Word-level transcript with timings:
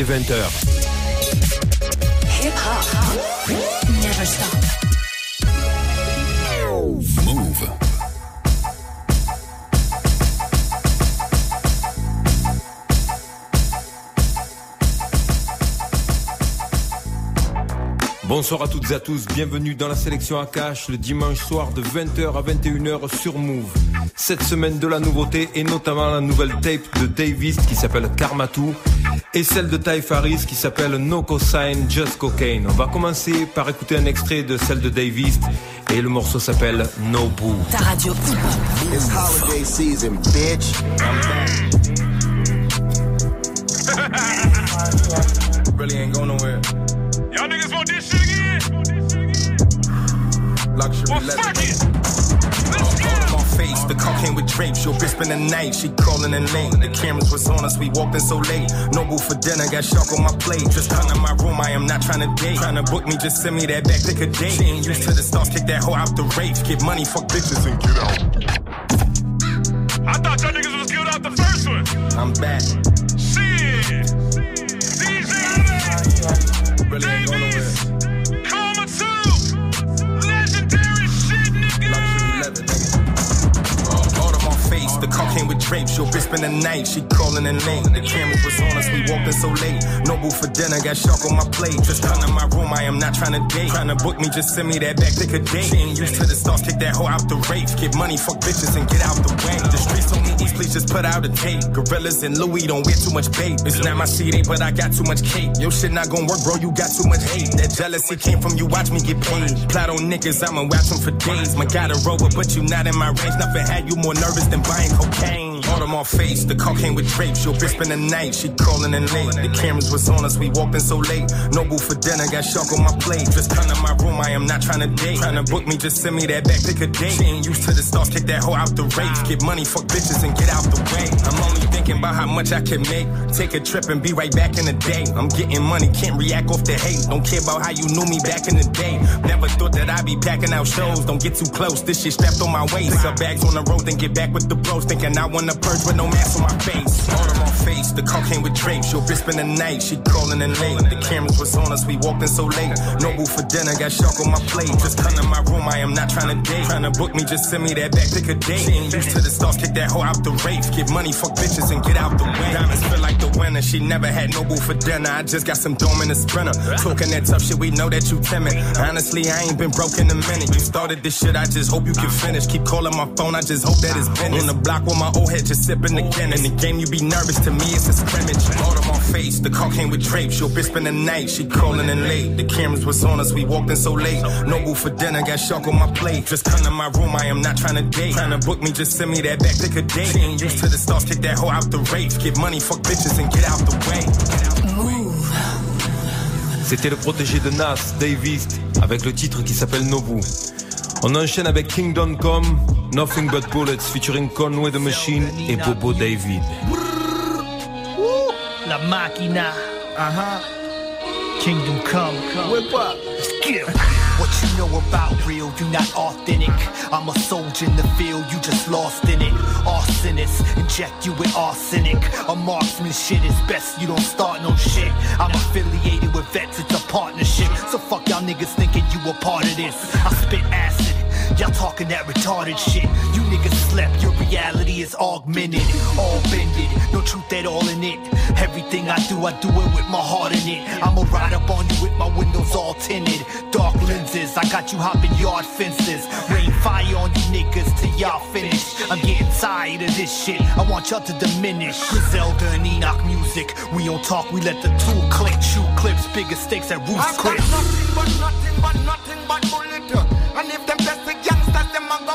il 0.00 0.10
est 0.10 0.18
20h. 0.18 0.34
Hip 2.42 2.52
hop 2.56 3.50
never 4.02 4.24
stop. 4.24 4.59
Bonsoir 18.40 18.62
à 18.62 18.68
toutes 18.68 18.90
et 18.90 18.94
à 18.94 19.00
tous, 19.00 19.26
bienvenue 19.26 19.74
dans 19.74 19.86
la 19.86 19.94
sélection 19.94 20.40
Akash 20.40 20.88
le 20.88 20.96
dimanche 20.96 21.44
soir 21.44 21.72
de 21.72 21.82
20h 21.82 22.38
à 22.38 22.40
21h 22.40 23.14
sur 23.14 23.36
Move. 23.36 23.70
Cette 24.16 24.42
semaine 24.42 24.78
de 24.78 24.86
la 24.86 24.98
nouveauté 24.98 25.50
et 25.54 25.62
notamment 25.62 26.10
la 26.10 26.22
nouvelle 26.22 26.54
tape 26.62 26.98
de 26.98 27.06
Davis 27.06 27.58
qui 27.68 27.74
s'appelle 27.74 28.08
Karmatou 28.16 28.74
et 29.34 29.44
celle 29.44 29.68
de 29.68 29.76
Ty 29.76 30.00
Faris 30.00 30.46
qui 30.48 30.54
s'appelle 30.54 30.92
No 30.92 31.22
Cosign 31.22 31.84
Just 31.90 32.16
Cocaine. 32.16 32.66
On 32.66 32.72
va 32.72 32.86
commencer 32.86 33.44
par 33.44 33.68
écouter 33.68 33.98
un 33.98 34.06
extrait 34.06 34.42
de 34.42 34.56
celle 34.56 34.80
de 34.80 34.88
Davis 34.88 35.38
et 35.92 36.00
le 36.00 36.08
morceau 36.08 36.38
s'appelle 36.38 36.88
No 37.12 37.26
Boo. 37.36 37.54
Ta 37.70 37.76
radio 37.76 38.14
hip 38.14 38.38
hop. 38.38 38.94
It's 38.94 39.10
holiday 39.10 39.64
season, 39.64 40.16
bitch. 40.32 40.82
really 45.76 45.98
ain't 45.98 46.14
going 46.14 46.28
nowhere. 46.28 46.99
Y'all 47.32 47.48
niggas 47.48 47.72
want 47.72 47.86
this 47.88 48.10
shit 48.10 48.22
again? 48.22 48.60
Luxury 50.76 51.04
Well, 51.10 51.20
leather. 51.20 51.42
fuck 51.42 51.56
it. 51.62 51.78
Let's 52.70 52.98
get 52.98 53.06
All 53.06 53.18
it. 53.18 53.24
on 53.24 53.32
my 53.38 53.44
face, 53.56 53.84
the 53.84 53.94
car 53.94 54.18
came 54.20 54.34
with 54.34 54.46
drapes. 54.48 54.84
Your 54.84 54.94
bitch 54.94 55.10
spend 55.14 55.30
the 55.30 55.36
night, 55.36 55.74
she 55.74 55.88
calling 55.90 56.34
in 56.34 56.44
late. 56.52 56.72
The 56.80 56.88
cameras 56.92 57.30
was 57.30 57.48
on 57.48 57.64
us, 57.64 57.78
we 57.78 57.88
walked 57.90 58.14
in 58.14 58.20
so 58.20 58.38
late. 58.38 58.70
No 58.92 59.04
boo 59.04 59.18
for 59.18 59.34
dinner, 59.36 59.64
got 59.70 59.84
shark 59.84 60.10
on 60.12 60.22
my 60.24 60.34
plate. 60.38 60.66
Just 60.70 60.90
come 60.90 61.06
to 61.08 61.16
my 61.16 61.32
room, 61.42 61.60
I 61.60 61.70
am 61.70 61.86
not 61.86 62.02
trying 62.02 62.20
to 62.26 62.30
date. 62.42 62.58
Trying 62.58 62.76
to 62.76 62.82
book 62.90 63.06
me, 63.06 63.16
just 63.18 63.42
send 63.42 63.56
me 63.56 63.66
that 63.66 63.84
back, 63.84 64.02
pick 64.02 64.20
a 64.20 64.26
date. 64.26 64.52
She 64.52 64.64
ain't 64.64 64.86
used 64.86 65.02
to 65.04 65.12
the 65.14 65.22
stars, 65.22 65.48
kick 65.50 65.66
that 65.66 65.82
hoe 65.84 65.94
out 65.94 66.14
the 66.16 66.24
race. 66.38 66.62
Get 66.62 66.82
money, 66.82 67.04
fuck 67.04 67.28
bitches, 67.28 67.62
and 67.66 67.78
get 67.80 67.96
out. 67.98 68.18
I 70.08 70.14
thought 70.18 70.42
y'all 70.42 70.52
niggas 70.52 70.78
was 70.80 70.90
killed 70.90 71.08
out 71.08 71.22
the 71.22 71.30
first 71.30 71.68
one. 71.68 71.84
I'm 72.18 72.32
back. 72.42 72.62
Really 76.90 77.08
ain't 77.08 77.30
going 77.30 77.49
on 85.02 85.10
car 85.10 85.28
came 85.34 85.48
with 85.48 85.60
drapes. 85.60 85.96
Your 85.96 86.06
bitch 86.06 86.28
spend 86.28 86.44
the 86.44 86.52
night, 86.52 86.86
she 86.86 87.00
calling 87.12 87.46
in 87.46 87.56
late. 87.64 87.84
The 87.84 88.02
camera 88.04 88.36
was 88.44 88.56
on 88.60 88.76
us, 88.76 88.88
we 88.92 89.00
walked 89.08 89.26
in 89.26 89.32
so 89.32 89.48
late. 89.64 89.80
No 90.04 90.16
boo 90.20 90.30
for 90.30 90.48
dinner, 90.52 90.80
got 90.84 90.96
shark 90.96 91.24
on 91.24 91.36
my 91.36 91.46
plate. 91.50 91.76
Just 91.82 92.02
come 92.02 92.20
to 92.20 92.28
my 92.28 92.44
room, 92.52 92.72
I 92.72 92.84
am 92.84 92.98
not 92.98 93.14
trying 93.14 93.36
to 93.36 93.42
date. 93.48 93.70
Trying 93.70 93.88
to 93.88 93.96
book 93.96 94.20
me, 94.20 94.28
just 94.30 94.54
send 94.54 94.68
me 94.68 94.78
that 94.78 94.96
back, 94.96 95.12
pick 95.16 95.32
a 95.32 95.40
date. 95.40 95.68
She 95.72 95.76
ain't 95.76 95.98
used 95.98 96.20
to 96.20 96.24
the 96.28 96.36
stars, 96.36 96.62
kick 96.62 96.78
that 96.80 96.96
hoe 96.96 97.08
out 97.08 97.24
the 97.28 97.36
race. 97.48 97.74
Get 97.74 97.96
money, 97.96 98.16
fuck 98.16 98.40
bitches, 98.40 98.76
and 98.76 98.88
get 98.88 99.00
out 99.00 99.16
the 99.24 99.32
way. 99.44 99.56
The 99.56 99.78
streets 99.80 100.12
on 100.12 100.20
the 100.24 100.32
east, 100.42 100.54
please 100.54 100.72
just 100.72 100.88
put 100.92 101.04
out 101.04 101.24
a 101.24 101.30
tape. 101.32 101.64
Gorillas 101.72 102.22
and 102.22 102.36
Louis 102.36 102.66
don't 102.68 102.84
wear 102.84 102.96
too 102.96 103.12
much 103.12 103.32
bait. 103.32 103.60
It's 103.64 103.80
not 103.80 103.96
my 103.96 104.06
CD, 104.06 104.42
but 104.46 104.60
I 104.60 104.70
got 104.70 104.92
too 104.92 105.04
much 105.04 105.24
cake. 105.24 105.50
Your 105.58 105.72
shit 105.72 105.92
not 105.92 106.08
gonna 106.10 106.28
work, 106.28 106.42
bro, 106.44 106.56
you 106.60 106.72
got 106.72 106.92
too 106.92 107.08
much 107.08 107.24
hate. 107.32 107.50
That 107.56 107.72
jealousy 107.72 108.16
came 108.16 108.40
from 108.40 108.56
you, 108.56 108.66
watch 108.66 108.90
me 108.90 109.00
get 109.00 109.20
paid. 109.20 109.54
Plot 109.70 109.90
on 109.90 110.10
niggas, 110.10 110.42
I'ma 110.44 110.68
watch 110.68 110.92
them 110.92 111.00
for 111.00 111.12
days. 111.24 111.56
My 111.56 111.64
got 111.64 111.90
a 111.90 111.98
rover, 112.04 112.28
but 112.34 112.54
you 112.56 112.62
not 112.62 112.86
in 112.86 112.96
my 112.96 113.08
range. 113.08 113.36
Nothing 113.38 113.66
had 113.66 113.88
you 113.88 113.96
more 113.96 114.14
nervous 114.14 114.46
than 114.46 114.62
buying 114.62 114.89
cocaine. 114.96 115.64
All 115.68 115.82
on 115.82 115.90
my 115.90 116.04
face, 116.04 116.44
the 116.44 116.54
cocaine 116.54 116.94
with 116.94 117.08
drapes. 117.08 117.44
Your 117.44 117.54
bitch 117.54 117.74
spend 117.76 117.90
the 117.90 117.96
night, 117.96 118.34
she 118.34 118.48
calling 118.50 118.94
in 118.94 119.06
late. 119.06 119.34
The 119.34 119.50
cameras 119.54 119.90
was 119.90 120.08
on 120.08 120.24
us, 120.24 120.38
we 120.38 120.50
walked 120.50 120.74
in 120.74 120.80
so 120.80 120.98
late. 120.98 121.30
No 121.52 121.64
boo 121.64 121.78
for 121.78 121.94
dinner, 121.94 122.26
got 122.30 122.44
shark 122.44 122.72
on 122.72 122.82
my 122.82 122.94
plate. 122.98 123.30
Just 123.30 123.54
come 123.54 123.66
to 123.68 123.76
my 123.82 123.94
room, 124.02 124.20
I 124.20 124.30
am 124.30 124.46
not 124.46 124.62
trying 124.62 124.80
to 124.80 124.90
date. 125.02 125.18
Trying 125.18 125.38
to 125.42 125.44
book 125.50 125.66
me, 125.66 125.76
just 125.76 126.02
send 126.02 126.16
me 126.16 126.26
that 126.26 126.44
back, 126.44 126.60
pick 126.64 126.80
a 126.80 126.86
date. 126.86 127.12
She 127.12 127.24
ain't 127.24 127.46
used 127.46 127.62
to 127.68 127.72
the 127.72 127.82
stars, 127.82 128.10
kick 128.10 128.24
that 128.26 128.42
hoe 128.42 128.54
out 128.54 128.74
the 128.76 128.84
race. 128.98 129.20
Get 129.28 129.42
money, 129.42 129.64
fuck 129.64 129.84
bitches, 129.84 130.22
and 130.24 130.36
get 130.36 130.50
out 130.50 130.64
the 130.64 130.80
way. 130.92 131.06
I'm 131.24 131.38
only 131.48 131.66
thinking 131.70 131.98
about 131.98 132.14
how 132.14 132.26
much 132.26 132.52
I 132.52 132.60
can 132.60 132.82
make. 132.82 133.06
Take 133.32 133.54
a 133.54 133.60
trip 133.60 133.88
and 133.88 134.02
be 134.02 134.12
right 134.12 134.32
back 134.32 134.58
in 134.58 134.64
the 134.66 134.74
day. 134.74 135.04
I'm 135.14 135.28
getting 135.28 135.62
money, 135.62 135.88
can't 135.94 136.18
react 136.18 136.50
off 136.50 136.64
the 136.64 136.74
hate. 136.74 137.06
Don't 137.08 137.24
care 137.24 137.40
about 137.40 137.62
how 137.62 137.70
you 137.70 137.86
knew 137.94 138.06
me 138.06 138.18
back 138.24 138.48
in 138.48 138.56
the 138.56 138.66
day. 138.74 138.98
Never 139.26 139.48
thought 139.48 139.72
that 139.72 139.88
I'd 139.88 140.04
be 140.04 140.16
packing 140.16 140.52
out 140.52 140.66
shows. 140.66 141.04
Don't 141.04 141.22
get 141.22 141.36
too 141.36 141.50
close, 141.50 141.82
this 141.82 142.02
shit 142.02 142.14
strapped 142.14 142.40
on 142.42 142.50
my 142.50 142.66
waist. 142.74 142.96
Pick 142.96 143.04
up 143.06 143.16
bags 143.18 143.44
on 143.44 143.54
the 143.54 143.62
road, 143.70 143.86
then 143.86 143.96
get 143.96 144.14
back 144.14 144.32
with 144.32 144.48
the 144.48 144.56
bros. 144.56 144.79
Thinking 144.84 145.16
I 145.18 145.26
wanna 145.26 145.54
purge 145.54 145.84
with 145.86 145.96
no 145.96 146.06
mask 146.08 146.40
on 146.40 146.42
my 146.42 146.58
face. 146.58 147.08
All 147.08 147.30
on 147.30 147.38
my 147.38 147.50
face, 147.64 147.92
the 147.92 148.02
cocaine 148.02 148.42
with 148.42 148.54
drapes. 148.54 148.92
Your 148.92 149.02
bitch 149.02 149.22
spend 149.22 149.38
the 149.38 149.44
night, 149.44 149.82
she 149.82 149.96
calling 150.02 150.42
in 150.42 150.52
late. 150.54 150.78
The 150.90 150.98
cameras 151.00 151.38
was 151.38 151.54
on 151.56 151.70
us, 151.72 151.86
we 151.86 151.96
walked 151.98 152.22
in 152.22 152.28
so 152.28 152.46
late. 152.46 152.74
No 153.00 153.14
boo 153.14 153.26
for 153.26 153.42
dinner, 153.46 153.72
got 153.78 153.92
shark 153.92 154.18
on 154.18 154.32
my 154.32 154.40
plate. 154.50 154.72
Just 154.82 154.98
come 154.98 155.14
to 155.14 155.22
my 155.22 155.40
room, 155.46 155.68
I 155.68 155.78
am 155.78 155.94
not 155.94 156.10
trying 156.10 156.34
to 156.34 156.38
date. 156.42 156.64
Trying 156.66 156.82
to 156.82 156.90
book 156.90 157.14
me, 157.14 157.22
just 157.24 157.50
send 157.50 157.62
me 157.62 157.74
that 157.74 157.92
back, 157.92 158.08
pick 158.10 158.26
a 158.28 158.34
date. 158.34 158.66
She 158.66 158.72
ain't 158.72 158.92
used 158.92 159.10
to 159.14 159.20
the 159.20 159.30
stars, 159.30 159.56
kick 159.56 159.74
that 159.74 159.90
hoe 159.90 160.02
out 160.02 160.24
the 160.24 160.32
race. 160.42 160.70
Get 160.70 160.90
money, 160.90 161.12
fuck 161.12 161.36
bitches, 161.36 161.70
and 161.70 161.84
get 161.84 161.96
out 161.96 162.18
the 162.18 162.24
way. 162.24 162.50
Diamonds 162.50 162.82
feel 162.88 163.00
like 163.00 163.18
the 163.20 163.30
winner, 163.38 163.62
she 163.62 163.78
never 163.78 164.08
had 164.08 164.32
no 164.32 164.42
boo 164.42 164.56
for 164.56 164.74
dinner. 164.74 165.10
I 165.10 165.22
just 165.22 165.46
got 165.46 165.56
some 165.56 165.74
dome 165.74 166.02
in 166.02 166.08
the 166.08 166.16
sprinter. 166.16 166.56
Talking 166.82 167.10
that 167.14 167.26
tough 167.26 167.42
shit, 167.42 167.58
we 167.58 167.70
know 167.70 167.88
that 167.90 168.10
you 168.10 168.18
timid. 168.20 168.56
Honestly, 168.78 169.28
I 169.30 169.44
ain't 169.46 169.58
been 169.58 169.70
broke 169.70 169.98
in 169.98 170.10
a 170.10 170.18
minute. 170.18 170.50
You 170.50 170.60
started 170.60 171.02
this 171.02 171.18
shit, 171.18 171.36
I 171.36 171.44
just 171.44 171.70
hope 171.70 171.86
you 171.86 171.94
can 171.94 172.10
finish. 172.10 172.46
Keep 172.46 172.64
calling 172.64 172.96
my 172.96 173.06
phone, 173.14 173.34
I 173.34 173.42
just 173.42 173.62
hope 173.62 173.78
that 173.84 173.94
it's 173.94 174.08
been 174.18 174.34
on 174.34 174.46
the 174.46 174.54
block 174.54 174.69
with 174.78 174.98
my 174.98 175.10
old 175.16 175.30
head, 175.30 175.44
just 175.44 175.66
sipping 175.66 175.98
again. 175.98 176.32
In 176.32 176.42
the 176.42 176.54
game, 176.62 176.78
you 176.78 176.86
be 176.86 177.02
nervous. 177.02 177.38
To 177.40 177.50
me, 177.50 177.66
it's 177.74 177.88
a 177.88 177.92
scrimmage. 177.92 178.38
All 178.62 178.78
on 178.78 178.86
my 178.86 179.00
face, 179.10 179.40
the 179.40 179.50
cocaine 179.50 179.90
with 179.90 180.02
drapes. 180.02 180.38
Your 180.38 180.48
bitch 180.48 180.70
spend 180.70 180.86
the 180.86 180.92
night, 180.92 181.28
she 181.28 181.44
calling 181.46 181.88
in 181.88 182.02
late. 182.04 182.36
The 182.36 182.44
cameras 182.44 182.86
was 182.86 183.02
on 183.04 183.18
us, 183.18 183.32
we 183.32 183.44
walked 183.44 183.70
in 183.70 183.76
so 183.76 183.92
late. 183.92 184.22
No 184.46 184.62
boo 184.64 184.74
for 184.74 184.90
dinner, 184.90 185.22
got 185.22 185.40
shark 185.40 185.66
on 185.66 185.76
my 185.76 185.90
plate. 185.92 186.26
Just 186.26 186.44
come 186.44 186.60
to 186.62 186.70
my 186.70 186.88
room, 186.90 187.16
I 187.16 187.26
am 187.26 187.40
not 187.40 187.56
trying 187.56 187.76
to 187.76 187.82
date. 187.98 188.14
Trying 188.14 188.38
to 188.38 188.46
book 188.46 188.62
me, 188.62 188.70
just 188.70 188.96
send 188.96 189.10
me 189.10 189.20
that 189.22 189.40
back, 189.40 189.58
pick 189.58 189.74
a 189.76 189.82
date. 189.82 190.06
She 190.06 190.20
ain't 190.20 190.40
used 190.40 190.58
to 190.62 190.68
the 190.68 190.78
stars, 190.78 191.04
kick 191.04 191.18
that 191.18 191.38
hoe 191.38 191.50
out 191.50 191.70
the 191.70 191.78
race. 191.92 192.16
Get 192.16 192.38
money, 192.38 192.60
fuck 192.60 192.80
bitches, 192.82 193.18
and 193.18 193.32
get 193.32 193.44
out 193.50 193.60
the 193.66 193.74
way. 193.88 194.06
C'était 196.64 196.90
le 196.90 196.96
protégé 196.96 197.40
de 197.40 197.50
Nas, 197.50 197.94
Davis, 197.98 198.46
avec 198.80 199.04
le 199.04 199.12
titre 199.12 199.42
qui 199.42 199.52
s'appelle 199.52 199.82
Nobu. 199.86 200.20
On 201.02 201.14
enchaîne 201.14 201.46
avec 201.46 201.68
Kingdom 201.68 202.16
Come, 202.20 202.58
Nothing 202.92 203.30
But 203.30 203.48
Bullets 203.50 203.80
featuring 203.80 204.28
Conway 204.28 204.70
the 204.70 204.78
Machine 204.78 205.26
et 205.48 205.56
Bobo 205.56 205.94
David. 205.94 206.42
La 208.66 208.78
Machina. 208.86 209.52
Uh 209.96 210.10
huh. 210.12 210.40
Kingdom 211.40 211.80
come. 211.84 212.14
Whip 212.52 212.72
up. 212.74 212.96
Skip. 213.18 213.66
What 214.18 214.28
you 214.42 214.58
know 214.58 214.78
about 214.78 215.26
real, 215.26 215.50
you 215.58 215.66
not 215.70 215.90
authentic. 215.96 216.52
I'm 216.92 217.08
a 217.08 217.18
soldier 217.18 217.64
in 217.64 217.74
the 217.76 217.88
field, 217.96 218.26
you 218.30 218.38
just 218.40 218.68
lost 218.68 219.04
in 219.04 219.22
it. 219.22 219.32
Arsonist, 219.64 220.44
inject 220.58 221.06
you 221.06 221.14
with 221.14 221.34
arsenic. 221.34 221.96
A 222.28 222.36
marksman 222.36 222.92
shit 222.92 223.24
is 223.24 223.40
best 223.48 223.80
you 223.80 223.86
don't 223.86 223.98
start 224.00 224.42
no 224.42 224.54
shit. 224.56 224.92
I'm 225.18 225.30
affiliated 225.30 226.12
with 226.14 226.26
vets, 226.34 226.60
it's 226.60 226.74
a 226.74 226.86
partnership. 226.88 227.48
So 227.70 227.78
fuck 227.78 228.06
y'all 228.10 228.20
niggas 228.20 228.54
thinking 228.56 228.84
you 228.92 229.10
a 229.10 229.14
part 229.14 229.44
of 229.44 229.56
this. 229.56 229.96
I 230.04 230.12
spit 230.12 230.44
acid. 230.52 230.69
Y'all 231.40 231.50
talking 231.52 231.88
that 231.88 232.04
retarded 232.04 232.58
shit. 232.58 232.84
You 233.16 233.22
niggas 233.32 233.54
slept, 233.72 234.02
your 234.02 234.12
reality 234.20 234.82
is 234.82 234.94
augmented, 234.96 235.64
all 235.98 236.20
bended. 236.24 236.68
No 236.92 237.00
truth 237.00 237.32
at 237.32 237.46
all 237.46 237.66
in 237.66 237.82
it. 237.82 237.98
Everything 238.36 238.90
I 238.90 238.98
do, 239.08 239.24
I 239.24 239.32
do 239.40 239.48
it 239.48 239.70
with 239.72 239.88
my 239.88 240.04
heart 240.04 240.36
in 240.36 240.46
it. 240.46 240.68
I'ma 240.84 241.00
ride 241.08 241.32
up 241.32 241.48
on 241.48 241.66
you 241.70 241.84
with 241.84 241.96
my 241.96 242.14
windows 242.14 242.54
all 242.54 242.74
tinted. 242.74 243.24
Dark 243.52 243.74
lenses, 243.88 244.36
I 244.36 244.46
got 244.50 244.70
you 244.70 244.76
hopping 244.76 245.14
yard 245.14 245.46
fences. 245.46 246.04
Rain 246.28 246.50
fire 246.60 246.84
on 246.98 247.08
you 247.08 247.24
niggas 247.32 247.72
till 247.80 247.96
y'all 247.98 248.20
finish. 248.34 248.78
I'm 248.90 249.00
getting 249.00 249.32
tired 249.40 249.80
of 249.80 249.96
this 249.96 250.12
shit. 250.12 250.42
I 250.58 250.70
want 250.70 250.90
y'all 250.90 251.00
to 251.00 251.14
diminish. 251.14 251.88
Griselda 251.88 252.48
and 252.50 252.66
Enoch 252.66 253.02
music. 253.06 253.56
We 253.72 253.86
don't 253.86 254.04
talk, 254.04 254.30
we 254.30 254.42
let 254.42 254.60
the 254.62 254.68
tool 254.76 255.08
click. 255.08 255.40
Shoot 255.40 255.72
clips, 255.78 256.06
bigger 256.12 256.36
stakes 256.36 256.70
at 256.70 256.80
Roost 256.80 257.00
I've 257.00 257.16
got 257.16 257.38
nothing 257.38 257.94
but 257.96 258.08
nothing 258.20 258.60
but 258.60 258.74
nothing 258.84 259.18
but 259.26 259.40
bullet. 259.50 259.70
And 260.40 260.48
if 260.48 260.64
them 260.64 260.78
test 260.78 260.89
the 260.89 260.89
youngsters, 260.89 260.89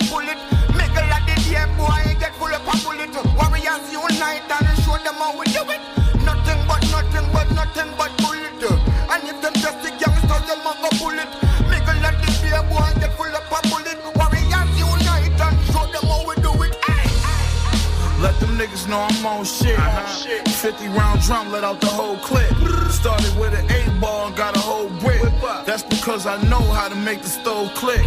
them 0.10 0.22
a 0.22 0.22
go 0.22 0.22
pull 0.22 0.30
it. 0.30 0.38
Make 0.76 0.96
a 0.96 1.04
lot 1.10 1.26
of 1.26 1.36
the 1.36 1.66
boy 1.78 2.16
get 2.20 2.34
full 2.36 2.54
of 2.54 2.62
a 2.62 2.76
bullet. 2.84 3.14
Warriors 3.36 3.86
unite 3.92 4.46
and 4.50 4.68
show 4.84 4.98
them 5.04 5.16
how 5.16 5.38
we 5.38 5.46
do 5.46 5.64
it. 5.70 5.82
Nothing 6.24 6.62
but 6.68 6.82
nothing 6.92 7.28
but 7.34 7.50
nothing 7.52 7.92
but 7.98 8.12
bullet. 8.22 8.62
And 9.10 9.24
if 9.24 9.42
them 9.42 9.54
test 9.54 9.82
the 9.84 9.92
youngsters, 9.98 10.46
them 10.48 10.66
a 10.66 10.74
go 10.82 10.90
pull 10.98 11.18
it. 11.18 11.30
Make 11.70 11.88
a 11.88 11.96
lot 12.02 12.16
of 12.16 12.26
the 12.26 12.62
boy 12.70 12.90
get 13.00 13.14
full 13.18 13.34
of 13.34 13.46
a 13.46 13.60
bullet. 13.70 14.00
Warriors 14.16 14.72
unite 14.78 15.40
and 15.40 15.58
show 15.72 15.86
them 15.92 16.06
how 16.06 16.26
we 16.28 16.36
do 16.42 16.54
it. 16.64 16.76
Aye, 16.88 17.10
aye. 17.26 18.20
Let 18.22 18.40
them 18.40 18.58
niggas 18.58 18.88
know 18.88 19.02
I'm 19.10 19.26
on 19.26 19.46
shit. 19.46 19.78
Uh-huh. 19.78 20.52
50 20.66 20.88
round 20.90 21.22
drum, 21.22 21.52
let 21.52 21.64
out 21.64 21.80
the 21.82 21.88
whole 21.88 22.18
clip. 22.18 22.52
Started 22.90 23.38
with 23.38 23.54
an 23.54 23.70
8 23.70 24.02
ball 24.02 24.28
and 24.28 24.36
got 24.36 24.56
a 24.56 24.60
whole 24.60 24.90
brick. 25.00 25.22
That's 25.66 25.84
because 25.84 26.26
I 26.26 26.42
know 26.50 26.62
how 26.62 26.88
to 26.90 26.96
make 26.96 27.22
the 27.22 27.30
stove 27.30 27.74
click. 27.76 28.02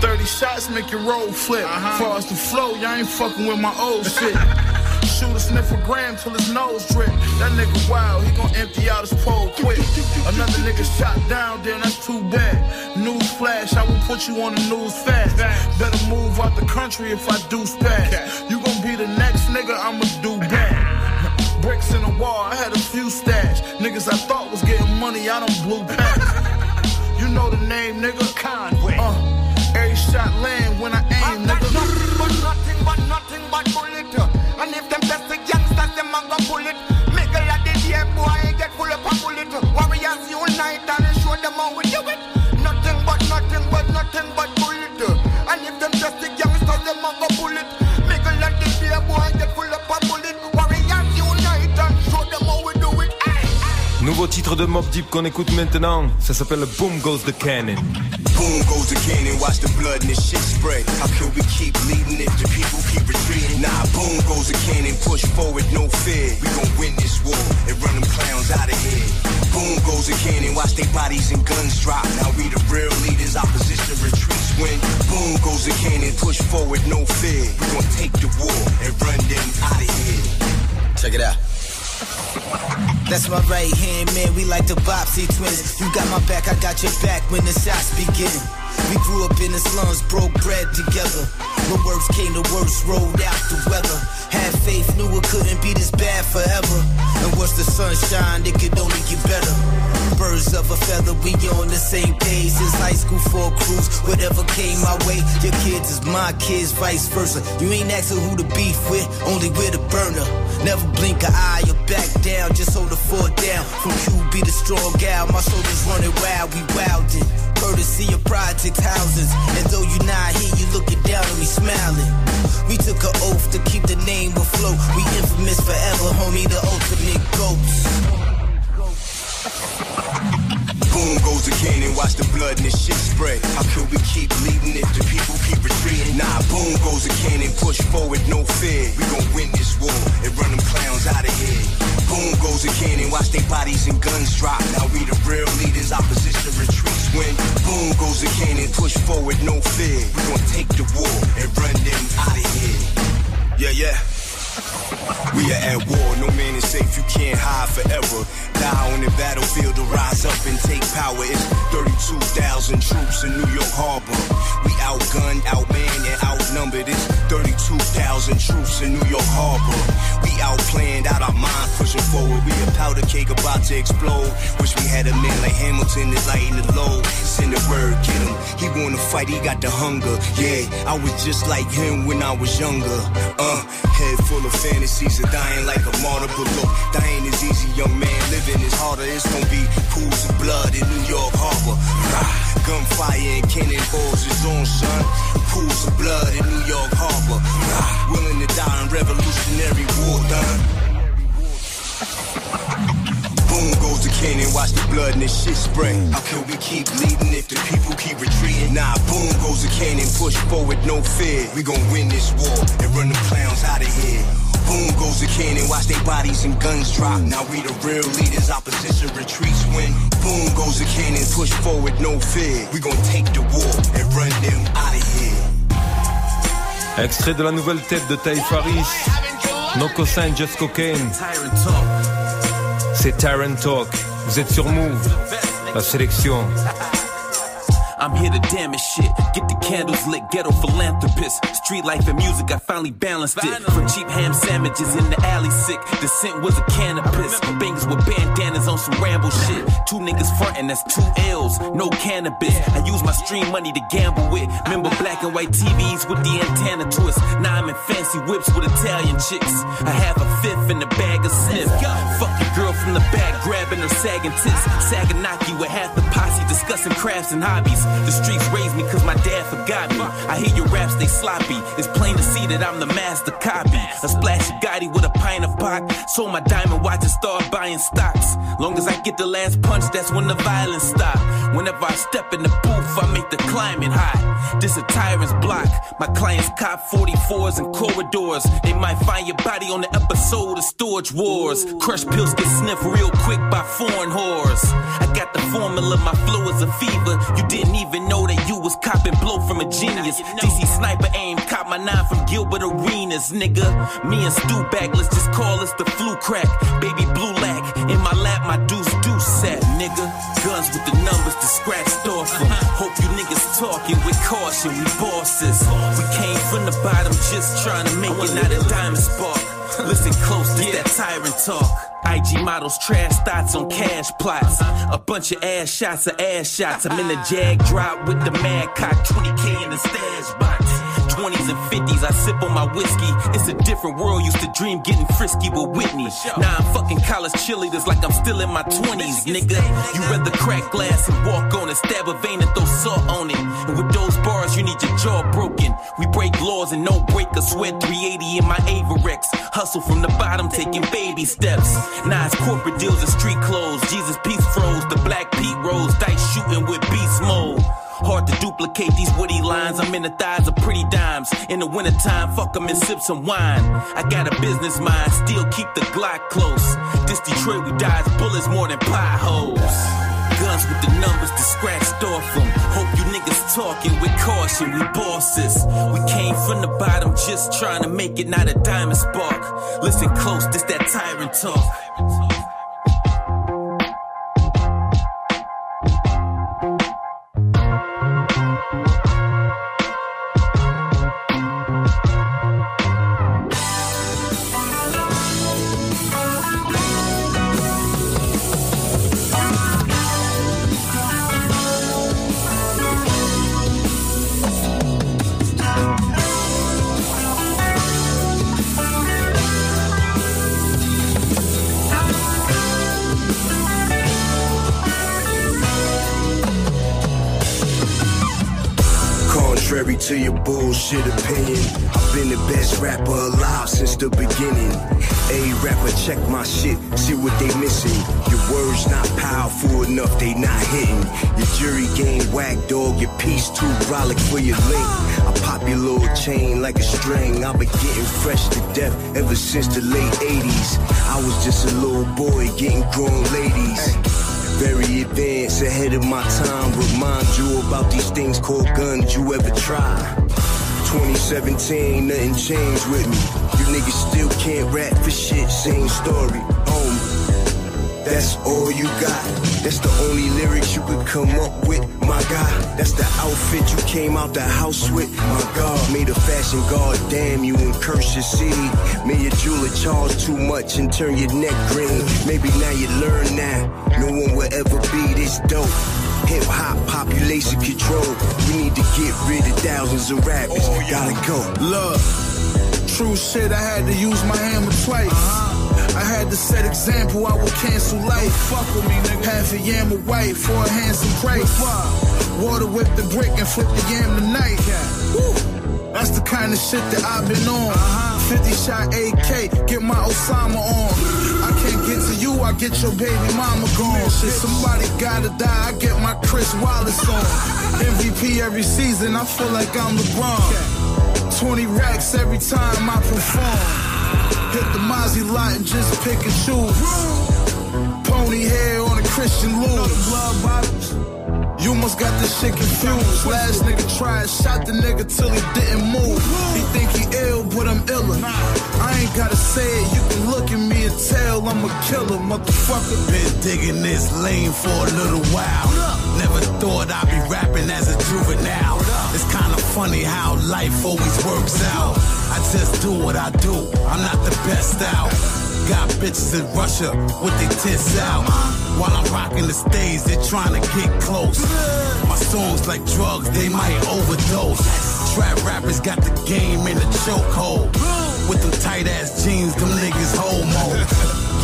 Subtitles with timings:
[0.00, 1.64] 30 shots make your roll flip.
[1.64, 1.98] Uh-huh.
[1.98, 4.36] Far as the flow, y'all ain't fucking with my old shit.
[5.18, 7.08] shooter sniff a gram till his nose drip.
[7.40, 9.78] That nigga wild, he gon' empty out his pole quick.
[10.26, 12.96] Another nigga shot down, then that's too bad.
[12.96, 15.36] News flash, I will put you on the news fast.
[15.78, 18.48] Better move out the country if I do spaz.
[18.48, 21.60] You gon' be the next nigga, I'ma do bad.
[21.62, 23.60] Bricks in the wall, I had a few stash.
[23.82, 26.54] Niggas I thought was getting money, I don't blue past.
[27.18, 28.24] You know the name, nigga.
[28.36, 28.77] Conway.
[30.08, 31.72] Every shot land when I aim, Got nigga.
[31.74, 34.08] nothing but nothing but nothing but bullet.
[34.58, 36.76] And if them test the youngsters, them a go pull it.
[37.12, 39.52] Make a lot of the boy get full of a bullet.
[39.76, 42.18] Warriors unite and show them how we do it.
[42.64, 44.96] Nothing but nothing but nothing but bullet.
[45.50, 47.68] And if them test the youngsters, them a go pull it.
[48.08, 50.36] Make a lot of the boy get full of a bullet.
[50.56, 53.12] Warriors unite and show them how we do it.
[53.26, 53.44] Aye,
[54.00, 54.04] aye.
[54.04, 57.76] Nouveau titre de Mob Deep qu'on écoute maintenant, ça s'appelle Boom Goes the Cannon.
[58.48, 60.80] Boom goes the cannon, watch the blood and the shit spray.
[60.96, 63.60] How can we keep leading if the people keep retreating?
[63.60, 66.32] Nah, boom goes the cannon, push forward, no fear.
[66.40, 67.36] We gon' win this war
[67.68, 69.04] and run them clowns out of here.
[69.52, 72.08] Boom goes the cannon, watch their bodies and guns drop.
[72.24, 74.80] Now we the real leaders, opposition retreats when
[75.12, 77.52] boom goes the cannon, push forward, no fear.
[77.52, 80.24] We gon' take the war and run them out of here.
[80.96, 81.36] Check it out.
[83.08, 85.80] That's my right hand man, we like the Bobbsey twins.
[85.80, 88.32] You got my back, I got your back when the shots begin.
[88.90, 91.24] We grew up in the slums, broke bread together.
[91.68, 93.98] When worst came to worst, rolled out the weather.
[94.30, 96.78] Had faith, knew it couldn't be this bad forever.
[97.24, 99.97] And once the sun shined, it could only get better.
[100.18, 103.86] Birds of a feather, we on the same page since high school for a cruise.
[104.02, 107.38] Whatever came my way, your kids is my kids, vice versa.
[107.62, 110.26] You ain't asking who to beef with, only with a burner.
[110.66, 113.62] Never blink an eye or back down, just hold the fort down.
[113.78, 117.22] From QB to strong gal, my shoulders running wild, we wildin'.
[117.62, 122.10] Courtesy of project houses, and though you not here, you looking down on me smiling.
[122.66, 124.82] We took an oath to keep the name afloat.
[124.98, 128.28] We infamous forever, homie, the ultimate ghost.
[130.98, 133.38] Boom goes the cannon, watch the blood and the shit spray.
[133.54, 136.18] How can we keep leading if the people keep retreating?
[136.18, 138.90] Nah, boom goes the cannon, push forward, no fear.
[138.98, 139.94] We gon' win this war
[140.26, 141.62] and run them clowns out of here.
[142.10, 144.58] Boom goes the cannon, watch their bodies and guns drop.
[144.74, 147.30] Now we the real leaders, opposition retreats when
[147.62, 150.02] boom goes the cannon, push forward, no fear.
[150.02, 152.82] We gon' take the war and run them out of here.
[153.54, 154.17] Yeah, yeah.
[155.36, 158.26] We are at war, no man is safe, you can't hide forever.
[158.58, 161.22] Die on the battlefield to rise up and take power.
[161.22, 164.18] It's 32,000 troops in New York Harbor.
[164.66, 166.88] We outgunned, outmanned, and outnumbered.
[166.88, 169.76] It's 32,000 troops in New York Harbor.
[170.24, 172.40] We outplanned, out our mind, pushing forward.
[172.44, 174.32] We a powder cake about to explode.
[174.60, 177.04] Wish we had a man like Hamilton to lighten the load.
[177.06, 178.34] Send a word, get him.
[178.56, 180.16] He wanna fight, he got the hunger.
[180.40, 183.00] Yeah, I was just like him when I was younger.
[183.36, 183.60] Uh,
[183.92, 186.32] head full of fantasies of dying like a martyr.
[186.32, 188.20] But look, dying is easy, young man.
[188.32, 189.04] Living is harder.
[189.04, 191.76] It's gonna be pools of blood in New York Harbor.
[192.12, 195.04] Rah, gunfire and cannonballs is on, son.
[195.48, 197.40] Pools of blood in New York Harbor.
[197.40, 200.78] Ah, willing to die in revolutionary war done.
[203.58, 205.90] Boom goes the cannon, watch the blood and the shit spray.
[205.90, 206.14] Mm.
[206.14, 208.70] How can we keep leading if the people keep retreating?
[208.70, 211.42] Nah, boom goes the cannon, push forward, no fear.
[211.58, 214.22] We gon' win this war and run them clowns out of here.
[214.70, 217.18] Boom goes the cannon, watch their bodies and guns drop.
[217.26, 219.90] Now we the real leaders, opposition retreats when
[220.22, 222.62] boom goes the cannon, push forward, no fear.
[222.70, 225.34] We gon' take the war and run them out of here.
[227.02, 228.86] Extrait de la nouvelle tête de Ty Farris,
[229.82, 231.10] No Cosign Just Cocaine.
[233.00, 233.86] C'est Tyrant Talk.
[234.26, 235.08] Vous êtes sur Mouv'.
[235.72, 236.44] La sélection.
[238.00, 239.10] I'm here to damage shit.
[239.34, 241.44] Get the candles lit, ghetto philanthropist.
[241.64, 243.62] Street life and music, I finally balanced it.
[243.70, 245.80] From cheap ham sandwiches in the alley sick.
[246.00, 247.38] The scent was a cannabis.
[247.58, 249.66] Bangers with bandanas on some ramble shit.
[249.88, 251.58] Two niggas frontin', that's two L's.
[251.74, 252.54] No cannabis.
[252.70, 254.48] I use my stream money to gamble with.
[254.64, 257.18] Remember black and white TVs with the antenna twist.
[257.42, 259.54] Now I'm in fancy whips with Italian chicks.
[259.82, 261.68] I have a fifth in the bag of sniff.
[262.18, 262.27] Fuck
[262.88, 264.64] from the back, grabbing her sagging tits.
[264.88, 267.84] Saganaki with half the posse discussing crafts and hobbies.
[267.84, 270.04] The streets raised me cause my dad forgot me.
[270.28, 271.60] I hear your raps, they sloppy.
[271.76, 273.80] It's plain to see that I'm the master copy.
[274.02, 276.08] A splash of Gotti with a pint of Pac.
[276.08, 278.36] Sold my diamond watch and start buying stocks.
[278.60, 281.18] Long as I get the last punch, that's when the violence stop.
[281.54, 284.60] Whenever I step in the booth, I make the climate hot.
[284.60, 285.68] This a tyrant's block.
[286.00, 288.44] My clients cop 44s and corridors.
[288.62, 291.66] They might find your body on the episode of Storage Wars.
[291.80, 294.62] Crush pills get sniffed real quick by foreign whores.
[295.02, 297.18] I got the formula, my flow is a fever.
[297.36, 300.20] You didn't even know that you was copping blow from a genius.
[300.20, 301.36] DC sniper aim.
[301.48, 303.66] cop my nine from Gilbert Arenas, nigga.
[304.08, 306.48] Me and Stu back, let's just call us the flu crack.
[306.80, 310.06] Baby blue lack, in my lap, my deuce deuce set, nigga.
[310.44, 312.48] Guns with the numbers to scratch off them.
[312.76, 315.60] Hope you niggas talking with caution, we bosses.
[315.98, 319.40] We came from the bottom, just trying to make it, not a diamond spark.
[319.86, 321.88] Listen close, this that tyrant talk.
[322.04, 324.60] IG models, trash thoughts on cash plots.
[324.60, 326.86] A bunch of ass shots of ass shots.
[326.86, 330.77] I'm in the jag drop with the mad cock, 20k in the stash box.
[331.18, 333.10] 20s and 50s, I sip on my whiskey.
[333.34, 336.06] It's a different world, used to dream getting frisky with Whitney.
[336.38, 339.58] Now I'm fucking college cheerleaders like I'm still in my 20s, nigga.
[339.94, 343.30] You rather crack glass and walk on it, stab a vein and throw salt on
[343.30, 343.36] it.
[343.66, 345.74] And with those bars, you need your jaw broken.
[345.98, 349.26] We break laws and no break a sweat 380 in my Averex.
[349.50, 351.74] Hustle from the bottom, taking baby steps.
[352.06, 353.80] Now it's corporate deals and street clothes.
[353.90, 357.64] Jesus peace froze, the black Pete rose, dice shooting with beast mode.
[358.00, 359.80] Hard to duplicate these witty lines.
[359.80, 361.30] I'm in the thighs of pretty dimes.
[361.48, 363.64] In the wintertime, fuck 'em and sip some wine.
[363.96, 366.76] I got a business mind, still keep the Glock close.
[367.08, 369.58] This Detroit, we dodge bullets more than potholes.
[370.40, 372.46] Guns with the numbers to scratched off them.
[372.76, 375.66] Hope you niggas talking with caution, we bosses.
[375.92, 379.42] We came from the bottom, just trying to make it, not a diamond spark.
[379.82, 381.66] Listen close, this that tyrant talk.
[426.08, 428.00] Check my shit, see what they missing.
[428.32, 431.02] Your words not powerful enough, they not hitting.
[431.36, 434.88] Your jury game whack, dog, your piece too brolic for your link.
[435.28, 437.44] I pop your little chain like a string.
[437.44, 440.78] I've been getting fresh to death ever since the late 80s.
[441.12, 443.94] I was just a little boy getting grown ladies.
[444.64, 446.70] Very advanced, ahead of my time.
[446.88, 450.14] Remind you about these things called guns you ever try.
[450.88, 453.47] 2017, nothing changed with me.
[453.58, 456.40] You niggas still can't rap for shit, same story.
[456.70, 459.24] Homie, that's all you got.
[459.62, 462.50] That's the only lyrics you could come up with, my guy.
[462.76, 465.92] That's the outfit you came out the house with, my God.
[465.92, 468.66] Made a fashion guard, damn you, and curse your city.
[469.06, 472.02] May your jeweler charge too much and turn your neck green.
[472.26, 473.66] Maybe now you learn now.
[473.98, 475.68] No one will ever be this dope.
[476.28, 478.04] Hip hop population control.
[478.48, 480.58] We need to get rid of thousands of rappers.
[480.62, 481.38] Oh, Gotta go.
[481.64, 482.00] Look,
[482.98, 485.22] true shit, I had to use my hammer twice.
[485.94, 488.34] I had to set example, I will cancel life.
[488.50, 489.24] Fuck with me, nigga.
[489.24, 491.54] Half a yam of white for a handsome price.
[492.42, 494.58] Water whip the brick and flip the yam tonight.
[495.14, 495.30] Woo.
[495.94, 497.70] That's the kind of shit that I've been on.
[498.34, 500.92] 50 shot AK, get my Osama on.
[501.46, 504.10] I can't get to you, I get your baby mama gone.
[504.10, 507.22] Shit, somebody gotta die, I get my Chris Wallace on.
[507.94, 510.77] MVP every season, I feel like I'm LeBron.
[511.38, 513.70] 20 racks every time I perform.
[514.50, 516.74] Hit the Mozzie lot and just pick and choose.
[518.10, 520.92] Pony hair on a Christian loose.
[521.62, 523.24] You must got this shit confused.
[523.24, 526.18] Last nigga tried, shot the nigga till he didn't move.
[526.58, 528.18] He think he ill, but I'm iller.
[528.82, 532.18] I ain't gotta say it, you can look at me and tell I'm a killer,
[532.18, 532.98] motherfucker.
[533.14, 535.70] Been digging this lane for a little while.
[536.18, 538.80] Never thought I'd be rapping as a juvenile.
[539.14, 541.94] It's kinda funny how life always works out.
[542.34, 543.54] I just do what I do,
[543.86, 545.08] I'm not the best out.
[545.70, 546.90] Got bitches in Russia
[547.22, 548.24] with their tits out.
[548.80, 551.38] While I'm rocking the stage, they trying to get close.
[552.10, 555.14] My songs like drugs, they might overdose.
[555.14, 557.70] Trap rappers got the game in a chokehold.
[558.28, 560.64] With them tight ass jeans, them niggas homo.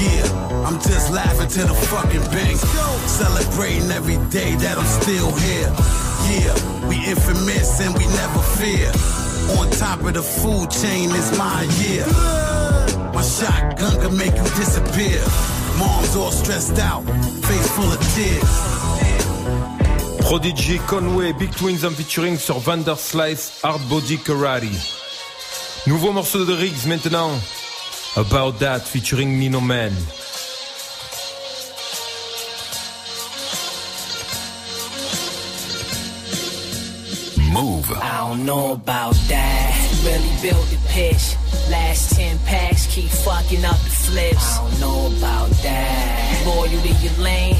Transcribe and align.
Yeah, 0.03 0.67
I'm 0.67 0.81
just 0.81 1.12
laughing 1.12 1.50
to 1.57 1.62
the 1.71 1.76
fucking 1.87 2.26
bank. 2.35 2.59
Celebrating 3.07 3.93
every 3.93 4.19
day 4.35 4.57
that 4.57 4.76
I'm 4.76 4.91
still 5.03 5.31
here. 5.47 6.03
Yeah, 6.31 6.88
we 6.88 6.97
infamous 7.04 7.81
and 7.81 7.95
we 7.97 8.07
never 8.07 8.40
fear. 8.57 8.88
On 9.59 9.71
top 9.71 10.00
of 10.00 10.14
the 10.14 10.23
food 10.23 10.71
chain 10.71 11.11
is 11.11 11.37
my 11.38 11.62
year. 11.85 12.07
My 13.12 13.23
shotgun 13.23 14.00
can 14.00 14.16
make 14.16 14.35
you 14.35 14.49
disappear. 14.57 15.21
Mom's 15.78 16.16
all 16.16 16.31
stressed 16.33 16.78
out, 16.78 17.02
face 17.45 17.69
full 17.76 17.93
of 17.93 18.00
tears. 18.14 18.85
Prodigy, 20.26 20.78
Conway, 20.87 21.33
Big 21.33 21.54
Twins 21.54 21.85
en 21.85 21.90
featuring 21.90 22.38
sur 22.38 22.59
Vander 22.59 22.97
Slice, 22.97 23.61
Hard 23.62 23.83
Body 23.88 24.16
Karate. 24.16 24.71
Nouveau 25.87 26.12
morceau 26.12 26.45
de 26.47 26.54
Riggs 26.54 26.87
maintenant. 26.87 27.31
About 28.16 28.59
That 28.61 28.81
featuring 28.81 29.38
Nino 29.38 29.61
Man. 29.61 29.93
I 37.91 38.29
don't 38.29 38.47
know 38.47 38.73
about 38.73 39.14
that. 39.29 39.73
Really 40.05 40.33
build 40.41 40.67
the 40.69 40.79
pitch. 40.88 41.37
Last 41.71 42.17
10 42.17 42.38
packs 42.41 42.87
keep 42.87 43.11
fucking 43.11 43.64
up 43.64 43.79
the 43.79 43.91
flips. 43.91 44.59
I 44.59 44.71
don't 44.71 44.81
know 44.81 45.17
about 45.19 45.50
that. 45.62 46.45
Loyal 46.47 46.69
to 46.69 46.93
your 47.05 47.12
lane. 47.23 47.57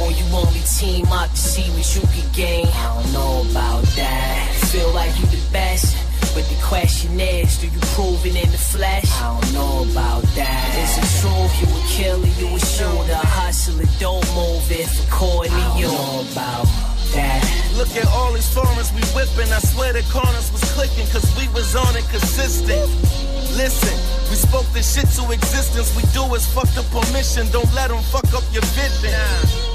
Or 0.00 0.10
you 0.10 0.24
only 0.32 0.60
team 0.78 1.06
up 1.08 1.30
to 1.30 1.36
see 1.36 1.68
what 1.72 1.86
you 1.94 2.02
can 2.08 2.32
gain. 2.32 2.66
I 2.66 3.02
don't 3.02 3.12
know 3.12 3.50
about 3.50 3.84
that. 3.96 4.52
Feel 4.72 4.92
like 4.92 5.12
you 5.18 5.26
the 5.26 5.42
best. 5.52 5.96
But 6.34 6.44
the 6.48 6.60
question 6.62 7.18
is, 7.18 7.58
do 7.58 7.66
you 7.66 7.80
prove 7.96 8.24
it 8.26 8.36
in 8.36 8.50
the 8.50 8.58
flesh? 8.58 9.10
I 9.20 9.40
don't 9.40 9.52
know 9.54 9.90
about 9.90 10.22
that. 10.36 10.68
Is 10.84 10.92
it 11.00 11.20
true 11.20 11.48
you 11.60 11.68
a 11.68 11.82
killer, 11.88 12.32
you 12.40 12.54
a 12.54 12.60
shooter, 12.60 13.14
hustler, 13.14 13.84
don't 13.98 14.26
move 14.34 14.70
it 14.70 14.86
for 14.86 15.10
Courtney? 15.10 15.54
I 15.54 15.80
don't 15.80 15.92
know 15.92 16.32
about 16.32 16.66
that. 17.14 17.65
Look 17.76 17.92
at 17.94 18.08
all 18.08 18.32
these 18.32 18.48
foreigns 18.48 18.90
we 18.96 19.04
whipping. 19.12 19.52
I 19.52 19.60
swear 19.60 19.92
the 19.92 20.00
corners 20.08 20.50
was 20.50 20.64
clicking, 20.72 21.04
cause 21.12 21.28
we 21.36 21.46
was 21.52 21.76
on 21.76 21.94
it 21.94 22.08
consistent. 22.08 22.88
Listen, 23.52 23.92
we 24.32 24.36
spoke 24.36 24.64
this 24.72 24.96
shit 24.96 25.04
to 25.20 25.30
existence. 25.30 25.92
We 25.92 26.00
do 26.16 26.24
is 26.32 26.48
fuck 26.48 26.68
the 26.72 26.80
permission. 26.88 27.44
Don't 27.52 27.68
let 27.76 27.88
them 27.92 28.00
fuck 28.08 28.24
up 28.32 28.44
your 28.48 28.64
vision. 28.72 29.12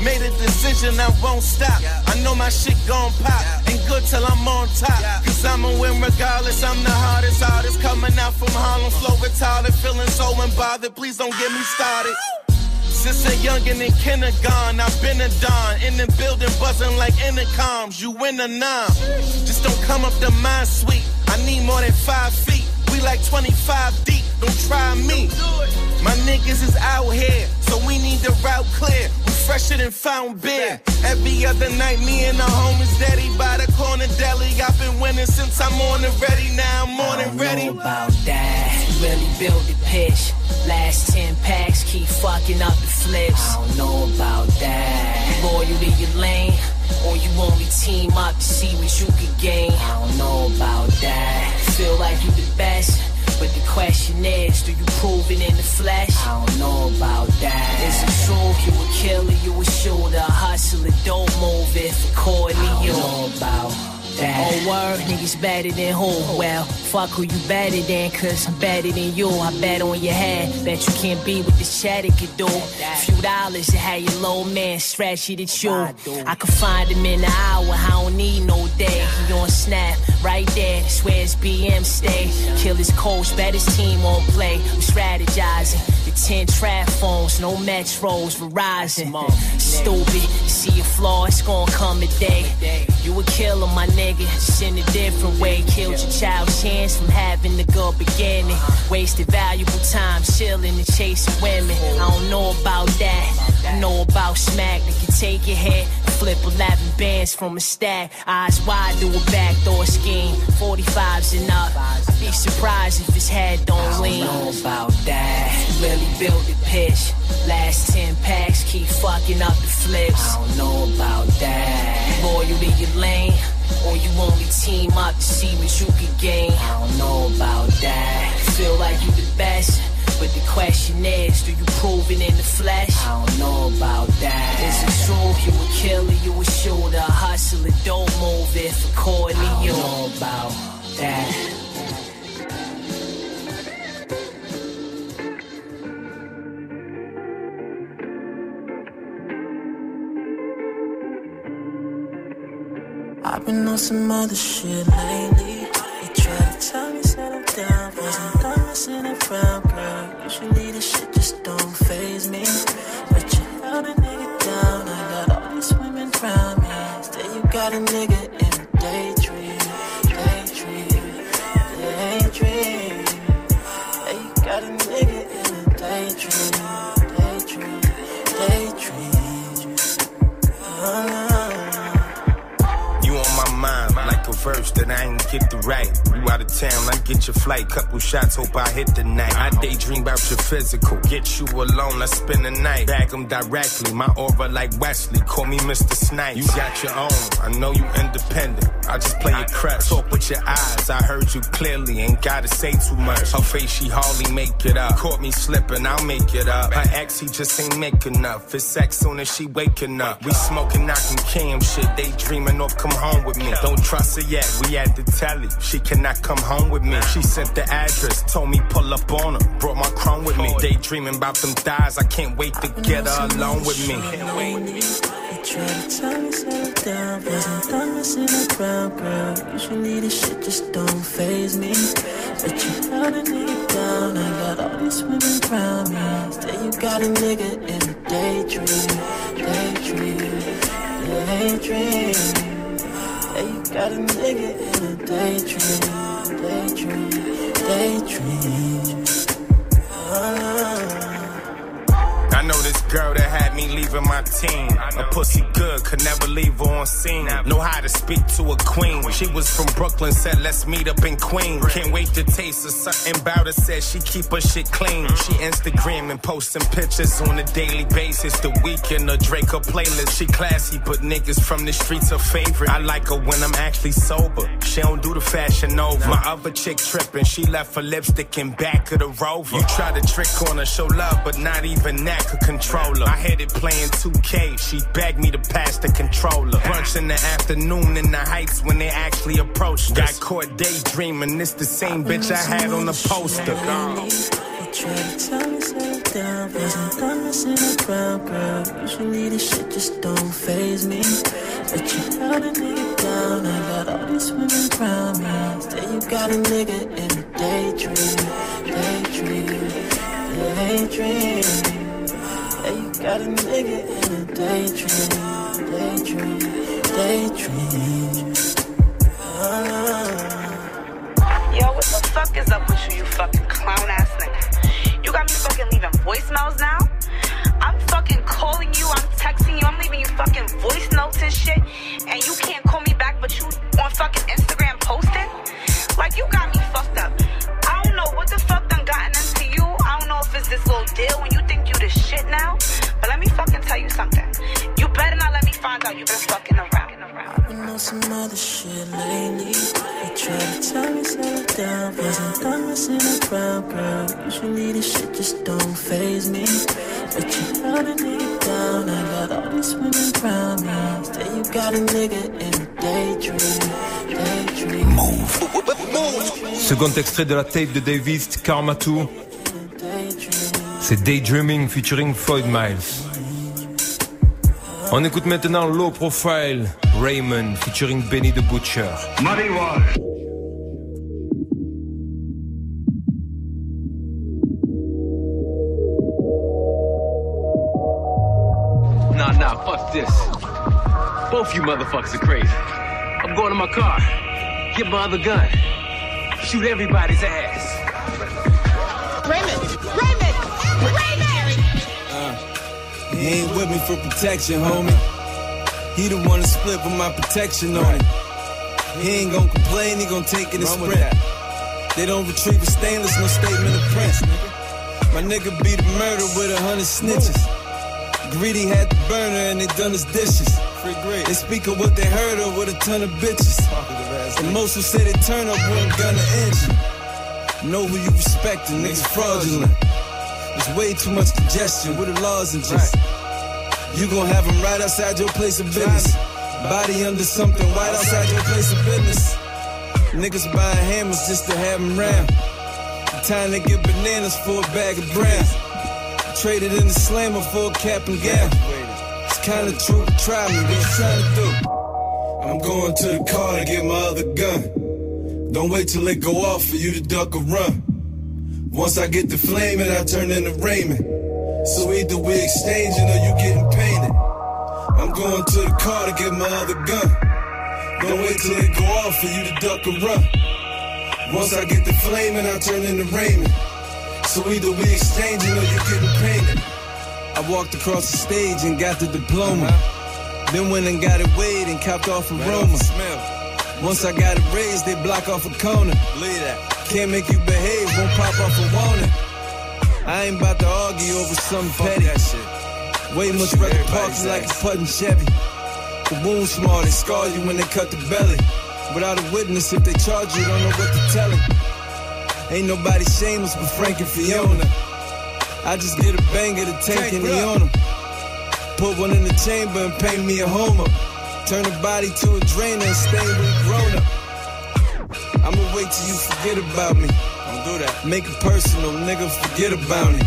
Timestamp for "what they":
421.80-422.08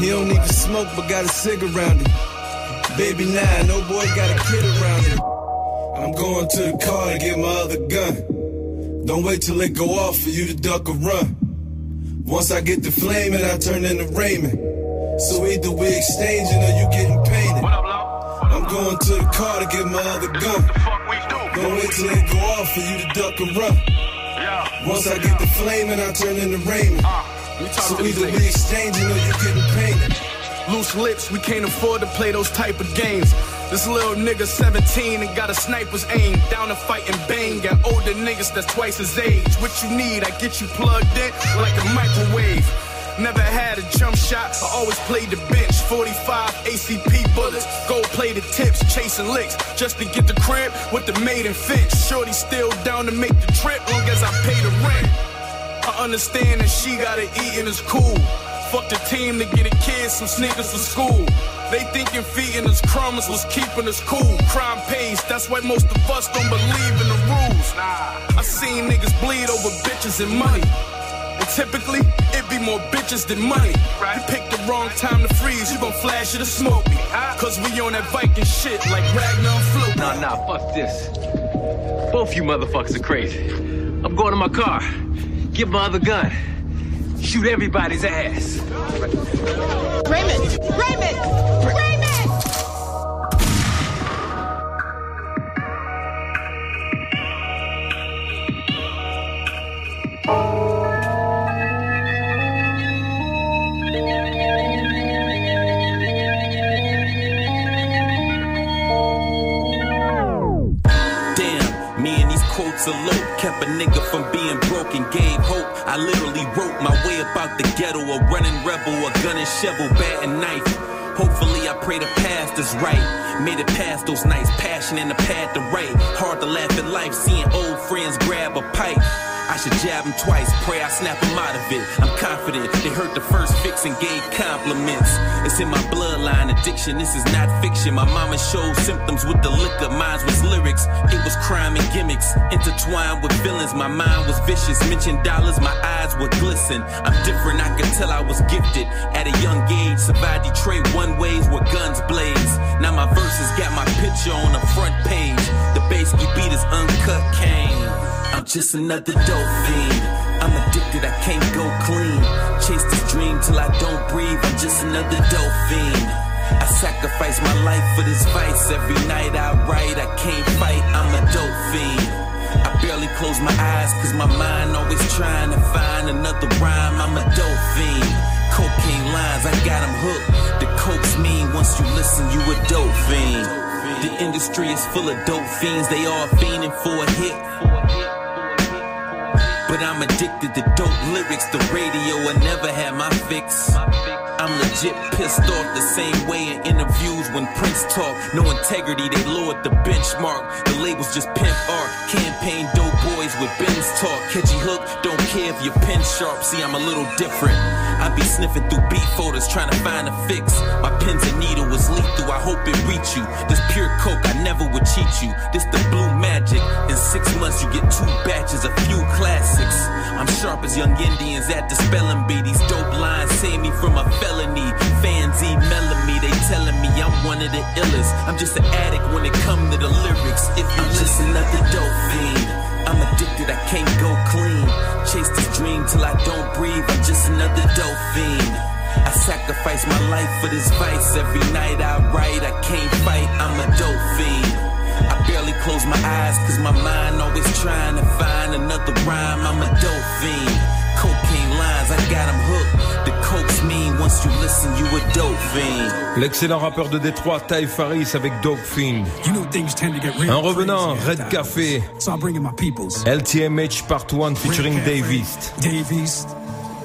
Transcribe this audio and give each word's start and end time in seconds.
He 0.00 0.08
don't 0.10 0.30
even 0.30 0.42
smoke 0.48 0.88
but 0.96 1.08
got 1.08 1.24
a 1.24 1.28
cig 1.28 1.62
around 1.62 2.00
it. 2.00 2.08
Baby 2.96 3.26
nine, 3.26 3.66
no 3.68 3.78
boy 3.86 4.04
got 4.16 4.30
a 4.30 4.38
kid 4.50 4.64
around 4.64 5.04
it. 5.12 5.20
I'm 5.94 6.12
going 6.12 6.48
to 6.48 6.62
the 6.72 6.78
car 6.84 7.12
to 7.12 7.18
get 7.18 7.38
my 7.38 7.46
other 7.46 7.86
gun. 7.86 9.06
Don't 9.06 9.22
wait 9.22 9.42
till 9.42 9.60
it 9.60 9.74
go 9.74 9.90
off 9.90 10.18
for 10.18 10.30
you 10.30 10.46
to 10.46 10.56
duck 10.56 10.88
or 10.88 10.94
run. 10.94 11.36
Once 12.24 12.50
I 12.50 12.60
get 12.62 12.82
the 12.82 12.90
flame, 12.90 13.32
flaming, 13.32 13.44
I 13.44 13.58
turn 13.58 13.84
into 13.84 14.06
Raymond. 14.14 14.58
So 15.20 15.46
either 15.46 15.70
we 15.70 15.86
exchanging 15.86 16.62
or 16.62 16.74
you 16.80 16.88
getting 16.90 17.22
painted. 17.24 17.64
I'm 17.64 18.64
going 18.64 18.98
to 18.98 19.14
the 19.14 19.30
car 19.32 19.60
to 19.60 19.66
get 19.66 19.86
my 19.86 20.02
other 20.02 20.32
gun. 20.32 20.62
Don't 21.54 21.74
wait 21.74 21.90
till 21.92 22.10
it 22.10 22.26
go 22.32 22.38
off 22.58 22.72
for 22.72 22.80
you 22.80 22.98
to 22.98 23.08
duck 23.14 23.40
or 23.40 23.60
run. 23.60 24.13
Once 24.86 25.06
I 25.06 25.16
get 25.16 25.38
the 25.38 25.46
flame 25.46 25.88
and 25.88 26.00
I 26.00 26.12
turn 26.12 26.36
into 26.36 26.58
Raymond. 26.58 27.02
Uh, 27.04 27.68
so 27.70 28.04
either 28.04 28.26
we 28.26 28.46
exchanging 28.46 29.06
or 29.06 29.16
you 29.16 29.32
getting 29.40 29.62
painted. 29.72 30.16
Loose 30.70 30.94
lips, 30.94 31.30
we 31.30 31.38
can't 31.38 31.64
afford 31.64 32.02
to 32.02 32.06
play 32.08 32.32
those 32.32 32.50
type 32.50 32.80
of 32.80 32.94
games. 32.94 33.32
This 33.70 33.86
little 33.86 34.14
nigga 34.14 34.46
17 34.46 35.22
and 35.22 35.36
got 35.36 35.48
a 35.48 35.54
sniper's 35.54 36.06
aim. 36.10 36.38
Down 36.50 36.68
to 36.68 36.74
fight 36.74 37.08
and 37.08 37.28
bang. 37.28 37.60
Got 37.60 37.84
older 37.86 38.12
niggas 38.12 38.54
that's 38.54 38.72
twice 38.72 38.98
his 38.98 39.18
age. 39.18 39.54
What 39.54 39.72
you 39.82 39.96
need, 39.96 40.22
I 40.22 40.30
get 40.38 40.60
you 40.60 40.66
plugged 40.66 41.16
in 41.16 41.32
like 41.56 41.76
a 41.80 41.84
microwave. 41.94 42.83
Never 43.18 43.42
had 43.42 43.78
a 43.78 43.82
jump 43.96 44.16
shot, 44.16 44.56
I 44.60 44.66
always 44.74 44.98
played 45.06 45.30
the 45.30 45.36
bench. 45.46 45.80
45 45.82 46.50
ACP 46.66 47.34
bullets, 47.36 47.64
gold 47.88 48.04
plated 48.10 48.42
tips, 48.50 48.82
chasing 48.92 49.28
licks. 49.28 49.56
Just 49.76 49.98
to 49.98 50.04
get 50.04 50.26
the 50.26 50.34
crib 50.40 50.72
with 50.92 51.06
the 51.06 51.18
maiden 51.20 51.54
finch. 51.54 51.94
Shorty 51.94 52.32
still 52.32 52.70
down 52.82 53.06
to 53.06 53.12
make 53.12 53.38
the 53.40 53.52
trip, 53.52 53.78
long 53.92 54.02
as 54.08 54.22
I 54.22 54.30
pay 54.42 54.58
the 54.60 54.70
rent. 54.82 55.08
I 55.86 56.02
understand 56.02 56.60
that 56.60 56.68
she 56.68 56.96
gotta 56.96 57.24
eat 57.38 57.58
and 57.58 57.68
it's 57.68 57.80
cool. 57.82 58.18
Fuck 58.72 58.88
the 58.88 58.98
team 59.06 59.38
to 59.38 59.44
get 59.44 59.72
a 59.72 59.76
kid 59.86 60.10
some 60.10 60.26
sneakers 60.26 60.72
for 60.72 60.78
school. 60.78 61.24
They 61.70 61.84
thinking 61.94 62.22
feeding 62.22 62.68
us 62.68 62.80
crumbs 62.80 63.28
was 63.28 63.44
keeping 63.44 63.86
us 63.86 64.00
cool. 64.00 64.36
Crime 64.48 64.80
pays, 64.88 65.22
that's 65.24 65.48
why 65.48 65.60
most 65.60 65.86
of 65.86 66.10
us 66.10 66.26
don't 66.34 66.50
believe 66.50 66.94
in 66.98 67.06
the 67.06 67.20
rules. 67.30 67.74
I 67.78 68.42
seen 68.42 68.90
niggas 68.90 69.14
bleed 69.20 69.48
over 69.50 69.70
bitches 69.86 70.18
and 70.18 70.36
money. 70.36 70.93
And 71.38 71.48
typically, 71.48 72.00
it 72.32 72.48
be 72.50 72.58
more 72.58 72.78
bitches 72.90 73.26
than 73.26 73.40
money. 73.40 73.70
You 73.70 74.22
pick 74.28 74.48
the 74.50 74.64
wrong 74.68 74.88
time 74.90 75.26
to 75.26 75.34
freeze, 75.34 75.72
you 75.72 75.78
gon' 75.78 75.92
flash 75.92 76.34
it 76.34 76.40
or 76.40 76.44
smoke 76.44 76.86
me. 76.88 76.96
Cause 77.38 77.58
we 77.58 77.80
on 77.80 77.92
that 77.92 78.04
Viking 78.10 78.44
shit 78.44 78.80
like 78.90 79.04
Ragnar 79.14 79.50
and 79.50 79.64
Floki. 79.72 79.98
Nah, 79.98 80.20
nah, 80.20 80.46
fuck 80.46 80.74
this. 80.74 81.08
Both 82.12 82.36
you 82.36 82.42
motherfuckers 82.42 82.94
are 82.96 83.02
crazy. 83.02 83.50
I'm 84.04 84.14
going 84.14 84.30
to 84.30 84.36
my 84.36 84.48
car. 84.48 84.80
Get 85.52 85.68
my 85.68 85.86
other 85.86 85.98
gun. 85.98 86.30
Shoot 87.20 87.46
everybody's 87.46 88.04
ass. 88.04 88.58
Raymond! 90.10 90.58
Raymond! 90.78 91.66
Raymond! 91.66 91.93
About 117.34 117.58
the 117.58 117.64
ghetto, 117.76 117.98
a 117.98 118.18
running 118.30 118.54
rebel, 118.64 118.94
a 118.94 119.10
gun 119.24 119.36
and 119.36 119.48
shovel, 119.58 119.88
bat 119.98 120.22
and 120.22 120.40
knife. 120.40 120.62
Hopefully 121.18 121.68
I 121.68 121.74
pray 121.82 121.98
the 121.98 122.06
past 122.44 122.58
is 122.58 122.74
right. 122.82 123.40
Made 123.42 123.58
it 123.58 123.66
past 123.68 124.06
those 124.06 124.24
nights, 124.24 124.50
passion 124.58 124.98
in 124.98 125.08
the 125.08 125.14
path 125.14 125.54
to 125.54 125.60
right. 125.60 125.94
Hard 126.18 126.40
to 126.40 126.46
laugh 126.46 126.78
at 126.78 126.86
life, 126.86 127.14
seeing 127.14 127.44
old 127.52 127.78
friends 127.80 128.18
grab 128.18 128.56
a 128.56 128.62
pipe. 128.72 128.98
I 129.46 129.58
should 129.58 129.76
jab 129.84 130.04
him 130.04 130.14
twice, 130.16 130.48
pray 130.64 130.80
I 130.80 130.88
snap 130.88 131.20
him 131.22 131.36
out 131.36 131.54
of 131.54 131.68
it. 131.70 131.84
I'm 132.00 132.16
confident 132.16 132.72
they 132.80 132.88
heard 132.88 133.14
the 133.14 133.20
first 133.20 133.52
fix 133.58 133.84
and 133.84 133.92
gave 134.00 134.22
compliments. 134.32 135.12
It's 135.44 135.60
in 135.60 135.68
my 135.68 135.82
bloodline, 135.92 136.48
addiction, 136.48 136.96
this 136.96 137.14
is 137.14 137.24
not 137.26 137.52
fiction. 137.60 137.92
My 137.92 138.06
mama 138.06 138.38
showed 138.38 138.74
symptoms 138.76 139.24
with 139.26 139.42
the 139.42 139.50
liquor, 139.50 139.90
mine 139.90 140.24
was 140.24 140.42
lyrics. 140.42 140.86
It 141.12 141.20
was 141.24 141.36
crime 141.44 141.76
and 141.76 141.84
gimmicks, 141.92 142.32
intertwined 142.52 143.22
with 143.22 143.32
villains. 143.44 143.74
My 143.74 143.88
mind 143.88 144.26
was 144.26 144.38
vicious, 144.48 144.80
mentioned 144.88 145.22
dollars, 145.24 145.60
my 145.60 145.76
eyes 145.84 146.16
would 146.16 146.32
glisten. 146.40 146.82
I'm 147.04 147.14
different, 147.24 147.60
I 147.60 147.76
could 147.76 147.92
tell 147.92 148.10
I 148.10 148.20
was 148.20 148.40
gifted. 148.48 148.86
At 149.12 149.28
a 149.28 149.34
young 149.42 149.60
age, 149.70 149.98
survived 149.98 150.48
Detroit 150.48 150.88
one 150.94 151.18
ways 151.18 151.46
where 151.48 151.64
guns 151.68 152.00
blaze. 152.34 152.58
Now 152.80 152.92
my 152.92 153.06
verses 153.14 153.48
got 153.58 153.72
my 153.72 153.84
picture 154.02 154.32
on 154.32 154.52
the 154.52 154.64
front 154.74 154.94
page. 155.06 155.44
The 155.74 155.82
bass 155.88 156.12
beat 156.12 156.52
is 156.52 156.64
uncut 156.70 157.22
cane. 157.34 157.88
I'm 158.34 158.44
just 158.44 158.74
another 158.74 159.12
dope 159.12 159.52
fiend. 159.66 160.00
I'm 160.42 160.52
addicted, 160.52 161.04
I 161.04 161.14
can't 161.22 161.46
go 161.54 161.64
clean. 161.86 162.20
Chase 162.60 162.84
this 162.90 163.12
dream 163.12 163.38
till 163.40 163.58
I 163.58 163.70
don't 163.78 164.02
breathe. 164.10 164.38
I'm 164.42 164.58
just 164.58 164.82
another 164.84 165.20
dope 165.30 165.58
fiend. 165.70 166.04
I 166.60 166.66
sacrifice 166.66 167.40
my 167.40 167.56
life 167.62 167.86
for 167.96 168.02
this 168.02 168.24
vice. 168.32 168.70
Every 168.70 169.00
night 169.06 169.34
I 169.34 169.54
write, 169.68 169.96
I 169.96 170.08
can't 170.16 170.48
fight. 170.60 170.82
I'm 170.92 171.10
a 171.14 171.22
dope 171.32 171.60
fiend. 171.72 172.06
I 172.66 172.70
barely 172.82 173.08
close 173.18 173.40
my 173.40 173.54
eyes, 173.58 173.92
cause 174.00 174.14
my 174.14 174.26
mind 174.26 174.76
always 174.76 175.02
trying 175.14 175.50
to 175.50 175.60
find 175.72 176.08
another 176.10 176.48
rhyme. 176.60 176.96
I'm 177.00 177.16
a 177.16 177.24
dope 177.34 177.64
fiend. 177.74 178.43
Cocaine 178.54 179.06
lines, 179.12 179.44
I 179.46 179.52
got 179.66 179.80
them 179.82 179.94
hooked. 179.98 180.28
The 180.62 180.68
coke's 180.78 181.18
mean, 181.18 181.52
once 181.52 181.78
you 181.80 181.86
listen, 181.98 182.30
you 182.30 182.40
a 182.40 182.56
dope 182.68 182.94
fiend. 183.10 183.44
The 184.04 184.22
industry 184.22 184.68
is 184.68 184.86
full 184.94 185.08
of 185.08 185.16
dope 185.26 185.48
fiends, 185.58 185.88
they 185.88 186.06
all 186.06 186.28
fiending 186.38 186.72
for 186.82 187.02
a 187.02 187.10
hit. 187.18 187.34
But 189.68 189.82
I'm 189.82 190.00
addicted 190.02 190.54
to 190.54 190.62
dope 190.76 191.12
lyrics. 191.12 191.46
The 191.46 191.58
radio 191.74 192.14
will 192.24 192.38
never 192.38 192.70
have 192.70 192.94
my 192.94 193.10
fix. 193.26 193.74
I'm 194.44 194.52
legit 194.60 194.92
pissed 195.16 195.40
off 195.40 195.68
the 195.72 195.80
same 195.80 196.28
way 196.28 196.52
in 196.52 196.60
interviews 196.68 197.32
when 197.32 197.46
Prince 197.56 197.88
talk. 197.88 198.12
No 198.34 198.44
integrity, 198.50 199.08
they 199.08 199.24
lowered 199.24 199.64
the 199.64 199.70
benchmark. 199.88 200.66
The 200.66 200.76
labels 200.84 201.14
just 201.14 201.32
pimp 201.32 201.56
art. 201.70 201.88
Campaign 202.12 202.68
dope 202.76 202.92
boys 203.16 203.32
with 203.40 203.48
Ben's 203.56 203.88
talk. 203.96 204.20
Catchy 204.28 204.60
hook, 204.60 204.84
don't 205.00 205.24
care 205.32 205.48
if 205.48 205.64
your 205.64 205.72
pen 205.88 206.04
sharp. 206.04 206.44
See, 206.44 206.62
I'm 206.62 206.74
a 206.74 206.78
little 206.78 207.08
different. 207.16 207.56
I 207.56 208.12
be 208.14 208.20
sniffing 208.20 208.68
through 208.68 208.84
beat 208.92 209.08
folders 209.16 209.48
trying 209.48 209.70
to 209.70 209.78
find 209.80 210.08
a 210.08 210.14
fix. 210.28 210.60
My 210.84 210.92
pen's 211.00 211.24
and 211.24 211.40
needle 211.40 211.64
was 211.64 211.88
lethal. 211.88 212.28
I 212.28 212.36
hope 212.36 212.60
it 212.68 212.76
reach 212.84 213.16
you. 213.16 213.24
This 213.48 213.64
pure 213.72 213.88
coke, 214.04 214.20
I 214.28 214.36
never 214.44 214.68
would 214.68 214.84
cheat 214.84 215.08
you. 215.24 215.32
This 215.56 215.64
the 215.72 215.80
blue 215.88 216.12
magic. 216.20 216.60
In 216.92 216.96
six 217.00 217.32
months, 217.40 217.64
you 217.64 217.72
get 217.72 217.88
two 217.88 218.04
batches, 218.28 218.68
a 218.68 218.72
few 218.84 219.00
classics. 219.16 219.88
I'm 220.20 220.28
sharp 220.36 220.64
as 220.64 220.76
young 220.76 220.92
Indians 221.00 221.48
at 221.48 221.70
the 221.70 221.76
spelling 221.76 222.26
bee. 222.28 222.42
These 222.42 222.60
dope 222.68 222.92
lines 223.00 223.32
save 223.40 223.60
me 223.60 223.70
from 223.80 223.96
a 223.96 224.04
felony. 224.34 224.70
Fans 225.02 225.42
me, 226.06 226.18
they 226.20 226.34
telling 226.48 226.78
me 226.80 226.88
I'm 227.00 227.12
one 227.24 227.40
of 227.40 227.50
the 227.52 227.62
illest. 227.80 228.12
I'm 228.26 228.36
just 228.38 228.56
an 228.56 228.64
addict 228.64 229.04
when 229.14 229.24
it 229.24 229.32
come 229.46 229.70
to 229.70 229.76
the 229.76 229.88
lyrics. 229.88 230.48
If 230.56 230.66
I'm 230.66 230.90
just 231.00 231.20
another 231.20 231.62
dope 231.72 231.98
fiend, 232.10 232.46
I'm 232.88 233.00
addicted, 233.00 233.48
I 233.50 233.58
can't 233.70 233.88
go 234.00 234.10
clean. 234.32 234.66
Chase 235.08 235.30
this 235.36 235.48
dream 235.56 235.84
till 235.86 236.04
I 236.04 236.14
don't 236.24 236.48
breathe. 236.54 236.84
I'm 236.88 237.02
just 237.04 237.28
another 237.30 237.66
dope 237.78 238.02
fiend. 238.14 238.52
I 238.94 239.10
sacrifice 239.10 239.86
my 239.86 240.00
life 240.08 240.30
for 240.40 240.48
this 240.48 240.70
vice. 240.78 241.16
Every 241.16 241.44
night 241.52 241.80
I 241.80 241.98
write, 242.12 242.42
I 242.42 242.54
can't 242.62 242.94
fight. 243.06 243.28
I'm 243.40 243.56
a 243.60 243.68
dope 243.78 244.04
fiend. 244.16 244.50
I 245.10 245.16
barely 245.26 245.54
close 245.64 245.84
my 245.86 245.98
eyes 245.98 246.36
cause 246.46 246.58
my 246.58 246.70
mind 246.70 247.20
always 247.20 247.48
trying 247.60 247.96
to 247.96 248.04
find 248.20 248.54
another 248.54 248.94
rhyme. 249.08 249.40
I'm 249.48 249.60
a 249.62 249.70
dope 249.80 250.08
fiend. 250.20 250.56
Cocaine 251.00 251.43
lines, 251.84 251.90
I 251.90 252.10
got 252.10 252.26
them 252.26 252.40
hooked. 252.40 253.06
The 253.06 253.12
coke's 253.22 253.62
mean, 253.62 253.98
once 253.98 254.24
you 254.24 254.30
listen, 254.40 254.70
you 254.76 254.86
a 254.86 255.12
dope 255.12 255.36
fiend. 255.52 256.20
L'excellent 256.20 256.58
rappeur 256.60 256.88
de 256.88 256.98
Détroit, 256.98 257.40
Ty 257.40 257.66
Farris 257.66 258.14
avec 258.14 258.32
Dope 258.42 258.58
Fiend. 258.58 259.06
You 259.26 259.32
know 259.32 259.44
things 259.50 259.74
tend 259.74 259.94
to 259.94 260.00
get 260.00 260.18
real 260.18 260.32
Un 260.32 260.44
revenant, 260.44 260.96
crazy 260.96 261.08
Red 261.08 261.20
at 261.20 261.30
Café. 261.30 261.80
times. 261.80 262.04
So 262.04 262.12
I'm 262.12 262.20
bringing 262.20 262.42
my 262.42 262.52
peoples. 262.52 263.04
LTMH 263.04 263.88
Part 263.88 264.12
1 264.12 264.36
featuring 264.36 264.74
Red 264.74 264.84
Cafe, 264.84 264.94
Dave 264.94 265.12
East. 265.12 265.52
Dave 265.60 265.92
East. 265.92 266.28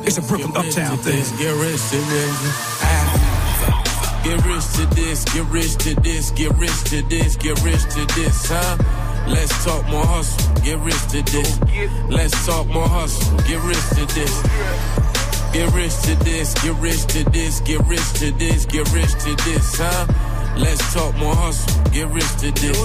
It's 0.04 0.18
a 0.18 0.22
Brooklyn 0.22 0.56
uptown 0.56 0.98
thing. 0.98 1.24
Get 1.38 1.54
rich 1.56 1.90
to 1.90 1.98
this. 1.98 2.80
Ah. 2.82 4.22
Get 4.24 4.46
rich 4.46 4.66
to 4.74 4.86
this, 4.96 5.24
get 5.26 5.46
rich 5.46 5.76
to 5.78 5.96
this, 6.02 6.32
get 6.32 6.52
rich 6.58 6.84
to 6.86 7.02
this, 7.04 7.36
get 7.38 7.64
rich 7.64 7.84
to 7.94 8.06
this, 8.16 8.50
huh? 8.50 9.09
Let's 9.30 9.64
talk 9.64 9.88
more 9.88 10.06
hustle, 10.06 10.54
get 10.64 10.80
rich 10.80 11.02
to 11.12 11.22
this. 11.22 11.60
Let's 12.10 12.46
talk 12.46 12.68
more 12.68 12.88
hustle, 12.88 13.38
get 13.48 13.62
rich 13.64 13.90
to 13.96 14.06
this. 14.14 14.42
Get 15.54 15.74
rich 15.74 15.96
to 16.04 16.16
this, 16.24 16.54
get 16.62 16.76
rich 16.78 17.06
to 17.08 17.24
this, 17.32 17.60
get 17.62 17.86
rich 17.88 18.14
to 18.20 18.32
this, 18.32 18.66
get 18.66 18.92
rich 18.92 19.12
to 19.24 19.36
this, 19.46 19.78
huh? 19.78 20.06
Let's 20.60 20.94
talk 20.94 21.16
more 21.16 21.34
hustle, 21.34 21.84
get 21.92 22.08
rich 22.10 22.30
to 22.40 22.52
this. 22.52 22.78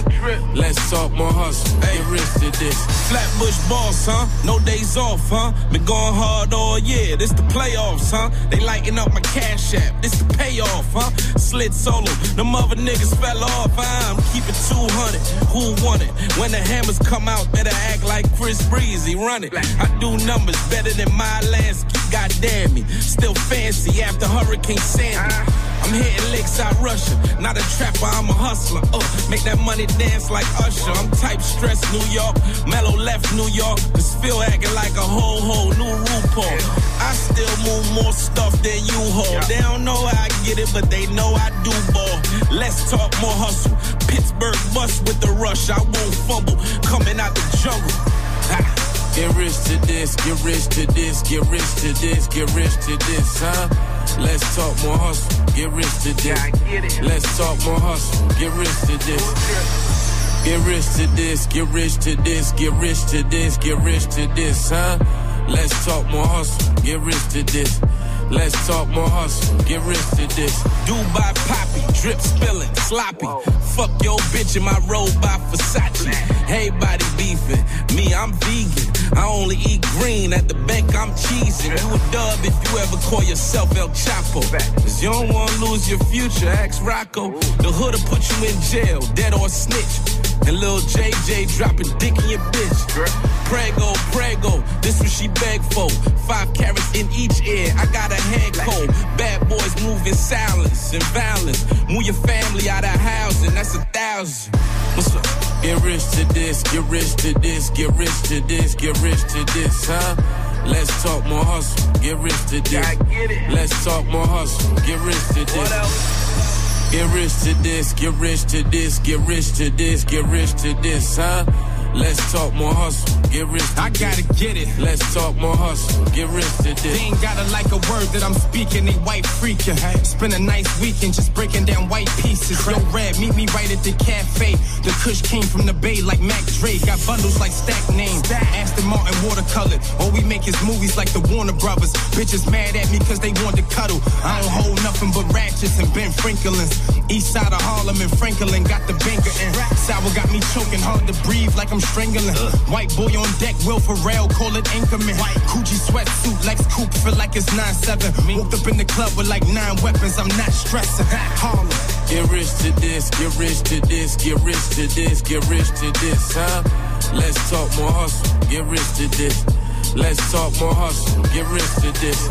Let's 0.55 0.79
talk 0.91 1.11
more 1.13 1.33
hustle, 1.33 1.81
get 1.81 2.07
rich 2.07 2.33
to 2.35 2.49
this. 2.61 2.79
Flatbush 3.11 3.69
boss, 3.69 4.07
huh? 4.07 4.27
No 4.47 4.61
days 4.61 4.97
off, 4.97 5.29
huh? 5.29 5.53
Been 5.73 5.85
going 5.85 6.15
hard 6.15 6.55
all 6.55 6.79
year. 6.79 7.17
This 7.17 7.33
the 7.33 7.43
playoffs, 7.51 8.13
huh? 8.13 8.31
They 8.49 8.61
lighting 8.61 8.97
up 8.97 9.13
my 9.13 9.21
cash 9.21 9.75
app. 9.75 10.01
This 10.03 10.13
the 10.23 10.25
payoff, 10.35 10.87
huh? 10.93 11.11
Slid 11.37 11.75
solo. 11.75 12.13
Them 12.37 12.55
other 12.55 12.77
niggas 12.77 13.13
fell 13.21 13.43
off. 13.43 13.73
I'm 13.77 14.23
keeping 14.33 14.55
200. 14.71 15.19
Who 15.51 15.75
want 15.85 16.03
it? 16.03 16.13
When 16.39 16.53
the 16.53 16.59
hammers 16.59 16.99
come 17.01 17.27
out, 17.27 17.51
better 17.51 17.75
act 17.91 18.05
like 18.05 18.25
Chris 18.37 18.65
Breezy. 18.69 19.17
Run 19.17 19.43
it. 19.43 19.53
I 19.53 19.87
do 19.99 20.17
numbers 20.25 20.61
better 20.71 20.91
than 20.91 21.13
my 21.13 21.41
Lansky. 21.51 22.13
God 22.13 22.31
damn 22.41 22.73
me. 22.73 22.85
Still 23.01 23.35
fancy 23.35 24.01
after 24.01 24.27
Hurricane 24.27 24.79
Sandy. 24.79 25.64
I'm 25.85 25.93
hitting 25.93 26.31
licks 26.33 26.59
out 26.61 26.81
Russia. 26.81 27.13
Not 27.41 27.59
a 27.61 27.65
trapper, 27.77 28.09
I'm 28.09 28.29
a 28.31 28.33
hustler. 28.33 28.81
Uh, 28.89 29.05
make 29.29 29.43
that 29.45 29.61
money 29.61 29.85
dance 30.01 30.31
like 30.31 30.49
Usher. 30.65 30.91
I'm 30.97 31.11
type 31.13 31.43
stress 31.43 31.85
New 31.93 32.01
York. 32.09 32.41
Mellow 32.67 32.97
left 32.97 33.29
New 33.37 33.49
York. 33.53 33.79
Phil 34.25 34.41
acting 34.43 34.73
like 34.73 34.97
a 34.97 35.05
whole 35.05 35.45
whole 35.45 35.77
new 35.77 35.93
RuPaul. 36.09 36.57
I 37.05 37.13
still 37.13 37.53
move 37.69 37.85
more 37.93 38.15
stuff 38.17 38.57
than 38.65 38.81
you 38.89 38.97
hold. 39.13 39.45
They 39.45 39.61
don't 39.61 39.85
know 39.85 40.01
how 40.09 40.25
I 40.25 40.29
get 40.49 40.57
it, 40.57 40.71
but 40.73 40.89
they 40.89 41.05
know 41.13 41.37
I 41.37 41.53
do 41.61 41.75
ball. 41.93 42.17
Let's 42.49 42.91
talk 42.91 43.13
more 43.21 43.37
hustle. 43.37 43.77
Pittsburgh 44.09 44.57
bust 44.73 45.05
with 45.05 45.21
the 45.21 45.37
rush. 45.37 45.69
I 45.69 45.77
won't 45.77 46.17
fumble. 46.25 46.57
Coming 46.81 47.21
out 47.21 47.35
the 47.37 47.45
jungle. 47.61 47.93
Ha. 48.49 49.13
Get 49.15 49.37
rich 49.37 49.55
to 49.69 49.77
this, 49.87 50.17
get 50.17 50.43
rich 50.43 50.65
to 50.75 50.87
this, 50.93 51.23
get 51.23 51.47
rich 51.47 51.71
to 51.85 51.93
this, 52.01 52.27
get 52.27 52.53
rich 52.57 52.75
to 52.89 52.97
this, 52.97 53.39
huh? 53.39 53.94
Let's 54.19 54.57
talk 54.57 54.75
more 54.85 54.99
hustle, 54.99 55.45
get 55.55 55.71
rich 55.73 55.93
to 56.05 56.13
this. 56.15 57.01
Let's 57.01 57.39
talk 57.39 57.57
more 57.65 57.81
hustle, 57.81 58.29
get 58.39 58.53
rich 58.53 58.81
to 58.87 58.99
this. 59.07 60.45
Get 60.45 60.61
rich 60.67 60.85
to 60.97 61.07
this, 61.17 61.47
get 61.47 61.67
rich 61.69 61.95
to 62.05 62.17
this, 62.17 62.53
get 62.53 62.73
rich 62.75 63.01
to 63.07 63.23
this, 63.25 63.57
get 63.57 63.79
rich 63.79 64.05
to 64.15 64.27
this, 64.35 64.71
huh? 64.71 64.99
Let's 65.49 65.85
talk 65.85 66.07
more 66.11 66.27
hustle, 66.27 66.75
get 66.83 67.01
rich 67.01 67.29
to 67.31 67.43
this. 67.45 67.81
Let's 68.31 68.67
talk 68.67 68.89
more 68.89 69.09
hustle, 69.09 69.59
get 69.65 69.81
rich 69.83 70.01
to 70.17 70.27
this. 70.35 70.63
Dubai 70.87 71.35
poppy, 71.47 71.83
drip 72.01 72.21
spilling, 72.21 72.73
sloppy. 72.75 73.27
Fuck 73.75 74.03
your 74.03 74.19
bitch 74.33 74.57
in 74.57 74.63
my 74.63 74.79
robe 74.89 75.15
by 75.21 75.37
Versace. 75.51 76.07
Everybody 76.49 77.05
beefing, 77.17 77.65
me 77.97 78.15
I'm 78.15 78.33
vegan. 78.33 78.91
I 79.17 79.27
only 79.27 79.57
eat 79.57 79.83
green 79.99 80.33
at 80.33 80.49
the 80.49 80.55
bank, 80.67 80.95
I'm 80.95 81.11
cheesing. 81.13 81.71
You 81.71 81.95
a 81.95 81.99
dub 82.13 82.39
if 82.43 82.55
you 82.65 82.79
ever 82.79 82.97
call 83.09 83.23
yourself 83.23 83.77
El 83.77 83.89
Chapo. 83.91 84.43
Cause 84.83 85.03
you 85.03 85.11
don't 85.11 85.33
wanna 85.33 85.65
lose 85.65 85.89
your 85.89 86.01
future, 86.11 86.49
ask 86.49 86.83
Rocco. 86.83 87.31
The 87.63 87.71
hood'll 87.71 88.01
put 88.09 88.23
you 88.31 88.49
in 88.49 88.61
jail, 88.63 89.01
dead 89.15 89.35
or 89.35 89.49
snitch. 89.49 90.24
And 90.47 90.61
little 90.61 90.79
JJ 90.79 91.57
dropping 91.57 91.89
dick 91.99 92.17
in 92.23 92.31
your 92.31 92.41
bitch. 92.53 92.81
Prego, 93.47 93.93
prego, 94.13 94.63
this 94.83 95.01
what 95.01 95.11
she 95.11 95.29
begged 95.29 95.73
for. 95.73 95.89
Five 96.29 96.53
carats 96.55 96.95
in 96.95 97.11
each 97.13 97.41
ear, 97.47 97.73
I 97.77 97.87
got 97.87 98.11
a 98.11 98.21
head 98.33 98.53
cold. 98.55 98.89
Bad 99.17 99.49
boys 99.49 99.75
moving 99.83 100.15
silence 100.15 100.93
and 100.93 101.03
violence. 101.15 101.65
Move 101.89 102.03
your 102.03 102.15
family 102.15 102.69
out 102.69 102.85
of 102.85 102.91
housing, 102.91 103.55
that's 103.55 103.75
a 103.75 103.81
thousand. 103.93 104.55
What's 104.97 105.15
up? 105.17 105.25
Get 105.63 105.83
rich 105.83 106.05
to 106.13 106.25
this, 106.35 106.63
get 106.63 106.85
rich 106.91 107.15
to 107.17 107.33
this, 107.41 107.71
get 107.71 107.91
rich 107.97 108.23
to 108.29 108.41
this, 108.43 108.75
get 108.75 109.01
rich 109.01 109.21
to 109.33 109.45
this, 109.55 109.87
huh? 109.89 110.15
Let's 110.67 111.03
talk 111.03 111.25
more 111.27 111.45
hustle, 111.45 111.93
get 112.01 112.17
rich 112.19 112.37
to 112.49 112.61
this. 112.61 112.99
Let's 113.51 113.85
talk 113.85 114.05
more 114.07 114.27
hustle, 114.27 114.77
get 114.87 115.01
rich 115.01 115.17
to 115.29 115.45
this. 115.45 116.64
Get 116.95 117.13
rich 117.13 117.35
to 117.43 117.55
this, 117.55 117.93
get 117.93 118.15
rich 118.21 118.43
to 118.53 118.63
this, 118.71 119.01
get 119.01 119.19
rich 119.27 119.53
to 119.55 119.69
this, 119.69 120.05
get 120.05 120.25
rich 120.27 120.53
to 120.63 120.75
this, 120.81 121.17
huh? 121.17 121.45
Let's 121.95 122.33
talk 122.33 122.53
more 122.55 122.75
hustle, 122.75 123.07
get 123.31 123.47
rich 123.47 123.63
I 123.79 123.89
gotta 123.89 124.23
get 124.35 124.57
it. 124.57 124.67
Let's 124.81 125.15
talk 125.15 125.37
more 125.37 125.55
hustle, 125.55 126.05
get 126.11 126.29
rich 126.35 126.51
They 126.83 126.91
ain't 126.91 127.23
gotta 127.23 127.47
like 127.53 127.71
a 127.71 127.79
word 127.87 128.11
that 128.11 128.23
I'm 128.27 128.35
speaking, 128.35 128.85
they 128.85 128.99
white 129.07 129.23
freaking. 129.23 129.79
Spend 130.05 130.35
a 130.35 130.39
nice 130.41 130.67
weekend 130.81 131.15
just 131.15 131.33
breaking 131.35 131.67
down 131.67 131.89
white 131.89 132.11
pieces. 132.19 132.59
Yo, 132.67 132.75
Red, 132.91 133.19
meet 133.21 133.37
me 133.37 133.47
right 133.55 133.71
at 133.71 133.83
the 133.87 133.93
cafe. 134.03 134.59
The 134.83 134.91
kush 135.07 135.23
came 135.23 135.45
from 135.45 135.67
the 135.67 135.73
bay 135.73 136.03
like 136.03 136.21
Mac 136.21 136.43
Dre. 136.59 136.79
Got 136.83 136.99
bundles 137.07 137.39
like 137.39 137.53
stack 137.53 137.79
names. 137.95 138.27
Aston 138.31 138.87
Martin 138.91 139.15
watercolored. 139.23 139.79
All 140.01 140.11
we 140.11 140.23
make 140.25 140.49
is 140.49 140.59
movies 140.67 140.97
like 140.97 141.13
the 141.13 141.23
Warner 141.31 141.55
Brothers. 141.55 141.93
Bitches 142.11 142.51
mad 142.51 142.75
at 142.75 142.91
me 142.91 142.99
cause 143.07 143.21
they 143.21 143.31
want 143.47 143.55
to 143.57 143.63
cuddle. 143.71 144.03
I 144.27 144.43
don't 144.43 144.51
hold 144.51 144.83
nothing 144.83 145.15
but 145.15 145.31
ratchets 145.33 145.79
and 145.79 145.87
Ben 145.95 146.11
Franklins. 146.11 146.75
East 147.09 147.33
side 147.33 147.53
of 147.53 147.63
Harlem 147.63 148.01
and 148.03 148.11
Franklin 148.19 148.65
got 148.65 148.83
the 148.91 148.99
banker 149.07 149.31
in. 149.39 149.55
Sour 149.79 150.11
got 150.19 150.27
me 150.35 150.43
choking 150.51 150.83
hard 150.83 151.07
to 151.07 151.15
breathe 151.23 151.55
like 151.55 151.71
I'm 151.71 151.84
strangling. 151.91 152.35
White 152.73 152.95
boy 152.97 153.13
on 153.19 153.29
deck, 153.39 153.55
Will 153.67 153.81
Ferrell, 153.81 154.29
call 154.29 154.57
it 154.57 154.65
Anchorman. 154.77 155.19
White 155.19 155.41
Coochie 155.51 155.79
sweatsuit, 155.79 156.45
Lex 156.47 156.67
Coupe, 156.75 156.93
feel 156.95 157.17
like 157.17 157.37
it's 157.37 157.51
9-7. 157.51 158.27
Me. 158.27 158.37
Woke 158.37 158.55
up 158.55 158.67
in 158.67 158.77
the 158.77 158.85
club 158.85 159.13
with 159.17 159.29
like 159.29 159.47
nine 159.49 159.77
weapons, 159.83 160.19
I'm 160.19 160.29
not 160.37 160.53
stressing. 160.53 161.07
Harlem. 161.41 161.69
Get 162.09 162.31
rich 162.31 162.51
to 162.63 162.73
this, 162.81 163.11
get 163.11 163.37
rich 163.37 163.61
to 163.71 163.81
this, 163.81 164.17
get 164.17 164.41
rich 164.43 164.65
to 164.77 164.87
this, 164.87 165.21
get 165.23 165.43
rich 165.49 165.69
to 165.81 165.91
this, 166.01 166.33
huh? 166.35 166.63
Let's 167.15 167.39
talk 167.51 167.69
more 167.79 167.93
hustle, 167.93 168.41
get 168.49 168.65
rich 168.67 168.89
to 168.97 169.09
this. 169.09 169.45
Let's 169.95 170.21
talk 170.33 170.53
more 170.61 170.75
hustle, 170.75 171.23
get 171.33 171.47
rich 171.49 171.71
to 171.83 171.93
this. 172.01 172.29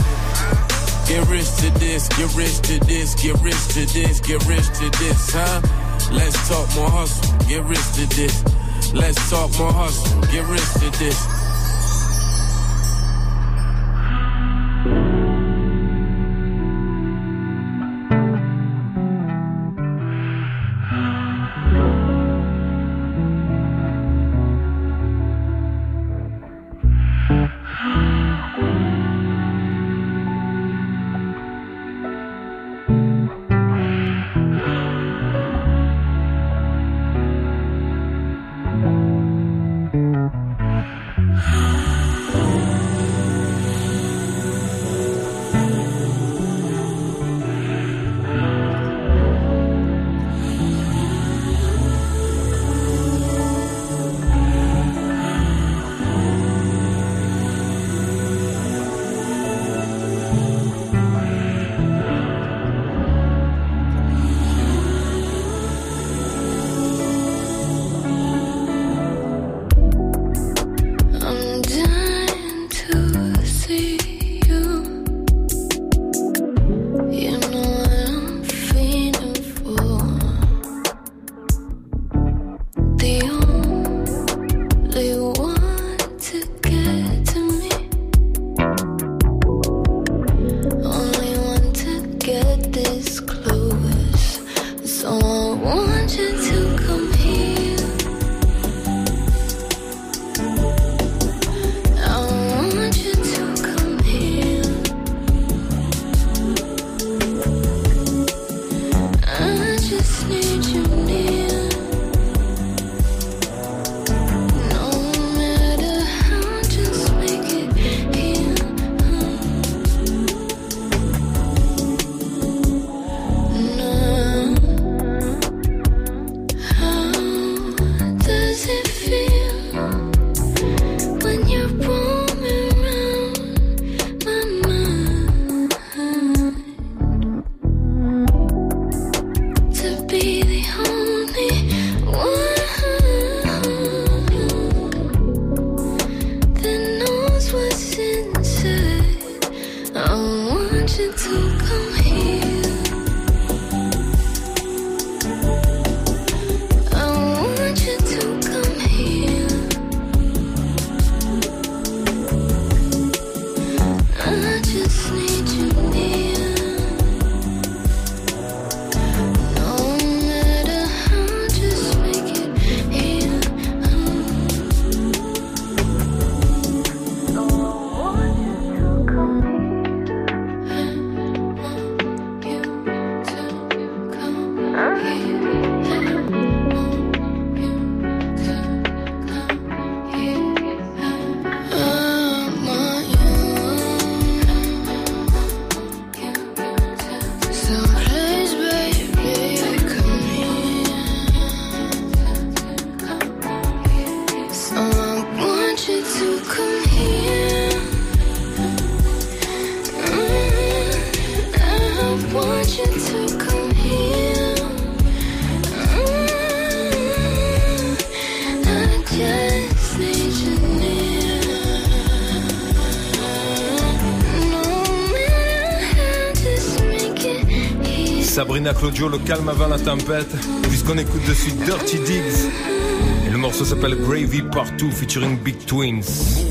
Get 1.08 1.28
rich 1.28 1.50
to 1.58 1.70
this, 1.80 2.08
get 2.10 2.34
rich 2.36 2.60
to 2.62 2.80
this, 2.86 3.16
get 3.16 3.42
rich 3.42 3.68
to 3.74 3.86
this, 3.86 4.20
get 4.22 4.46
rich 4.46 4.68
to 4.80 4.89
this, 5.00 5.32
huh? 5.34 5.62
Let's 6.12 6.48
talk 6.48 6.68
more 6.76 6.89
hustle, 6.89 7.38
get 7.48 7.63
rich 7.66 7.92
to 7.96 8.06
this. 8.16 8.53
Let's 8.94 9.30
talk 9.30 9.50
more 9.58 9.74
hustle, 9.74 10.22
get 10.32 10.46
rich 10.48 10.74
to 10.76 11.00
this. 11.00 11.43
Claudio, 228.72 229.09
le 229.09 229.18
calme 229.18 229.49
avant 229.49 229.68
la 229.68 229.78
tempête. 229.78 230.34
Puisqu'on 230.70 230.97
écoute 230.97 231.28
de 231.28 231.34
suite 231.34 231.57
Dirty 231.66 231.97
Diggs. 231.97 232.49
Et 233.28 233.30
le 233.30 233.38
morceau 233.38 233.66
s'appelle 233.66 233.95
Gravy 233.95 234.41
Partout 234.41 234.89
featuring 234.89 235.38
Big 235.38 235.66
Twins. 235.66 236.43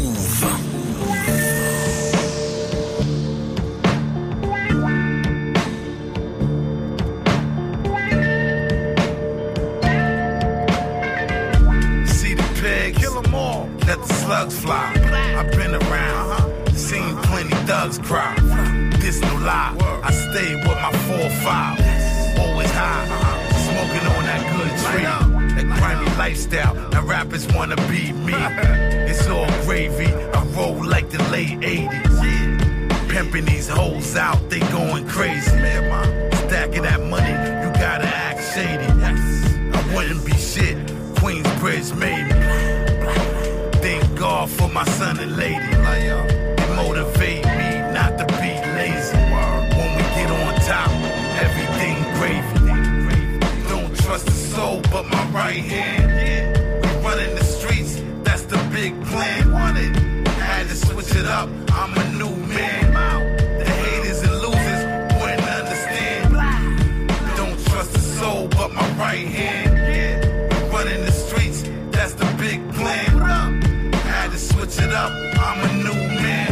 Up, 75.02 75.12
I'm 75.46 75.58
a 75.66 75.70
new 75.86 76.00
man. 76.22 76.50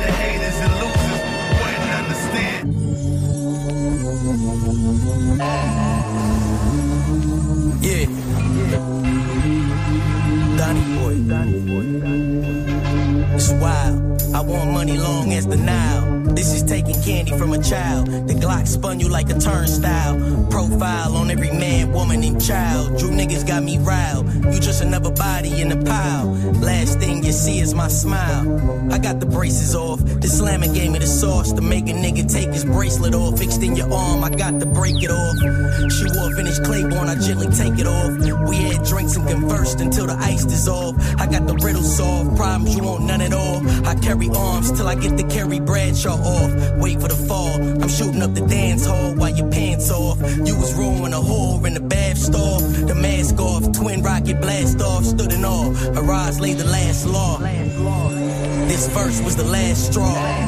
The 0.00 0.08
haters 0.20 0.58
and 0.64 0.72
losers 0.80 1.20
wouldn't 1.58 1.92
understand. 2.00 2.62
Yeah. 7.86 8.06
Donnie 10.58 10.86
boy. 10.96 11.14
Donnie 11.30 11.62
boy. 11.68 11.86
It's 13.36 13.50
wild. 13.62 13.96
I 14.34 14.40
want 14.40 14.68
money 14.72 14.96
long 14.98 15.32
as 15.32 15.46
the 15.46 15.56
Nile. 15.56 16.05
Taking 16.66 17.00
candy 17.02 17.30
from 17.38 17.52
a 17.52 17.62
child. 17.62 18.06
The 18.26 18.34
Glock 18.34 18.66
spun 18.66 18.98
you 18.98 19.08
like 19.08 19.30
a 19.30 19.38
turnstile. 19.38 20.46
Profile 20.50 21.16
on 21.16 21.30
every 21.30 21.50
man, 21.50 21.92
woman, 21.92 22.24
and 22.24 22.44
child. 22.44 23.00
You 23.00 23.08
niggas 23.08 23.46
got 23.46 23.62
me 23.62 23.78
riled. 23.78 24.26
You 24.44 24.58
just 24.60 24.82
another 24.82 25.12
body 25.12 25.60
in 25.60 25.68
the 25.68 25.84
pile. 25.84 26.26
Last 26.60 26.98
thing 26.98 27.22
you 27.22 27.32
see 27.32 27.60
is 27.60 27.72
my 27.72 27.88
smile. 27.88 28.92
I 28.92 28.98
got 28.98 29.20
the 29.20 29.26
braces 29.26 29.74
off. 29.76 30.00
The 30.00 30.28
slamming 30.28 30.72
gave 30.72 30.90
me 30.90 30.98
the 30.98 31.06
sauce 31.06 31.52
to 31.52 31.62
make 31.62 31.88
a 31.88 31.92
nigga 31.92 32.30
take 32.30 32.48
his 32.48 32.64
bracelet 32.64 33.14
off. 33.14 33.38
Fixed 33.38 33.62
in 33.62 33.76
your 33.76 33.92
arm, 33.92 34.24
I 34.24 34.30
got 34.30 34.58
to 34.58 34.66
break 34.66 35.02
it 35.02 35.10
off. 35.10 35.36
She 35.92 36.04
wore 36.18 36.34
vintage 36.34 36.62
Claiborne, 36.64 37.08
I 37.08 37.14
gently 37.14 37.46
take 37.48 37.78
it 37.78 37.86
off. 37.86 38.10
We 38.48 38.56
had 38.56 38.84
drinks 38.84 39.16
and 39.16 39.28
conversed 39.28 39.80
until 39.80 40.06
the 40.06 40.14
ice 40.14 40.44
dissolved. 40.44 41.00
I 41.18 41.26
got 41.26 41.46
the 41.46 41.54
riddle 41.54 41.82
solved. 41.82 42.36
Problems 42.36 42.76
you 42.76 42.82
want 42.82 43.04
none 43.04 43.20
at 43.20 43.32
all. 43.32 43.66
I 43.86 43.94
carry 43.94 44.28
arms 44.30 44.72
till 44.72 44.88
I 44.88 44.96
get 44.96 45.16
the 45.16 45.24
carry 45.24 45.60
Bradshaw 45.60 46.16
off. 46.16 46.55
Wait 46.78 47.00
for 47.00 47.08
the 47.08 47.20
fall. 47.28 47.54
I'm 47.82 47.88
shooting 47.88 48.22
up 48.22 48.34
the 48.34 48.46
dance 48.46 48.86
hall 48.86 49.14
while 49.14 49.30
your 49.30 49.50
pants 49.50 49.90
off. 49.90 50.18
You 50.20 50.56
was 50.56 50.74
rolling 50.74 51.12
a 51.12 51.16
whore 51.16 51.66
in 51.66 51.74
the 51.74 51.80
bath 51.80 52.18
stall. 52.18 52.60
The 52.60 52.94
mask 52.94 53.38
off, 53.38 53.72
twin 53.72 54.02
rocket 54.02 54.40
blast 54.40 54.80
off, 54.80 55.04
stood 55.04 55.32
in 55.32 55.44
awe. 55.44 55.66
Eyes 56.26 56.40
laid 56.40 56.58
the 56.58 56.64
last 56.64 57.06
law. 57.06 57.38
This 57.38 58.88
verse 58.88 59.22
was 59.22 59.36
the 59.36 59.44
last 59.44 59.92
straw. 59.92 60.45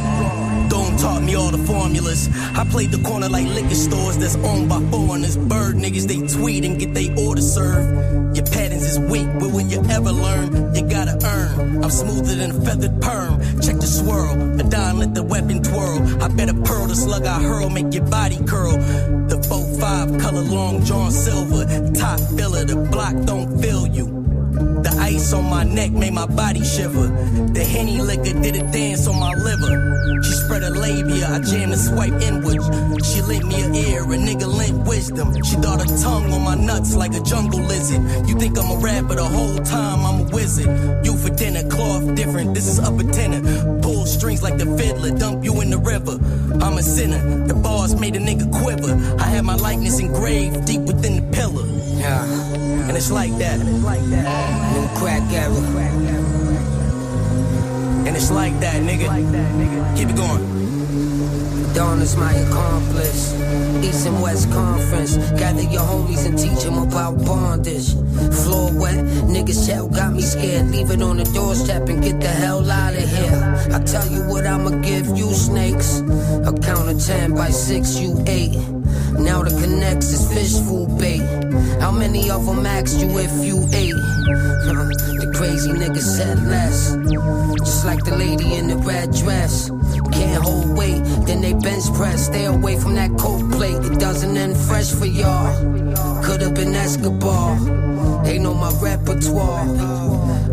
Taught 0.99 1.23
me 1.23 1.35
all 1.37 1.51
the 1.51 1.59
formulas. 1.59 2.29
I 2.57 2.65
played 2.65 2.91
the 2.91 3.03
corner 3.09 3.29
like 3.29 3.47
liquor 3.47 3.75
stores 3.75 4.19
that's 4.19 4.37
owned 4.37 4.69
by 4.69 4.81
foreigners. 4.91 5.37
Bird 5.37 5.77
niggas, 5.77 6.07
they 6.09 6.21
tweet 6.27 6.65
and 6.65 6.79
get 6.79 6.95
they 6.95 7.15
order 7.15 7.41
served. 7.41 8.37
Your 8.37 8.47
patterns 8.47 8.85
is 8.85 8.99
weak, 8.99 9.29
but 9.39 9.51
when 9.53 9.71
you 9.71 9.83
ever 9.91 10.13
learn, 10.13 10.75
you 10.75 10.83
gotta 10.89 11.19
earn. 11.25 11.85
I'm 11.85 11.91
smoother 11.91 12.35
than 12.35 12.51
a 12.51 12.61
feathered 12.65 13.01
perm. 13.01 13.41
Check 13.61 13.77
the 13.77 13.87
swirl, 13.87 14.61
a 14.61 14.65
dime 14.65 14.99
let 14.99 15.15
the 15.15 15.23
weapon 15.23 15.63
twirl. 15.63 16.23
I 16.23 16.29
bet 16.29 16.49
a 16.49 16.55
pearl, 16.55 16.87
the 16.87 16.97
slug 16.97 17.25
I 17.27 17.41
hurl, 17.43 17.71
make 17.71 17.95
your 17.95 18.05
body 18.07 18.39
curl. 18.45 18.73
The 19.29 19.37
4-5 19.37 20.21
color 20.21 20.43
long 20.43 20.85
John 20.85 21.11
Silver, 21.11 21.65
top 21.95 22.21
filler, 22.37 22.65
the 22.65 22.77
block 22.91 23.15
don't 23.25 23.61
fill 23.61 23.87
you. 23.87 24.18
The 24.59 24.97
ice 25.01 25.33
on 25.33 25.45
my 25.45 25.65
neck 25.65 25.93
made 25.93 26.13
my 26.13 26.27
body 26.27 26.65
shiver. 26.65 27.09
The 27.53 27.65
henny 27.65 28.01
liquor 28.01 28.39
did 28.41 28.57
a 28.57 28.65
dance 28.73 29.07
on 29.07 29.19
my 29.19 29.33
liver. 29.35 30.23
She 30.23 30.33
spread 30.33 30.63
her 30.63 30.71
labia, 30.71 31.29
I 31.29 31.39
jammed 31.41 31.73
the 31.73 31.77
swipe 31.77 32.15
inwards. 32.21 32.67
She 33.09 33.23
lent 33.23 33.47
me 33.47 33.63
an 33.63 33.75
ear, 33.75 34.03
a 34.03 34.17
nigga 34.17 34.47
lent 34.47 34.87
wisdom. 34.87 35.35
She 35.45 35.57
thought 35.57 35.81
her 35.81 35.97
tongue 36.03 36.33
on 36.33 36.43
my 36.43 36.55
nuts 36.55 36.95
like 36.95 37.15
a 37.15 37.21
jungle 37.21 37.61
lizard. 37.61 38.03
You 38.29 38.39
think 38.39 38.59
I'm 38.59 38.71
a 38.71 38.81
rapper 38.81 39.15
the 39.15 39.25
whole 39.25 39.59
time, 39.59 40.05
I'm 40.05 40.27
a 40.27 40.35
wizard. 40.35 41.05
You 41.05 41.17
for 41.17 41.31
dinner, 41.31 41.69
cloth 41.69 42.15
different, 42.15 42.55
this 42.55 42.67
is 42.67 42.79
upper 42.79 43.05
tenor. 43.05 43.81
Pull 43.81 44.07
strings 44.07 44.43
like 44.43 44.59
the 44.59 44.67
fiddler, 44.77 45.17
dump 45.17 45.45
you 45.45 45.61
in 45.61 45.71
the 45.71 45.79
river. 45.79 46.19
I'm 46.65 46.79
a 46.79 46.83
sinner, 46.83 47.47
the 47.47 47.55
bars 47.55 47.99
made 47.99 48.17
a 48.17 48.21
nigga 48.21 48.51
quiver. 48.61 48.93
I 49.21 49.27
had 49.27 49.45
my 49.45 49.57
likeness 49.57 50.01
engraved 50.01 50.67
deep 50.67 50.88
it's 52.99 53.13
like 53.13 53.31
that. 53.39 53.61
New 53.61 54.89
crack 54.99 55.23
era. 55.33 55.55
And 58.07 58.17
it's 58.17 58.33
like 58.33 58.59
that, 58.59 58.83
nigga. 58.83 59.07
Keep 59.97 60.09
it 60.09 60.17
going. 60.17 61.75
Dawn 61.75 62.03
is 62.03 62.17
my 62.17 62.33
accomplice. 62.33 63.35
East 63.85 64.05
and 64.09 64.21
West 64.21 64.51
Conference. 64.51 65.17
Gather 65.39 65.63
your 65.63 65.83
homies 65.83 66.27
and 66.27 66.37
teach 66.37 66.65
them 66.65 66.79
about 66.79 67.25
bondage. 67.25 67.93
Floor 68.43 68.73
wet, 68.75 69.05
niggas 69.31 69.65
shell 69.65 69.87
got 69.87 70.13
me 70.13 70.23
scared. 70.23 70.69
Leave 70.73 70.91
it 70.91 71.01
on 71.01 71.19
the 71.19 71.25
doorstep 71.25 71.89
and 71.89 72.03
get 72.03 72.21
the 72.21 72.27
hell 72.27 72.69
out 72.69 72.95
of 72.95 73.09
here. 73.09 73.71
I 73.73 73.79
tell 73.85 74.09
you 74.09 74.23
what 74.23 74.45
I'ma 74.45 74.71
give 74.81 75.07
you, 75.17 75.33
snakes. 75.35 76.01
A 76.01 76.53
count 76.61 76.91
of 76.91 77.01
ten 77.07 77.37
by 77.37 77.51
six, 77.51 77.97
you 78.01 78.25
eight. 78.27 78.57
Now 79.19 79.43
the 79.43 79.51
connects 79.61 80.13
is 80.13 80.33
fish 80.33 80.55
food 80.67 80.99
bait. 80.99 81.23
How 81.81 81.91
many 81.91 82.31
of 82.31 82.47
them 82.47 82.65
asked 82.65 83.01
you 83.01 83.19
if 83.19 83.45
you 83.45 83.59
ate? 83.73 83.95
The 85.21 85.33
crazy 85.37 85.71
nigga 85.71 85.99
said 85.99 86.39
less. 86.47 86.95
Just 87.59 87.85
like 87.85 88.05
the 88.05 88.17
lady 88.17 88.55
in 88.55 88.69
the 88.69 88.77
red 88.77 89.13
dress. 89.13 89.71
Can't 90.13 90.43
hold 90.43 90.77
weight, 90.77 91.03
then 91.27 91.41
they 91.41 91.53
bench 91.53 91.85
press. 91.95 92.27
Stay 92.27 92.47
away 92.47 92.79
from 92.79 92.95
that 92.95 93.11
cold 93.19 93.51
plate. 93.53 93.77
It 93.85 93.99
doesn't 93.99 94.37
end 94.37 94.57
fresh 94.57 94.91
for 94.91 95.07
y'all. 95.07 96.23
Could've 96.23 96.55
been 96.55 96.75
Escobar. 96.75 97.59
They 98.25 98.39
know 98.39 98.55
my 98.55 98.73
repertoire. 98.81 99.67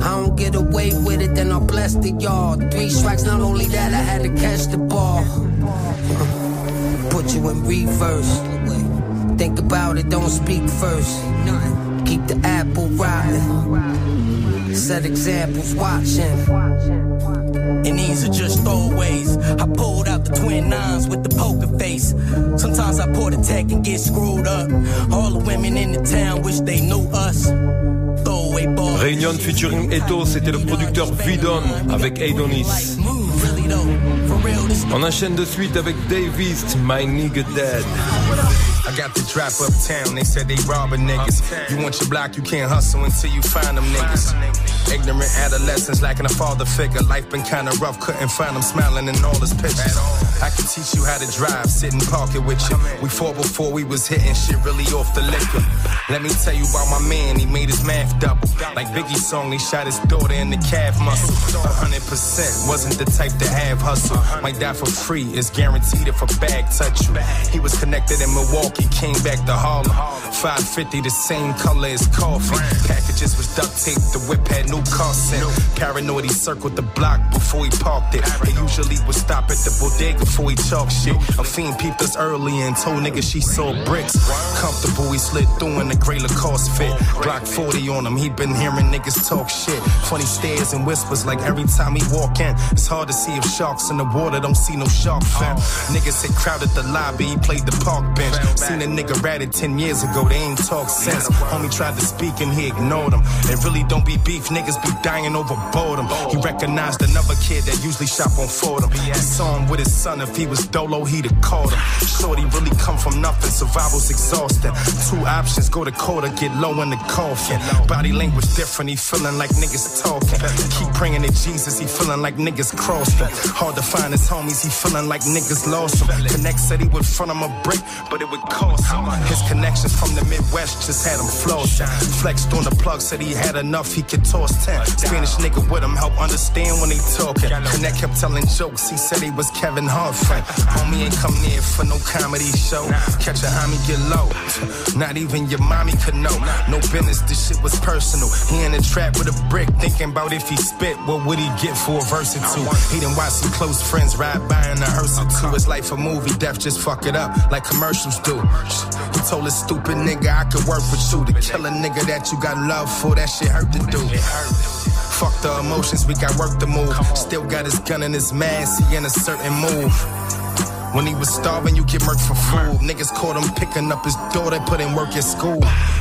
I 0.01 0.21
don't 0.21 0.35
get 0.35 0.55
away 0.55 0.91
with 0.93 1.21
it, 1.21 1.35
then 1.35 1.51
I'll 1.51 1.59
bless 1.59 1.95
the 1.95 2.11
y'all. 2.11 2.55
Three 2.69 2.89
strikes, 2.89 3.23
not 3.23 3.41
only 3.41 3.65
that, 3.67 3.93
I 3.93 3.97
had 3.97 4.23
to 4.23 4.29
catch 4.29 4.67
the 4.67 4.77
ball. 4.77 5.23
Put 7.09 7.33
you 7.33 7.49
in 7.49 7.63
reverse. 7.65 8.54
Think 9.37 9.59
about 9.59 9.97
it, 9.97 10.09
don't 10.09 10.29
speak 10.29 10.63
first. 10.69 11.21
Keep 12.05 12.27
the 12.27 12.39
apple 12.43 12.87
riding. 12.89 14.75
Set 14.75 15.05
examples 15.05 15.73
watching. 15.75 16.39
And 17.85 17.99
these 17.99 18.23
are 18.27 18.31
just 18.31 18.59
throwaways. 18.59 19.37
I 19.59 19.65
pulled 19.75 20.07
out 20.07 20.25
the 20.25 20.35
twin 20.35 20.69
nines 20.69 21.07
with 21.07 21.23
the 21.23 21.29
poker 21.35 21.67
face. 21.79 22.09
Sometimes 22.57 22.99
I 22.99 23.11
pour 23.13 23.31
the 23.31 23.41
tech 23.41 23.71
and 23.71 23.83
get 23.83 23.99
screwed 23.99 24.47
up. 24.47 24.69
All 25.11 25.31
the 25.31 25.43
women 25.45 25.77
in 25.77 25.91
the 25.93 26.03
town 26.03 26.41
wish 26.41 26.59
they 26.59 26.81
knew 26.81 27.07
us. 27.11 27.47
throwaway 28.23 28.67
ball. 28.75 28.97
Réunion 28.97 29.33
featuring 29.33 29.91
Eto, 29.91 30.25
c'était 30.25 30.51
le 30.51 30.59
producteur 30.59 31.11
Vidon 31.13 31.63
avec 31.89 32.21
Adonis. 32.21 32.97
On 34.91 35.03
enchaîne 35.03 35.35
de 35.35 35.45
suite 35.45 35.75
avec 35.77 35.95
Dave 36.07 36.39
East, 36.39 36.77
My 36.83 37.05
Nigga 37.05 37.43
Dead. 37.55 37.83
I 38.87 38.95
got 38.95 39.15
the 39.15 39.21
drop 39.33 39.51
uptown, 39.59 40.13
they 40.13 40.23
said 40.23 40.47
they 40.47 40.55
robbing 40.69 41.07
niggas. 41.07 41.41
You 41.71 41.81
want 41.81 41.99
your 41.99 42.07
block, 42.07 42.37
you 42.37 42.43
can't 42.43 42.71
hustle 42.71 43.03
until 43.03 43.31
you 43.31 43.41
find 43.41 43.77
them 43.77 43.85
niggas. 43.85 44.33
Ignorant 44.93 45.31
adolescents 45.39 46.03
lacking 46.03 46.25
a 46.27 46.29
father 46.29 46.65
figure. 46.65 47.01
Life 47.01 47.29
been 47.31 47.41
kinda 47.41 47.71
rough, 47.81 47.99
couldn't 47.99 48.29
find 48.29 48.55
them 48.55 48.61
smiling 48.61 49.07
in 49.07 49.17
all 49.25 49.39
his 49.39 49.53
pictures. 49.53 49.97
I 50.41 50.49
can 50.51 50.65
teach 50.67 50.93
you 50.93 51.03
how 51.03 51.17
to 51.17 51.25
drive, 51.31 51.71
sit 51.71 51.93
and 51.93 52.05
park 52.07 52.35
it 52.35 52.43
with 52.45 52.61
you. 52.69 52.77
We 53.01 53.09
fought 53.09 53.35
before 53.35 53.71
we 53.71 53.83
was 53.83 54.05
hitting 54.07 54.35
shit 54.35 54.63
really 54.63 54.85
off 54.93 55.15
the 55.15 55.21
liquor. 55.21 55.65
Let 56.09 56.21
me 56.21 56.29
tell 56.29 56.53
you 56.53 56.65
about 56.69 56.87
my 56.91 57.01
man, 57.09 57.39
he 57.39 57.47
made 57.47 57.69
his 57.69 57.83
math 57.83 58.19
double. 58.19 58.47
Like 58.75 58.87
Biggie's 58.93 59.25
song, 59.25 59.51
he 59.51 59.57
shot 59.57 59.87
his 59.87 59.97
daughter 60.05 60.33
in 60.33 60.51
the 60.51 60.57
calf 60.57 61.01
muscle. 61.01 61.33
Hundred 61.81 62.05
percent, 62.05 62.69
wasn't 62.69 62.99
the 62.99 63.05
type 63.05 63.33
to 63.39 63.47
have 63.49 63.81
hustle. 63.81 64.21
Might 64.43 64.59
die 64.65 64.73
for 64.73 64.89
free, 64.89 65.25
it's 65.37 65.49
guaranteed 65.51 66.07
if 66.07 66.21
a 66.21 66.29
bag 66.39 66.65
touch 66.71 67.07
you. 67.07 67.13
He 67.51 67.59
was 67.59 67.77
connected 67.77 68.19
in 68.21 68.29
Milwaukee, 68.33 68.87
came 68.89 69.17
back 69.21 69.39
to 69.45 69.53
Harlem. 69.53 69.91
550, 70.41 71.01
the 71.01 71.09
same 71.09 71.53
color 71.55 71.89
as 71.89 72.07
coffee. 72.07 72.57
Packages 72.87 73.37
was 73.37 73.47
duct 73.55 73.73
taped, 73.77 74.09
the 74.13 74.21
whip 74.27 74.41
had 74.47 74.65
new 74.69 74.81
cost 74.89 75.33
in. 75.33 75.45
Paranoid, 75.75 76.23
he 76.23 76.33
circled 76.33 76.75
the 76.75 76.81
block 76.97 77.19
before 77.31 77.65
he 77.65 77.71
parked 77.77 78.15
it. 78.15 78.25
He 78.47 78.53
usually 78.57 78.97
would 79.05 79.15
stop 79.15 79.45
at 79.53 79.61
the 79.61 79.71
bodega 79.77 80.19
before 80.19 80.49
he 80.49 80.55
talk 80.55 80.89
shit. 80.89 81.17
A 81.37 81.43
fiend 81.43 81.77
peeped 81.77 82.01
us 82.01 82.17
early 82.17 82.57
and 82.65 82.75
told 82.75 83.03
niggas 83.05 83.29
she 83.31 83.41
saw 83.41 83.69
bricks. 83.85 84.17
Comfortable, 84.59 85.11
he 85.11 85.19
slid 85.19 85.47
through 85.59 85.79
in 85.81 85.89
the 85.89 85.97
gray 85.97 86.17
Lacoste 86.17 86.71
fit. 86.77 86.93
Glock 87.21 87.45
40 87.47 87.89
on 87.89 88.05
him, 88.07 88.17
he 88.17 88.29
been 88.29 88.55
hearing 88.55 88.89
niggas 88.89 89.29
talk 89.29 89.49
shit. 89.49 89.81
Funny 90.09 90.25
stares 90.25 90.73
and 90.73 90.87
whispers 90.87 91.25
like 91.25 91.41
every 91.41 91.65
time 91.77 91.93
he 91.95 92.01
walk 92.09 92.39
in. 92.39 92.55
It's 92.73 92.87
hard 92.87 93.07
to 93.09 93.13
see 93.13 93.33
if 93.37 93.45
sharks 93.45 93.91
in 93.91 93.97
the 93.97 94.05
water 94.05 94.39
don't 94.39 94.54
see 94.55 94.75
no 94.75 94.85
shark 94.85 95.23
fin. 95.23 95.55
Niggas 95.93 96.25
had 96.25 96.35
crowded 96.35 96.69
the 96.69 96.83
lobby, 96.83 97.25
he 97.25 97.37
played 97.37 97.65
the 97.65 97.75
park 97.83 98.15
bench. 98.15 98.35
Seen 98.57 98.81
a 98.81 98.87
nigga 98.87 99.21
ratted 99.21 99.51
10 99.51 99.79
years 99.79 100.03
ago, 100.03 100.27
they 100.27 100.35
ain't 100.35 100.57
talk 100.65 100.89
since. 100.89 101.27
Homie 101.51 101.71
tried 101.71 101.95
to 101.95 102.01
speak 102.01 102.39
and 102.41 102.51
he 102.53 102.67
ignored 102.67 103.13
him. 103.13 103.21
It 103.51 103.63
really 103.63 103.83
don't 103.83 104.05
be 104.05 104.17
beef, 104.17 104.47
niggas 104.49 104.81
be 104.83 104.91
dying 105.03 105.35
over 105.35 105.55
boredom. 105.71 106.07
He 106.31 106.37
recognized 106.37 107.01
another 107.01 107.35
kid 107.41 107.63
that 107.65 107.83
usually 107.83 108.07
shop 108.07 108.37
on 108.39 108.47
Fordham. 108.47 108.91
He 108.91 109.13
saw 109.13 109.57
him 109.57 109.69
with 109.69 109.79
his 109.79 109.93
son, 109.93 110.21
if 110.21 110.35
he 110.35 110.47
was 110.47 110.65
Dolo, 110.67 111.03
he'd 111.05 111.25
have 111.25 111.41
called 111.41 111.71
him. 111.73 111.79
Shorty 112.07 112.45
really 112.45 112.75
come 112.77 112.97
from 112.97 113.21
nothing, 113.21 113.49
survival's 113.51 114.09
exhausting. 114.09 114.71
Two 115.09 115.25
options, 115.25 115.69
go 115.69 115.83
to 115.83 115.91
court 115.91 116.25
or 116.25 116.33
get 116.35 116.53
low 116.55 116.81
in 116.81 116.89
the 116.89 116.97
coffin. 117.07 117.59
Body 117.87 118.11
language 118.11 118.47
different, 118.55 118.89
he 118.89 118.95
feeling 118.95 119.37
like 119.37 119.51
niggas 119.51 120.01
talking. 120.03 120.39
Keep 120.77 120.93
praying 120.93 121.21
to 121.21 121.29
Jesus, 121.29 121.79
he 121.79 121.85
feeling 121.85 122.21
like 122.21 122.35
niggas 122.35 122.75
crossed 122.75 123.17
him. 123.19 123.29
Hard 123.53 123.75
to 123.75 123.81
find 123.81 124.11
his 124.11 124.27
homies, 124.45 124.63
he 124.63 124.69
feeling 124.69 125.07
like 125.07 125.21
niggas 125.21 125.69
lost 125.71 126.01
him. 126.01 126.07
Connect 126.27 126.59
said 126.59 126.81
he 126.81 126.87
would 126.89 127.05
front 127.05 127.31
him 127.31 127.41
a 127.41 127.49
brick, 127.63 127.79
but 128.09 128.21
it 128.21 128.29
would 128.29 128.41
cost 128.41 128.85
him. 128.91 129.05
His 129.27 129.41
connections 129.47 129.97
from 129.97 130.13
the 130.15 130.23
Midwest 130.25 130.85
just 130.85 131.05
had 131.05 131.19
him 131.19 131.25
flossing. 131.25 131.87
Flexed 132.21 132.53
on 132.53 132.63
the 132.63 132.75
plug, 132.81 133.01
said 133.01 133.21
he 133.21 133.33
had 133.33 133.55
enough, 133.55 133.93
he 133.93 134.01
could 134.01 134.23
toss 134.25 134.65
10. 134.65 134.85
Spanish 134.85 135.35
nigga 135.35 135.61
with 135.69 135.83
him, 135.83 135.95
help 135.95 136.17
understand 136.19 136.79
when 136.81 136.91
he 136.91 136.99
talking. 137.17 137.49
Connect 137.49 137.97
kept 137.97 138.19
telling 138.19 138.45
jokes, 138.47 138.89
he 138.89 138.97
said 138.97 139.21
he 139.21 139.31
was 139.31 139.49
Kevin 139.51 139.85
Hart. 139.85 140.15
Homie 140.15 141.05
ain't 141.05 141.15
come 141.17 141.35
near 141.41 141.61
for 141.61 141.85
no 141.85 141.97
comedy 142.05 142.51
show. 142.51 142.85
Catch 143.19 143.43
a 143.43 143.49
homie, 143.49 143.79
get 143.87 143.99
low. 144.13 144.29
Not 144.97 145.17
even 145.17 145.49
your 145.49 145.61
mommy 145.61 145.93
could 146.03 146.15
know. 146.15 146.35
No 146.69 146.79
business, 146.93 147.21
this 147.21 147.47
shit 147.47 147.61
was 147.63 147.79
personal. 147.79 148.29
He 148.49 148.63
in 148.65 148.71
the 148.71 148.81
trap 148.81 149.17
with 149.17 149.27
a 149.27 149.35
brick, 149.49 149.69
thinking 149.81 150.11
about 150.11 150.33
if 150.33 150.47
he 150.49 150.57
spit, 150.57 150.95
what 151.05 151.25
would 151.25 151.39
he 151.39 151.49
get 151.61 151.77
for 151.77 151.99
a 151.99 152.05
verse 152.05 152.35
or 152.35 152.43
two? 152.53 152.65
He 152.93 153.01
done 153.01 153.15
watch 153.15 153.33
some 153.41 153.51
close 153.51 153.81
friends 153.81 154.15
ride 154.17 154.34
by 154.47 154.71
in 154.71 154.77
a 154.81 154.89
or 155.21 155.27
two. 155.29 155.49
His 155.53 155.67
life 155.67 155.91
a 155.91 155.97
movie, 155.97 156.31
death 156.37 156.59
just 156.59 156.79
fuck 156.79 157.05
it 157.05 157.15
up 157.15 157.51
like 157.51 157.63
commercials 157.63 158.19
do. 158.19 158.39
He 159.13 159.19
told 159.29 159.45
his 159.45 159.55
stupid 159.55 159.97
nigga 159.97 160.27
I 160.27 160.43
could 160.45 160.65
work 160.65 160.83
with 160.91 161.03
you. 161.11 161.25
To 161.25 161.33
kill 161.39 161.65
a 161.65 161.69
nigga 161.69 162.05
that 162.07 162.31
you 162.31 162.39
got 162.41 162.57
love 162.57 162.89
for, 163.01 163.15
that 163.15 163.27
shit 163.27 163.49
hurt 163.49 163.71
to 163.73 163.79
do. 163.91 163.99
Fuck 165.19 165.41
the 165.41 165.59
emotions, 165.59 166.05
we 166.05 166.13
got 166.15 166.35
work 166.37 166.59
to 166.59 166.67
move. 166.67 166.93
Still 167.15 167.45
got 167.45 167.65
his 167.65 167.79
gun 167.79 168.03
in 168.03 168.13
his 168.13 168.33
mask, 168.33 168.83
he 168.89 168.95
in 168.95 169.05
a 169.05 169.09
certain 169.09 169.53
move. 169.53 169.93
When 170.95 171.05
he 171.05 171.13
was 171.13 171.27
starving, 171.27 171.75
you 171.75 171.83
get 171.83 172.03
murked 172.03 172.25
for 172.25 172.35
food. 172.35 172.79
Niggas 172.79 173.13
caught 173.13 173.35
him 173.35 173.53
picking 173.55 173.91
up 173.91 174.05
his 174.05 174.15
door, 174.33 174.49
they 174.49 174.59
put 174.59 174.79
in 174.79 174.95
work 174.95 175.09
at 175.09 175.25
school. 175.25 175.59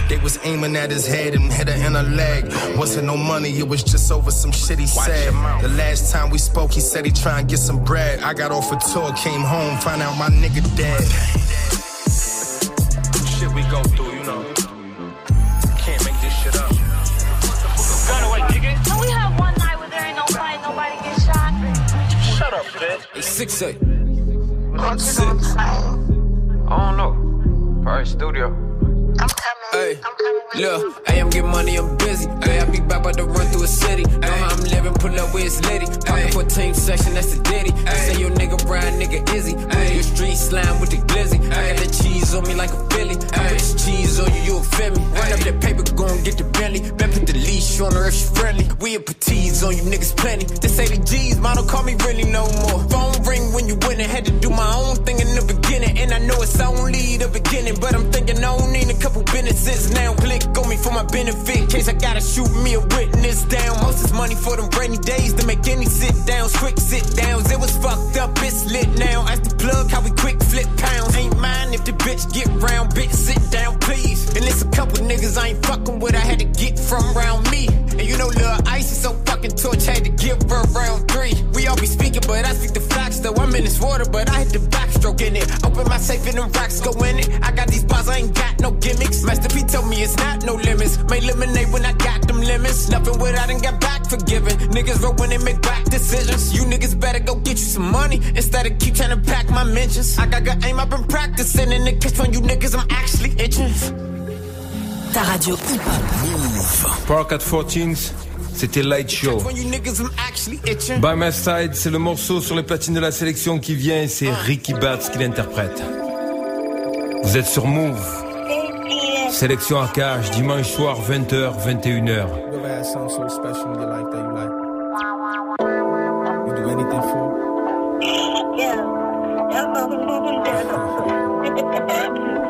They 0.09 0.19
was 0.19 0.39
aiming 0.45 0.77
at 0.77 0.93
his 0.93 1.05
head 1.05 1.35
and 1.35 1.53
hit 1.53 1.69
her 1.69 1.75
in 1.75 1.95
her 1.95 2.05
leg. 2.05 2.45
Wasn't 2.79 3.05
no 3.05 3.17
money, 3.17 3.51
it 3.59 3.67
was 3.67 3.83
just 3.83 4.13
over 4.13 4.31
some 4.31 4.53
shit 4.53 4.79
he 4.79 4.87
said. 4.87 5.33
The 5.63 5.69
last 5.71 6.13
time 6.13 6.31
we 6.31 6.39
spoke, 6.39 6.71
he 6.71 6.81
said 6.81 7.05
he 7.05 7.11
try 7.11 7.41
and 7.41 7.49
get 7.49 7.59
some 7.59 7.83
bread. 7.83 8.21
I 8.21 8.35
got 8.35 8.53
off 8.53 8.71
a 8.71 8.79
tour, 8.93 9.13
came 9.15 9.41
home, 9.41 9.77
find 9.79 10.01
out 10.01 10.17
my 10.17 10.29
nigga 10.29 10.63
dead. 10.77 11.03
Shit 13.35 13.53
we 13.53 13.63
go 13.63 13.83
through, 13.83 14.13
you 14.15 14.23
know. 14.23 14.45
Can't 15.77 16.05
make 16.05 16.21
this 16.23 16.35
shit 16.41 16.55
up. 16.55 16.71
We 19.01 19.11
have 19.11 19.39
one 19.41 19.55
night 19.59 19.77
where 19.77 19.91
there 19.91 20.05
ain't 20.05 20.17
no 20.17 20.27
fight, 20.27 20.63
nobody 20.63 20.97
gets 21.03 21.25
shot. 21.25 21.53
Shut 22.39 22.55
up, 22.55 22.65
bitch. 22.67 23.07
It's 23.17 23.27
6 23.27 23.63
8. 23.63 23.94
Six. 24.93 25.57
I 25.57 25.97
don't 26.69 26.97
know. 26.97 27.83
Probably 27.83 28.05
studio. 28.05 28.47
I'm 28.49 29.29
coming. 29.29 29.64
Hey, 29.75 29.99
look, 30.55 31.09
hey, 31.09 31.21
I'm 31.21 31.31
getting 31.31 31.51
money, 31.51 31.77
I'm 31.77 31.97
busy. 31.97 32.31
Hey, 32.45 32.61
I 32.61 32.65
be 32.71 32.79
back 32.79 33.01
about 33.01 33.17
to 33.17 33.25
run 33.25 33.45
through 33.49 33.65
a 33.65 33.67
city. 33.67 34.05
Uh-huh, 34.05 34.21
know 34.21 34.31
how 34.31 34.55
I'm 34.55 34.63
living, 34.63 34.95
pull 34.95 35.19
up 35.19 35.35
with 35.35 35.43
his 35.43 35.61
lady. 35.65 35.87
For 36.31 36.45
team 36.45 36.75
section, 36.75 37.15
that's 37.15 37.35
the 37.35 37.43
ditty. 37.43 37.75
Say 38.07 38.21
your 38.21 38.31
nigga 38.31 38.65
Brian, 38.67 39.01
nigga 39.01 39.29
Izzy. 39.35 39.57
Hey, 39.75 39.95
your 39.95 40.05
street 40.05 40.37
slime 40.37 40.79
with 40.79 40.91
the 40.91 40.99
glizzy. 40.99 41.41
I 41.51 41.75
got 41.75 41.83
the 41.83 41.91
cheese 41.91 42.37
on 42.37 42.45
me 42.45 42.55
like 42.55 42.71
a 42.71 42.89
Philly. 42.91 43.17
I 43.35 43.49
put 43.49 43.59
this 43.59 43.85
cheese 43.85 44.21
on 44.21 44.33
you, 44.33 44.43
you 44.43 44.59
a 44.59 44.63
feel 44.63 44.93
me. 44.95 45.03
Run 45.11 45.33
up 45.33 45.41
that 45.41 45.61
paper, 45.61 45.83
go 45.97 46.07
and 46.07 46.25
get 46.25 46.39
the 46.39 46.45
Bentley. 46.45 46.81
Bet 46.93 47.11
put 47.11 47.27
the 47.27 47.35
leash 47.35 47.81
on 47.81 47.93
her 47.95 48.07
if 48.07 48.15
she 48.15 48.27
friendly. 48.33 48.69
We 48.79 48.95
a 48.95 49.01
petits 49.01 49.65
on 49.65 49.77
you 49.77 49.83
niggas 49.83 50.17
plenty. 50.17 50.47
This 50.47 50.77
say 50.77 50.87
the 50.87 51.03
G's, 51.03 51.41
man, 51.41 51.57
don't 51.57 51.69
call 51.69 51.83
me 51.83 51.97
really 52.07 52.31
no 52.31 52.47
more. 52.63 52.79
Phone 52.95 53.27
ring 53.27 53.53
when 53.53 53.67
you 53.67 53.75
win, 53.89 53.99
had 53.99 54.25
to 54.27 54.31
do 54.39 54.51
my 54.51 54.71
own 54.77 55.03
thing 55.03 55.19
in 55.19 55.35
the 55.35 55.43
beginning. 55.43 55.99
And 55.99 56.13
I 56.15 56.19
know 56.19 56.41
it's 56.43 56.61
only 56.61 57.17
the 57.17 57.27
beginning, 57.27 57.75
but 57.81 57.93
I'm 57.93 58.07
thinking 58.13 58.39
I 58.39 58.57
don't 58.57 58.71
need 58.71 58.89
a 58.89 58.99
couple 59.03 59.23
businesses 59.65 59.95
now. 59.95 60.15
Click 60.15 60.43
on 60.59 60.69
me 60.69 60.77
for 60.77 60.93
my 60.93 61.05
benefit. 61.05 61.71
Case 61.71 61.89
I 61.89 61.93
gotta 61.93 62.21
shoot 62.21 62.51
me 62.63 62.75
a 62.75 62.81
witness 62.81 63.45
down. 63.45 63.81
Most 63.83 64.05
is 64.05 64.13
money 64.13 64.35
for 64.35 64.57
them 64.57 64.69
rainy 64.79 64.99
days 64.99 65.33
to 65.35 65.47
make 65.47 65.67
any 65.69 65.87
sit 65.87 66.15
downs. 66.27 66.57
Quick 66.57 66.79
sit 66.79 67.05
downs. 67.17 67.51
It 67.51 67.59
was 67.59 67.77
fucked 67.79 68.17
up, 68.19 68.31
it's 68.43 68.71
lit 68.71 68.89
now. 68.99 69.27
Ask 69.27 69.43
the 69.45 69.57
plug 69.57 69.91
how 69.91 70.03
we 70.03 70.11
quick 70.11 70.43
flip 70.43 70.69
pounds. 70.77 71.17
Ain't 71.17 71.39
mine 71.39 71.75
if 71.75 71.85
the 71.85 71.93
bitch 71.93 72.33
get 72.33 72.47
round. 72.63 72.93
Bitch, 72.93 73.13
sit 73.13 73.41
down, 73.51 73.79
please. 73.79 74.29
And 74.37 74.45
it's 74.45 74.63
a 74.63 74.69
couple 74.71 74.99
niggas 74.99 75.37
I 75.39 75.49
ain't 75.49 75.65
fucking 75.65 75.99
with. 76.01 76.15
I 76.15 76.21
had 76.21 76.39
to 76.41 76.47
get 76.47 76.79
from 76.79 77.05
around 77.17 77.51
me. 77.51 77.69
And 77.99 78.09
you 78.09 78.19
know, 78.19 78.27
Lil 78.27 78.59
Ice 78.67 78.91
is 78.91 79.01
so 79.01 79.13
fucking 79.27 79.53
torch. 79.53 79.87
Had 79.87 80.05
to 80.05 80.11
give 80.11 80.43
her 80.51 80.63
round 80.75 81.11
three. 81.11 81.35
We 81.55 81.67
all 81.69 81.77
be 81.77 81.87
speaking, 81.87 82.23
but 82.27 82.45
I 82.45 82.53
speak 82.53 82.73
the 82.75 82.81
facts 82.81 83.21
though. 83.21 83.35
I'm 83.35 83.55
in 83.55 83.65
this 83.65 83.81
water, 83.81 84.05
but 84.05 84.29
I 84.31 84.43
hit 84.43 84.53
the 84.53 84.59
backstroke 84.59 85.21
in 85.21 85.37
it. 85.37 85.47
Open 85.65 85.87
my 85.89 85.99
safe 85.99 86.27
and 86.27 86.39
the 86.39 86.43
rocks 86.59 86.81
go 86.81 86.91
in 87.05 87.19
it. 87.21 87.29
I 87.43 87.53
got 87.53 87.69
these 87.69 87.85
bars, 87.85 88.09
I 88.09 88.19
ain't 88.19 88.35
got 88.35 88.59
no 88.61 88.73
gimmicks. 88.73 89.23
Master 89.23 89.49
P 89.49 89.63
told 89.65 89.89
me 89.89 90.03
it's 90.03 90.17
not 90.17 90.45
no 90.45 90.55
limits. 90.55 90.99
Made 91.05 91.23
lemonade 91.23 91.73
when 91.73 91.85
I 91.85 91.93
got 91.93 92.27
them 92.27 92.41
lemons. 92.41 92.91
Nothing 92.91 93.19
without 93.21 93.49
and 93.49 93.63
got 93.63 93.81
back 93.81 94.05
forgiven. 94.09 94.55
Niggas 94.75 95.01
roll 95.03 95.15
when 95.15 95.31
they 95.31 95.39
make 95.39 95.63
back 95.63 95.85
decisions. 95.85 96.53
You 96.53 96.63
niggas 96.65 96.99
better 96.99 97.21
go 97.21 97.37
get 97.37 97.59
you 97.63 97.69
some 97.77 97.91
money 97.91 98.17
instead 98.35 98.67
of 98.67 98.79
keep 98.79 98.95
trying 98.95 99.11
to 99.11 99.23
pack 99.31 99.49
my 99.51 99.65
mentions. 99.65 100.19
I 100.19 100.27
got 100.27 100.43
good 100.45 100.65
aim, 100.65 100.81
I've 100.81 100.91
been 100.91 101.05
practicing. 101.05 101.73
And 101.73 101.87
the 101.87 102.23
on 102.23 102.33
you 102.33 102.41
niggas, 102.41 102.75
I'm 102.77 102.87
actually 102.91 103.33
itching. 103.39 103.73
Ta 105.13 105.23
radio 105.31 105.55
Park 107.07 107.33
at 107.33 107.39
14th, 107.39 108.13
c'était 108.55 108.83
Light 108.83 109.11
Show. 109.11 109.39
By 111.01 111.15
My 111.17 111.33
Side, 111.33 111.75
c'est 111.75 111.91
le 111.91 111.99
morceau 111.99 112.41
sur 112.41 112.57
les 112.57 112.63
platines 112.63 112.95
de 112.95 113.01
la 113.01 113.11
sélection 113.11 113.59
qui 113.59 113.75
vient 113.75 114.03
et 114.03 114.09
c'est 114.09 114.31
Ricky 114.31 114.75
Batts 114.75 115.11
qui 115.13 115.19
l'interprète. 115.19 115.83
Vous 117.23 117.37
êtes 117.37 117.47
sur 117.47 117.67
Move. 117.67 118.01
Sélection 119.31 119.81
à 119.81 119.89
cage, 119.89 120.31
dimanche 120.31 120.69
soir, 120.69 120.99
20h, 121.09 121.53
21h. 121.67 122.45
You 132.07 132.44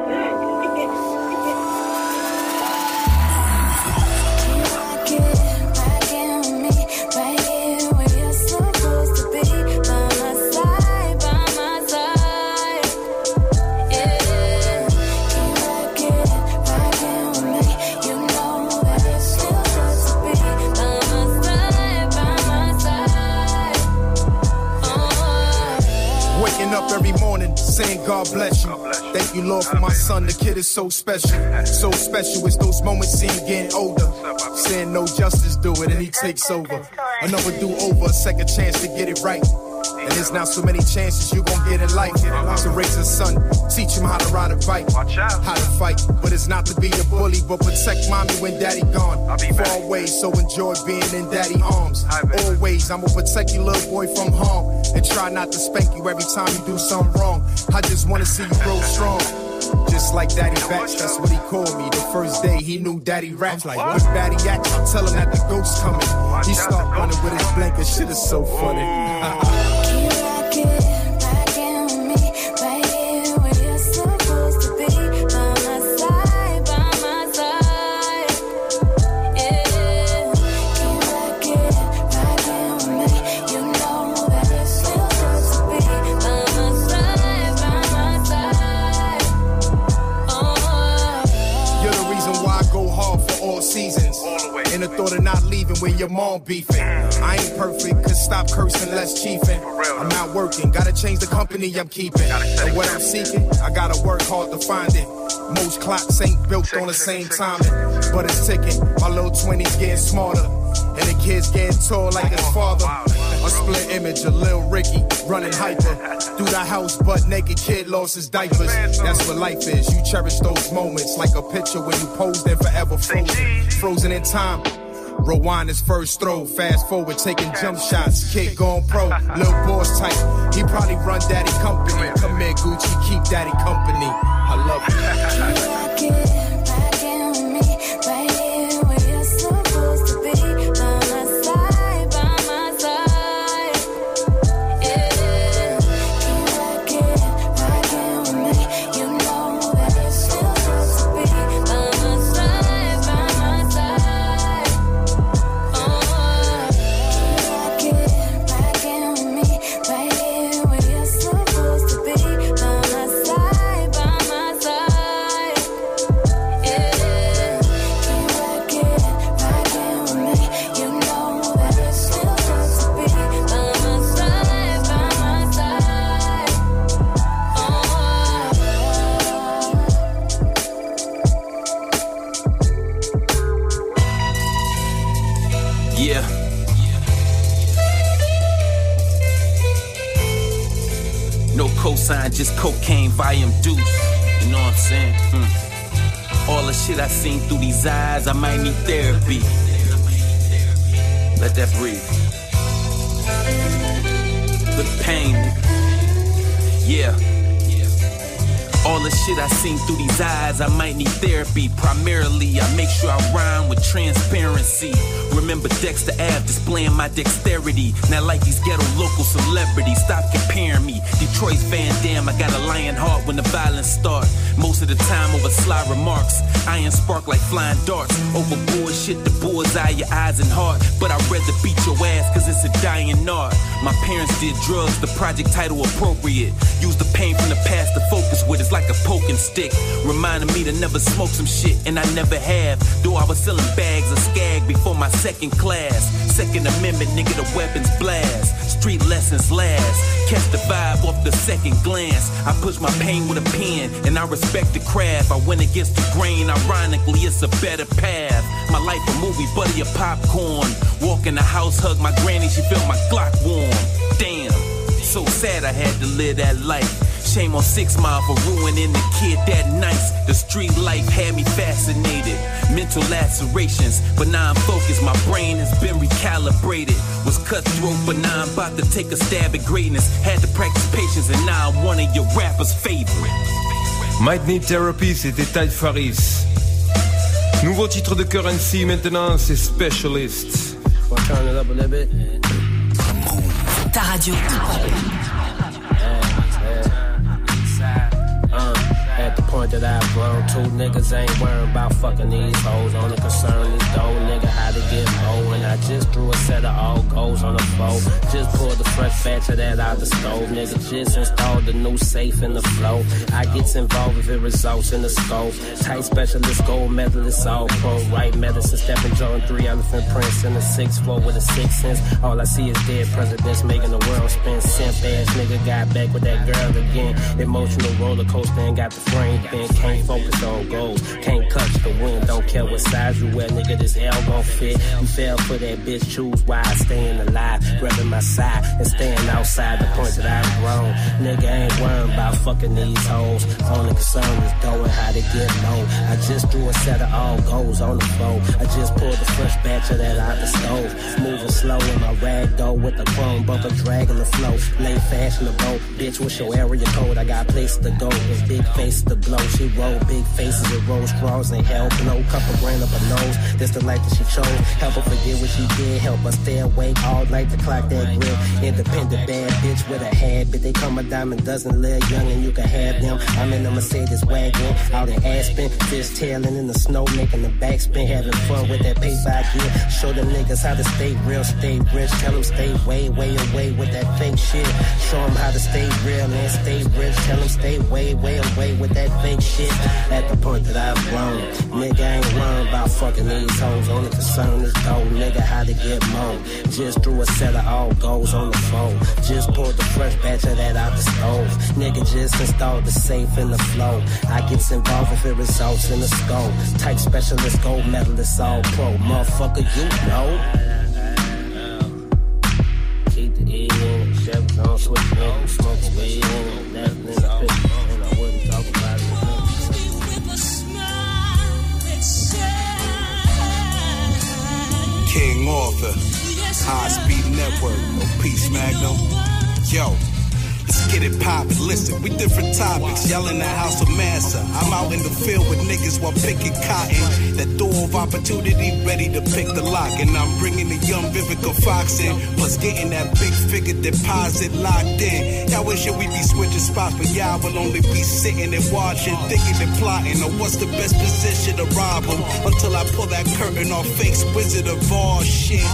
God 28.07 28.31
bless 28.33 28.65
you. 28.65 28.71
Thank 29.13 29.35
you, 29.35 29.43
Lord, 29.43 29.65
for 29.65 29.81
my 29.81 29.93
son. 29.93 30.27
The 30.27 30.33
kid 30.33 30.57
is 30.57 30.71
so 30.71 30.89
special. 30.89 31.31
So 31.67 31.91
special. 31.91 32.47
It's 32.47 32.57
those 32.57 32.83
moments 32.83 33.13
see 33.13 33.27
him 33.27 33.47
getting 33.47 33.73
older. 33.75 34.11
Saying 34.57 34.93
no 34.93 35.07
justice, 35.07 35.57
do 35.57 35.73
it, 35.73 35.91
and 35.91 36.01
he 36.01 36.11
takes 36.11 36.51
over. 36.51 36.87
Another 37.23 37.59
do 37.59 37.75
over, 37.77 38.07
a 38.07 38.09
second 38.11 38.49
chance 38.49 38.81
to 38.83 38.89
get 38.89 39.09
it 39.09 39.21
right. 39.23 39.43
And 40.05 40.13
there's 40.13 40.33
now 40.33 40.45
so 40.45 40.63
many 40.63 40.81
chances 40.81 41.33
you 41.33 41.43
gon' 41.43 41.67
get 41.69 41.81
in 41.81 41.95
life. 41.95 42.13
To 42.15 42.71
raise 42.71 42.97
a 42.97 43.05
son, 43.05 43.35
teach 43.75 43.97
him 43.97 44.05
how 44.05 44.19
to 44.19 44.29
ride 44.29 44.51
a 44.51 44.57
bike, 44.67 44.91
how 44.93 45.55
to 45.55 45.71
fight. 45.79 46.01
But 46.21 46.33
it's 46.33 46.47
not 46.47 46.67
to 46.67 46.81
be 46.81 46.89
a 46.89 47.05
bully, 47.05 47.41
but 47.49 47.61
protect 47.61 48.11
mommy 48.11 48.35
when 48.35 48.61
daddy 48.61 48.83
gone. 48.93 49.17
Far 49.39 49.83
away, 49.83 50.07
so 50.07 50.31
enjoy 50.33 50.75
being 50.87 51.15
in 51.15 51.31
daddy 51.31 51.61
arms. 51.63 52.05
Always, 52.45 52.91
I'ma 52.91 53.09
protect 53.09 53.55
you, 53.55 53.63
little 53.63 53.91
boy, 53.91 54.07
from 54.15 54.33
harm. 54.33 54.67
And 54.95 55.05
try 55.05 55.31
not 55.31 55.51
to 55.53 55.59
spank 55.59 55.97
you 55.97 56.09
every 56.09 56.25
time 56.35 56.53
you 56.53 56.65
do 56.67 56.79
something 56.79 57.21
wrong. 57.21 57.43
I 57.73 57.81
just 57.81 58.09
wanna 58.09 58.27
see 58.27 58.43
you 58.45 58.63
grow 58.63 58.81
strong. 58.83 59.21
Just 59.91 60.15
like 60.15 60.29
Daddy 60.35 60.61
Batch, 60.69 60.97
that's 60.97 61.19
what 61.19 61.31
he 61.31 61.39
called 61.49 61.77
me. 61.79 61.89
The 61.89 62.09
first 62.13 62.43
day 62.43 62.59
he 62.61 62.79
knew 62.79 63.01
Daddy 63.01 63.33
raps. 63.33 63.65
Like, 63.65 63.79
what 63.79 64.03
Daddy 64.13 64.37
acts? 64.49 64.73
I 64.73 64.85
tell 64.93 65.07
him 65.07 65.15
that 65.15 65.33
the 65.33 65.39
ghost's 65.49 65.81
coming. 65.81 66.45
He 66.45 66.55
start 66.55 66.97
running 66.99 67.23
with 67.25 67.33
his 67.33 67.53
blanket. 67.53 67.87
Shit 67.87 68.11
is 68.11 68.23
so 68.23 68.45
funny. 68.45 69.81
thought 94.97 95.12
of 95.12 95.22
not 95.22 95.42
leaving 95.45 95.76
where 95.78 95.90
your 95.90 96.09
mom 96.09 96.42
beefing. 96.42 96.80
I 96.80 97.36
ain't 97.36 97.57
perfect, 97.57 98.03
cause 98.03 98.24
stop 98.24 98.51
cursing, 98.51 98.92
less 98.95 99.22
chiefing. 99.22 99.61
I'm 99.99 100.09
not 100.09 100.34
working, 100.34 100.70
gotta 100.70 100.92
change 100.92 101.20
the 101.20 101.26
company 101.26 101.74
I'm 101.78 101.88
keeping. 101.88 102.30
And 102.30 102.76
what 102.76 102.88
I'm 102.90 103.01
seeking, 103.01 103.49
I 103.61 103.72
gotta 103.72 104.01
work 104.07 104.22
hard 104.22 104.51
to 104.53 104.59
find 104.59 104.95
it. 104.95 105.07
Most 105.57 105.80
clocks 105.80 106.20
ain't 106.20 106.49
built 106.49 106.74
on 106.76 106.86
the 106.86 106.95
same 106.95 107.28
timing, 107.28 107.70
but 108.12 108.24
it's 108.24 108.47
ticking. 108.47 108.80
My 109.01 109.09
little 109.09 109.30
20's 109.30 109.76
getting 109.76 109.97
smarter, 109.97 110.45
and 110.45 111.07
the 111.09 111.20
kid's 111.22 111.51
getting 111.51 111.78
tall 111.86 112.11
like 112.12 112.32
his 112.32 112.47
father. 112.53 112.86
A 113.45 113.51
split 113.51 113.90
image 113.90 114.24
of 114.24 114.34
Lil 114.34 114.68
Ricky 114.70 115.05
running 115.26 115.53
hyper 115.53 115.95
through 116.36 116.47
the 116.47 116.64
house, 116.64 116.97
butt 116.97 117.26
naked 117.28 117.59
kid 117.59 117.88
lost 117.88 118.14
his 118.14 118.28
diapers. 118.28 118.72
That's 118.99 119.28
what 119.28 119.36
life 119.36 119.68
is. 119.68 119.95
You 119.95 120.03
cherish 120.05 120.38
those 120.40 120.72
moments 120.72 121.18
like 121.18 121.34
a 121.34 121.42
picture 121.42 121.80
when 121.80 121.99
you 122.01 122.07
posed 122.16 122.47
and 122.47 122.59
forever 122.59 122.97
frozen, 122.97 123.70
frozen 123.70 124.12
in 124.12 124.22
time. 124.22 124.62
Rewind 125.27 125.68
his 125.68 125.81
first 125.81 126.20
throw, 126.20 126.45
fast 126.45 126.89
forward, 126.89 127.16
taking 127.18 127.51
jump 127.61 127.79
shots. 127.79 128.33
Kid 128.33 128.57
going 128.57 128.87
pro, 128.87 129.09
little 129.37 129.53
boss 129.64 129.99
type. 129.99 130.55
He 130.55 130.62
probably 130.64 130.97
run 130.97 131.20
daddy 131.20 131.51
company. 131.62 132.11
Come 132.20 132.41
here, 132.41 132.53
Gucci, 132.53 133.09
keep 133.09 133.25
daddy 133.31 133.51
company. 133.62 134.07
I 134.07 134.55
love 134.68 136.39
you. 136.39 136.43
Shit 196.75 196.99
I 196.99 197.09
seen 197.09 197.41
through 197.41 197.59
these 197.59 197.87
eyes, 197.87 198.27
I 198.27 198.33
might 198.33 198.61
need 198.61 198.75
therapy. 198.87 199.41
Let 201.41 201.55
that 201.55 201.72
breathe. 201.79 202.03
The 204.77 204.85
pain. 205.03 205.35
Yeah. 206.87 207.34
All 208.87 209.01
the 209.01 209.11
shit 209.11 209.39
I 209.39 209.49
seen 209.49 209.78
through 209.78 209.97
these 209.97 210.20
eyes, 210.20 210.61
I 210.61 210.68
might 210.68 210.97
need 210.97 211.09
therapy. 211.09 211.70
Primarily, 211.76 212.61
I 212.61 212.76
make 212.76 212.91
sure 212.91 213.11
I 213.11 213.18
rhyme 213.32 213.68
with 213.68 213.82
transparency. 213.82 214.93
Remember 215.35 215.68
Dexter 215.80 216.12
Ave 216.12 216.47
displaying 216.47 216.93
my 216.93 217.09
dexterity. 217.09 217.95
Not 218.11 218.24
like 218.24 218.43
these 218.43 218.61
ghetto 218.61 218.85
local 219.01 219.24
celebrities. 219.24 220.05
Stop 220.05 220.24
comparing 220.32 220.85
me. 220.85 221.01
Detroit's 221.18 221.62
Van 221.64 221.95
Damme, 222.03 222.28
I 222.28 222.39
got 222.39 222.53
a 222.53 222.59
lion 222.66 222.95
heart 222.95 223.26
when 223.26 223.37
the 223.37 223.47
violence 223.49 223.89
start. 223.89 224.28
Most 224.59 224.82
of 224.82 224.89
the 224.89 224.97
time 224.97 225.35
over 225.35 225.49
sly 225.49 225.82
remarks. 225.89 226.43
I 226.66 226.74
Iron 226.74 226.91
spark 226.91 227.28
like 227.28 227.41
flying 227.41 227.78
darts. 227.87 228.12
Over 228.35 228.57
bullshit, 228.72 229.22
the 229.24 229.30
bullseye, 229.41 229.91
your 229.91 230.09
eyes 230.11 230.41
and 230.41 230.51
heart. 230.51 230.82
But 230.99 231.12
I'd 231.12 231.22
rather 231.30 231.55
beat 231.62 231.78
your 231.87 231.95
ass 232.05 232.35
cause 232.35 232.49
it's 232.49 232.64
a 232.64 232.82
dying 232.82 233.28
art. 233.28 233.55
My 233.82 233.93
parents 234.05 234.35
did 234.41 234.57
drugs, 234.66 234.99
the 235.01 235.07
project 235.16 235.53
title 235.53 235.85
appropriate. 235.85 236.53
Use 236.80 236.97
the 236.97 237.09
pain 237.14 237.37
from 237.37 237.49
the 237.49 237.61
past 237.64 237.95
to 237.95 238.01
focus 238.11 238.43
with. 238.49 238.61
It's 238.61 238.72
like 238.75 238.91
a 238.91 238.99
poking 239.07 239.37
stick. 239.37 239.72
Reminding 240.05 240.53
me 240.53 240.64
to 240.64 240.72
never 240.72 240.99
smoke 240.99 241.29
some 241.29 241.47
shit, 241.47 241.79
and 241.87 241.97
I 241.97 242.05
never 242.12 242.37
have. 242.37 242.77
Though 243.05 243.14
I 243.14 243.25
was 243.25 243.39
selling 243.39 243.64
bags 243.77 244.11
of 244.11 244.18
skag 244.18 244.66
before 244.66 244.97
my 244.97 245.09
second 245.11 245.53
class. 245.53 246.11
Second 246.35 246.66
Amendment, 246.66 247.11
nigga, 247.11 247.35
the 247.39 247.47
weapons 247.57 247.89
blast. 248.01 248.51
Street 248.77 249.07
lessons 249.07 249.53
last. 249.53 249.99
Catch 250.29 250.51
the 250.51 250.59
vibe 250.66 251.05
off 251.05 251.22
the 251.22 251.31
second 251.31 251.77
glance. 251.85 252.27
I 252.45 252.53
push 252.61 252.81
my 252.81 252.91
pain 252.99 253.29
with 253.29 253.39
a 253.39 253.47
pen, 253.57 253.95
and 254.07 254.18
I 254.18 254.27
respect 254.27 254.75
the 254.75 254.81
craft. 254.81 255.31
I 255.31 255.39
went 255.47 255.61
against 255.61 255.95
the 255.95 256.05
grain, 256.12 256.51
ironically, 256.51 257.20
it's 257.20 257.43
a 257.43 257.49
better 257.62 257.87
path. 257.87 258.45
My 258.72 258.81
life 258.81 259.05
a 259.07 259.14
movie, 259.20 259.47
buddy, 259.55 259.83
a 259.83 259.89
popcorn. 259.95 260.68
Walk 261.01 261.27
in 261.27 261.37
the 261.37 261.47
house, 261.57 261.79
hug 261.79 262.01
my 262.01 262.12
granny, 262.22 262.49
she 262.49 262.62
felt 262.62 262.87
my 262.89 262.99
Glock 263.09 263.35
warm. 263.47 263.70
Damn, 264.18 264.51
so 265.01 265.25
sad 265.27 265.62
I 265.62 265.70
had 265.70 265.95
to 266.01 266.07
live 266.18 266.39
that 266.39 266.59
life. 266.59 267.14
Shame 267.35 267.57
on 267.57 267.64
Six 267.64 267.99
Mile 267.99 268.22
for 268.22 268.37
ruining 268.49 268.93
the 268.93 269.03
kid 269.18 269.41
that 269.49 269.66
nice. 269.80 270.12
The 270.28 270.35
street 270.35 270.70
life 270.78 271.09
had 271.09 271.35
me 271.35 271.43
fascinated. 271.43 272.39
Mental 272.72 273.03
lacerations, 273.11 274.01
but 274.16 274.28
now 274.28 274.51
I'm 274.51 274.55
focused. 274.55 275.03
My 275.03 275.18
brain 275.26 275.57
has 275.57 275.76
been 275.80 275.97
recalibrated. 275.97 276.95
Was 277.26 277.39
cutthroat, 277.39 277.99
but 278.07 278.16
now 278.18 278.43
I'm 278.43 278.53
about 278.53 278.78
to 278.78 278.89
take 278.89 279.11
a 279.11 279.16
stab 279.16 279.53
at 279.53 279.64
greatness. 279.64 280.07
Had 280.22 280.43
to 280.43 280.49
practice 280.55 280.87
patience, 280.95 281.28
and 281.28 281.45
now 281.45 281.70
I'm 281.70 281.82
one 281.82 281.99
of 281.99 282.14
your 282.14 282.24
rappers' 282.39 282.72
favorite. 282.72 283.35
Might 284.22 284.47
Need 284.47 284.62
Therapy, 284.62 285.12
c'était 285.14 285.53
Ty 285.53 285.66
Farris. 285.66 286.47
Nouveau 287.64 287.89
titre 287.89 288.14
de 288.14 288.22
Curren$y 288.22 288.85
maintenant, 288.85 289.39
c'est 289.39 289.57
Specialist. 289.57 290.76
Ta 293.93 294.01
radio. 294.03 294.35
Yeah 299.37 299.43
point 299.55 299.71
that 299.71 299.85
I've 299.85 300.13
grown, 300.15 300.43
two 300.49 300.67
niggas 300.75 301.13
ain't 301.17 301.41
worrying 301.41 301.71
about 301.71 301.95
fucking 301.95 302.29
these 302.29 302.61
hoes. 302.63 302.93
Only 302.95 303.17
concern 303.17 303.67
is 303.73 303.87
dough, 303.95 304.19
nigga, 304.29 304.47
how 304.47 304.71
to 304.73 304.81
get 304.91 305.07
more. 305.23 305.55
And 305.55 305.65
I 305.65 305.77
just 305.89 306.13
threw 306.13 306.31
a 306.31 306.37
set 306.49 306.65
of 306.65 306.77
all 306.77 307.03
goals 307.03 307.43
on 307.45 307.55
the 307.57 307.63
floor. 307.75 307.99
Just 308.33 308.51
pulled 308.57 308.79
the 308.83 308.89
fresh 308.97 309.23
batch 309.23 309.49
of 309.51 309.57
that 309.59 309.79
out 309.79 309.99
the 309.99 310.07
stove, 310.07 310.49
nigga. 310.57 310.77
Just 310.91 311.17
installed 311.17 311.67
the 311.67 311.73
new 311.73 311.97
safe 311.97 312.43
in 312.43 312.53
the 312.55 312.63
flow. 312.77 313.05
I 313.33 313.45
gets 313.55 313.77
involved 313.77 314.19
if 314.19 314.29
it 314.29 314.41
results 314.41 314.93
in 314.93 315.03
the 315.03 315.09
scope. 315.09 315.55
Tight 315.81 316.03
specialist, 316.03 316.67
gold 316.67 316.91
medalist, 316.91 317.47
all 317.47 317.69
pro. 317.69 317.99
Right 318.15 318.35
medicine, 318.37 318.79
stepping 318.79 319.15
Jordan, 319.15 319.43
three 319.47 319.69
elephant 319.69 320.05
prints 320.11 320.43
in 320.43 320.55
the 320.55 320.61
sixth 320.61 321.05
floor 321.05 321.21
with 321.21 321.37
a 321.37 321.41
six 321.41 321.77
sense. 321.77 322.01
All 322.25 322.41
I 322.41 322.45
see 322.45 322.71
is 322.71 322.87
dead 322.89 323.07
presidents 323.09 323.63
making 323.63 323.93
the 323.93 324.03
world 324.09 324.31
spin. 324.31 324.61
Simp 324.61 324.97
ass 325.05 325.29
nigga 325.37 325.65
got 325.65 325.95
back 325.95 326.13
with 326.13 326.25
that 326.25 326.41
girl 326.45 326.71
again. 326.85 327.15
Emotional 327.41 327.93
roller 327.95 328.25
coaster 328.25 328.61
and 328.61 328.77
got 328.77 328.91
the 328.91 329.01
frame 329.13 329.43
Can't 329.51 330.07
focus 330.07 330.42
on 330.42 330.68
goals, 330.68 331.01
can't 331.22 331.51
touch 331.51 331.74
the 331.82 331.90
wind. 332.03 332.26
Don't 332.26 332.47
care 332.49 332.64
what 332.64 332.80
size 332.80 333.20
you 333.20 333.34
wear, 333.36 333.49
nigga. 333.49 333.78
This 333.78 333.97
L 333.97 334.22
gon' 334.26 334.42
fit. 334.42 334.78
You 335.01 335.07
fell 335.07 335.38
for 335.38 335.59
that 335.59 335.78
bitch, 335.80 336.11
choose 336.11 336.42
wise, 336.47 336.80
staying 336.80 337.20
alive, 337.20 337.61
grabbing 337.78 338.09
my 338.09 338.20
side 338.20 338.64
and 338.78 338.86
staying 338.86 339.28
outside 339.28 339.80
the 339.80 339.86
point 339.95 340.14
that 340.16 340.26
I've 340.26 340.61
grown. 340.61 340.92
Nigga 341.24 341.51
ain't 341.51 341.80
worrying 341.80 342.12
about 342.12 342.36
fucking 342.36 342.74
these 342.74 343.07
hoes. 343.07 343.45
Only 343.64 343.92
concern 343.92 344.42
is 344.42 344.64
knowing 344.64 344.90
how 344.90 345.12
to 345.12 345.20
get 345.20 345.51
low. 345.62 345.84
I 346.09 346.16
just 346.26 346.51
threw 346.51 346.68
a 346.68 346.74
set 346.74 347.03
of 347.03 347.12
all 347.12 347.40
goals 347.42 347.80
on 347.80 347.99
the 347.99 348.05
floor. 348.16 348.40
I 348.59 348.64
just 348.76 348.95
pulled 348.97 349.12
the 349.12 349.24
fresh 349.36 349.55
batch 349.62 349.90
of 349.90 349.99
that 349.99 350.18
out 350.18 350.38
the 350.40 350.47
stove. 350.47 351.20
Moving 351.20 351.49
slow 351.51 351.78
in 351.78 352.01
my 352.01 352.14
rag 352.14 352.57
dough 352.57 352.72
with 352.72 352.97
the 352.97 353.05
chrome 353.12 353.45
bumper 353.45 353.70
dragging 353.70 354.16
the 354.16 354.24
flow. 354.24 354.57
Late 354.80 355.01
fashionable, 355.03 355.78
bitch, 355.99 356.18
what's 356.20 356.38
your 356.38 356.57
area 356.57 356.86
code? 356.86 357.18
I 357.18 357.24
got 357.24 357.47
places 357.49 357.78
to 357.78 357.90
go. 358.01 358.09
It's 358.11 358.42
big 358.49 358.64
face 358.68 359.03
to 359.03 359.16
blow. 359.16 359.34
She 359.57 359.68
roll 359.78 359.99
big 360.07 360.24
faces 360.37 360.68
with 360.70 360.87
rose 360.89 361.11
straws 361.11 361.51
and 361.51 361.64
hell 361.66 361.89
blow. 362.03 362.22
Couple 362.30 362.55
grand 362.61 362.82
up 362.82 362.89
her 362.91 363.09
nose. 363.09 363.37
That's 363.59 363.72
the 363.72 363.85
life 363.85 364.03
that 364.03 364.16
she 364.16 364.24
chose. 364.24 364.47
Help 364.80 364.95
her 364.95 365.03
forget 365.03 365.41
what 365.41 365.51
she 365.51 365.66
did. 365.76 366.01
Help 366.01 366.20
her 366.20 366.32
stay 366.32 366.59
awake 366.59 366.97
all 367.05 367.24
night 367.26 367.51
to 367.51 367.57
clock 367.59 367.89
that 367.89 368.18
grip. 368.20 368.39
Independent 368.62 369.26
bad 369.26 369.51
bitch 369.62 369.89
with 369.89 370.03
a 370.03 370.14
habit. 370.14 370.62
They 370.62 370.72
come 370.72 370.99
a 370.99 371.03
dime 371.03 371.37
dozen 371.37 371.80
live 371.82 372.09
young 372.11 372.26
and 372.26 372.45
you 372.45 372.53
can 372.53 372.64
have 372.64 373.01
them. 373.01 373.18
I'm 373.39 373.53
in 373.53 373.66
a 373.66 373.70
Mercedes 373.70 374.24
wagon 374.26 374.74
out 374.93 375.09
in 375.09 375.22
Aspen. 375.24 375.68
Fish 375.91 376.18
tailing 376.18 376.57
in 376.57 376.66
the 376.66 376.74
snow, 376.74 377.05
making 377.16 377.43
the 377.43 377.49
backspin. 377.49 378.07
Having 378.07 378.32
fun 378.49 378.68
with 378.68 378.82
that 378.82 378.99
I 378.99 379.43
get. 379.55 379.89
Show 379.89 380.12
them 380.12 380.28
niggas 380.28 380.62
how 380.62 380.74
to 380.74 380.85
stay 380.85 381.14
real, 381.26 381.45
stay 381.45 381.78
rich. 381.95 382.11
Tell 382.22 382.32
them 382.32 382.45
stay 382.45 382.74
way, 382.87 383.09
way 383.09 383.37
away 383.37 383.72
with 383.72 383.91
that 383.93 384.18
fake 384.18 384.39
shit. 384.39 384.66
Show 385.09 385.20
them 385.26 385.37
how 385.37 385.51
to 385.51 385.59
stay 385.59 385.89
real 386.05 386.30
and 386.30 386.51
stay 386.51 386.82
rich. 386.99 387.14
Tell 387.26 387.39
them 387.39 387.49
stay 387.49 387.78
way, 387.91 388.14
way 388.14 388.39
away 388.39 388.76
with 388.76 388.93
that 388.95 389.11
fake 389.23 389.41
shit. 389.41 389.73
At 390.11 390.29
the 390.29 390.37
point 390.37 390.65
that 390.65 390.77
I've 390.77 391.03
grown, 391.11 391.41
nigga 391.81 392.01
ain't 392.01 392.35
worrying 392.35 392.69
about 392.69 392.91
fucking 392.91 393.29
these 393.29 393.61
hoes. 393.61 393.89
Only 393.89 394.11
concern 394.11 394.61
is 394.62 394.73
dough, 394.85 395.07
nigga, 395.12 395.41
how 395.41 395.65
to 395.65 395.75
get 395.75 396.01
more. 396.09 396.39
Just 396.71 397.03
threw 397.03 397.21
a 397.21 397.27
set 397.27 397.55
of 397.55 397.67
all 397.67 397.93
goals 397.95 398.35
on 398.35 398.51
the 398.51 398.59
phone. 398.73 398.99
Just 399.23 399.53
pulled 399.55 399.77
the 399.77 399.85
fresh 399.97 400.15
batch 400.23 400.45
of 400.45 400.57
that 400.57 400.77
out 400.77 400.93
the 400.93 401.03
stove. 401.03 401.49
Nigga 401.77 402.01
just 402.11 402.41
installed 402.41 402.85
the 402.85 402.93
safe 402.93 403.39
in 403.39 403.51
the 403.51 403.59
flow. 403.59 404.03
I 404.29 404.41
gets 404.49 404.71
involved 404.71 405.12
if 405.12 405.25
it 405.25 405.35
results 405.35 405.91
in 405.91 406.01
a 406.01 406.09
scope. 406.09 406.53
Type 406.79 406.99
specialist, 406.99 407.62
gold 407.62 407.87
medalist, 407.87 408.41
all 408.41 408.62
pro. 408.75 408.95
Motherfucker, 408.95 409.65
you 409.77 410.09
know. 410.09 410.65
Smoke 415.47 415.79
weed 415.97 416.21
nothing 416.73 417.07
in 417.07 417.15
the 417.15 417.37
picture, 417.41 417.69
and 417.93 418.03
I 418.03 418.21
wouldn't 418.21 418.51
talk 418.51 418.67
about 418.67 418.99
it. 418.99 419.04
Arthur, 425.65 425.95
High 426.67 426.89
Speed 426.89 427.25
Network, 427.35 427.79
no 427.97 428.23
peace, 428.23 428.51
Magnum. 428.51 428.99
Yo, 429.73 429.97
get 430.95 431.03
it 431.11 431.20
poppin'. 431.20 431.59
Listen, 431.66 432.01
we 432.03 432.11
different 432.11 432.55
topics. 432.55 433.11
Y'all 433.11 433.26
in 433.26 433.38
the 433.38 433.53
house 433.59 433.82
of 433.82 433.90
massa. 433.99 434.38
I'm 434.38 434.72
out 434.72 434.92
in 434.92 435.03
the 435.03 435.11
field 435.11 435.42
with 435.51 435.59
niggas 435.66 436.01
while 436.01 436.14
picking 436.22 436.55
cotton. 436.62 437.34
That 437.34 437.51
door 437.59 437.74
of 437.74 437.95
opportunity 437.97 438.70
ready 438.86 439.11
to 439.11 439.20
pick 439.34 439.51
the 439.59 439.62
lock. 439.62 439.90
And 439.99 440.11
I'm 440.16 440.38
bringing 440.38 440.68
the 440.68 440.78
young 440.86 441.11
Vivica 441.11 441.51
Fox 441.64 441.99
in. 441.99 442.14
Plus 442.38 442.57
getting 442.59 442.90
that 442.90 443.11
big 443.18 443.34
figure 443.51 443.74
deposit 443.82 444.53
locked 444.55 445.03
in. 445.03 445.51
Y'all 445.51 445.66
wish 445.66 445.82
we 445.90 446.07
be 446.07 446.22
switching 446.22 446.62
spots, 446.62 446.95
but 446.95 447.11
y'all 447.11 447.42
will 447.42 447.59
only 447.59 447.80
be 447.80 448.03
sitting 448.07 448.55
and 448.55 448.66
watching, 448.70 449.16
thinking 449.26 449.59
and 449.66 449.74
plotting. 449.82 450.22
Or 450.22 450.30
what's 450.38 450.57
the 450.57 450.66
best 450.78 450.95
position 450.95 451.59
to 451.59 451.66
rob 451.74 452.07
'em? 452.07 452.22
Until 452.47 452.76
I 452.76 452.84
pull 452.95 453.07
that 453.07 453.26
curtain 453.34 453.72
off 453.72 453.86
face 453.99 454.22
wizard 454.34 454.68
of 454.68 454.92
all 454.92 455.22
shit. 455.22 455.66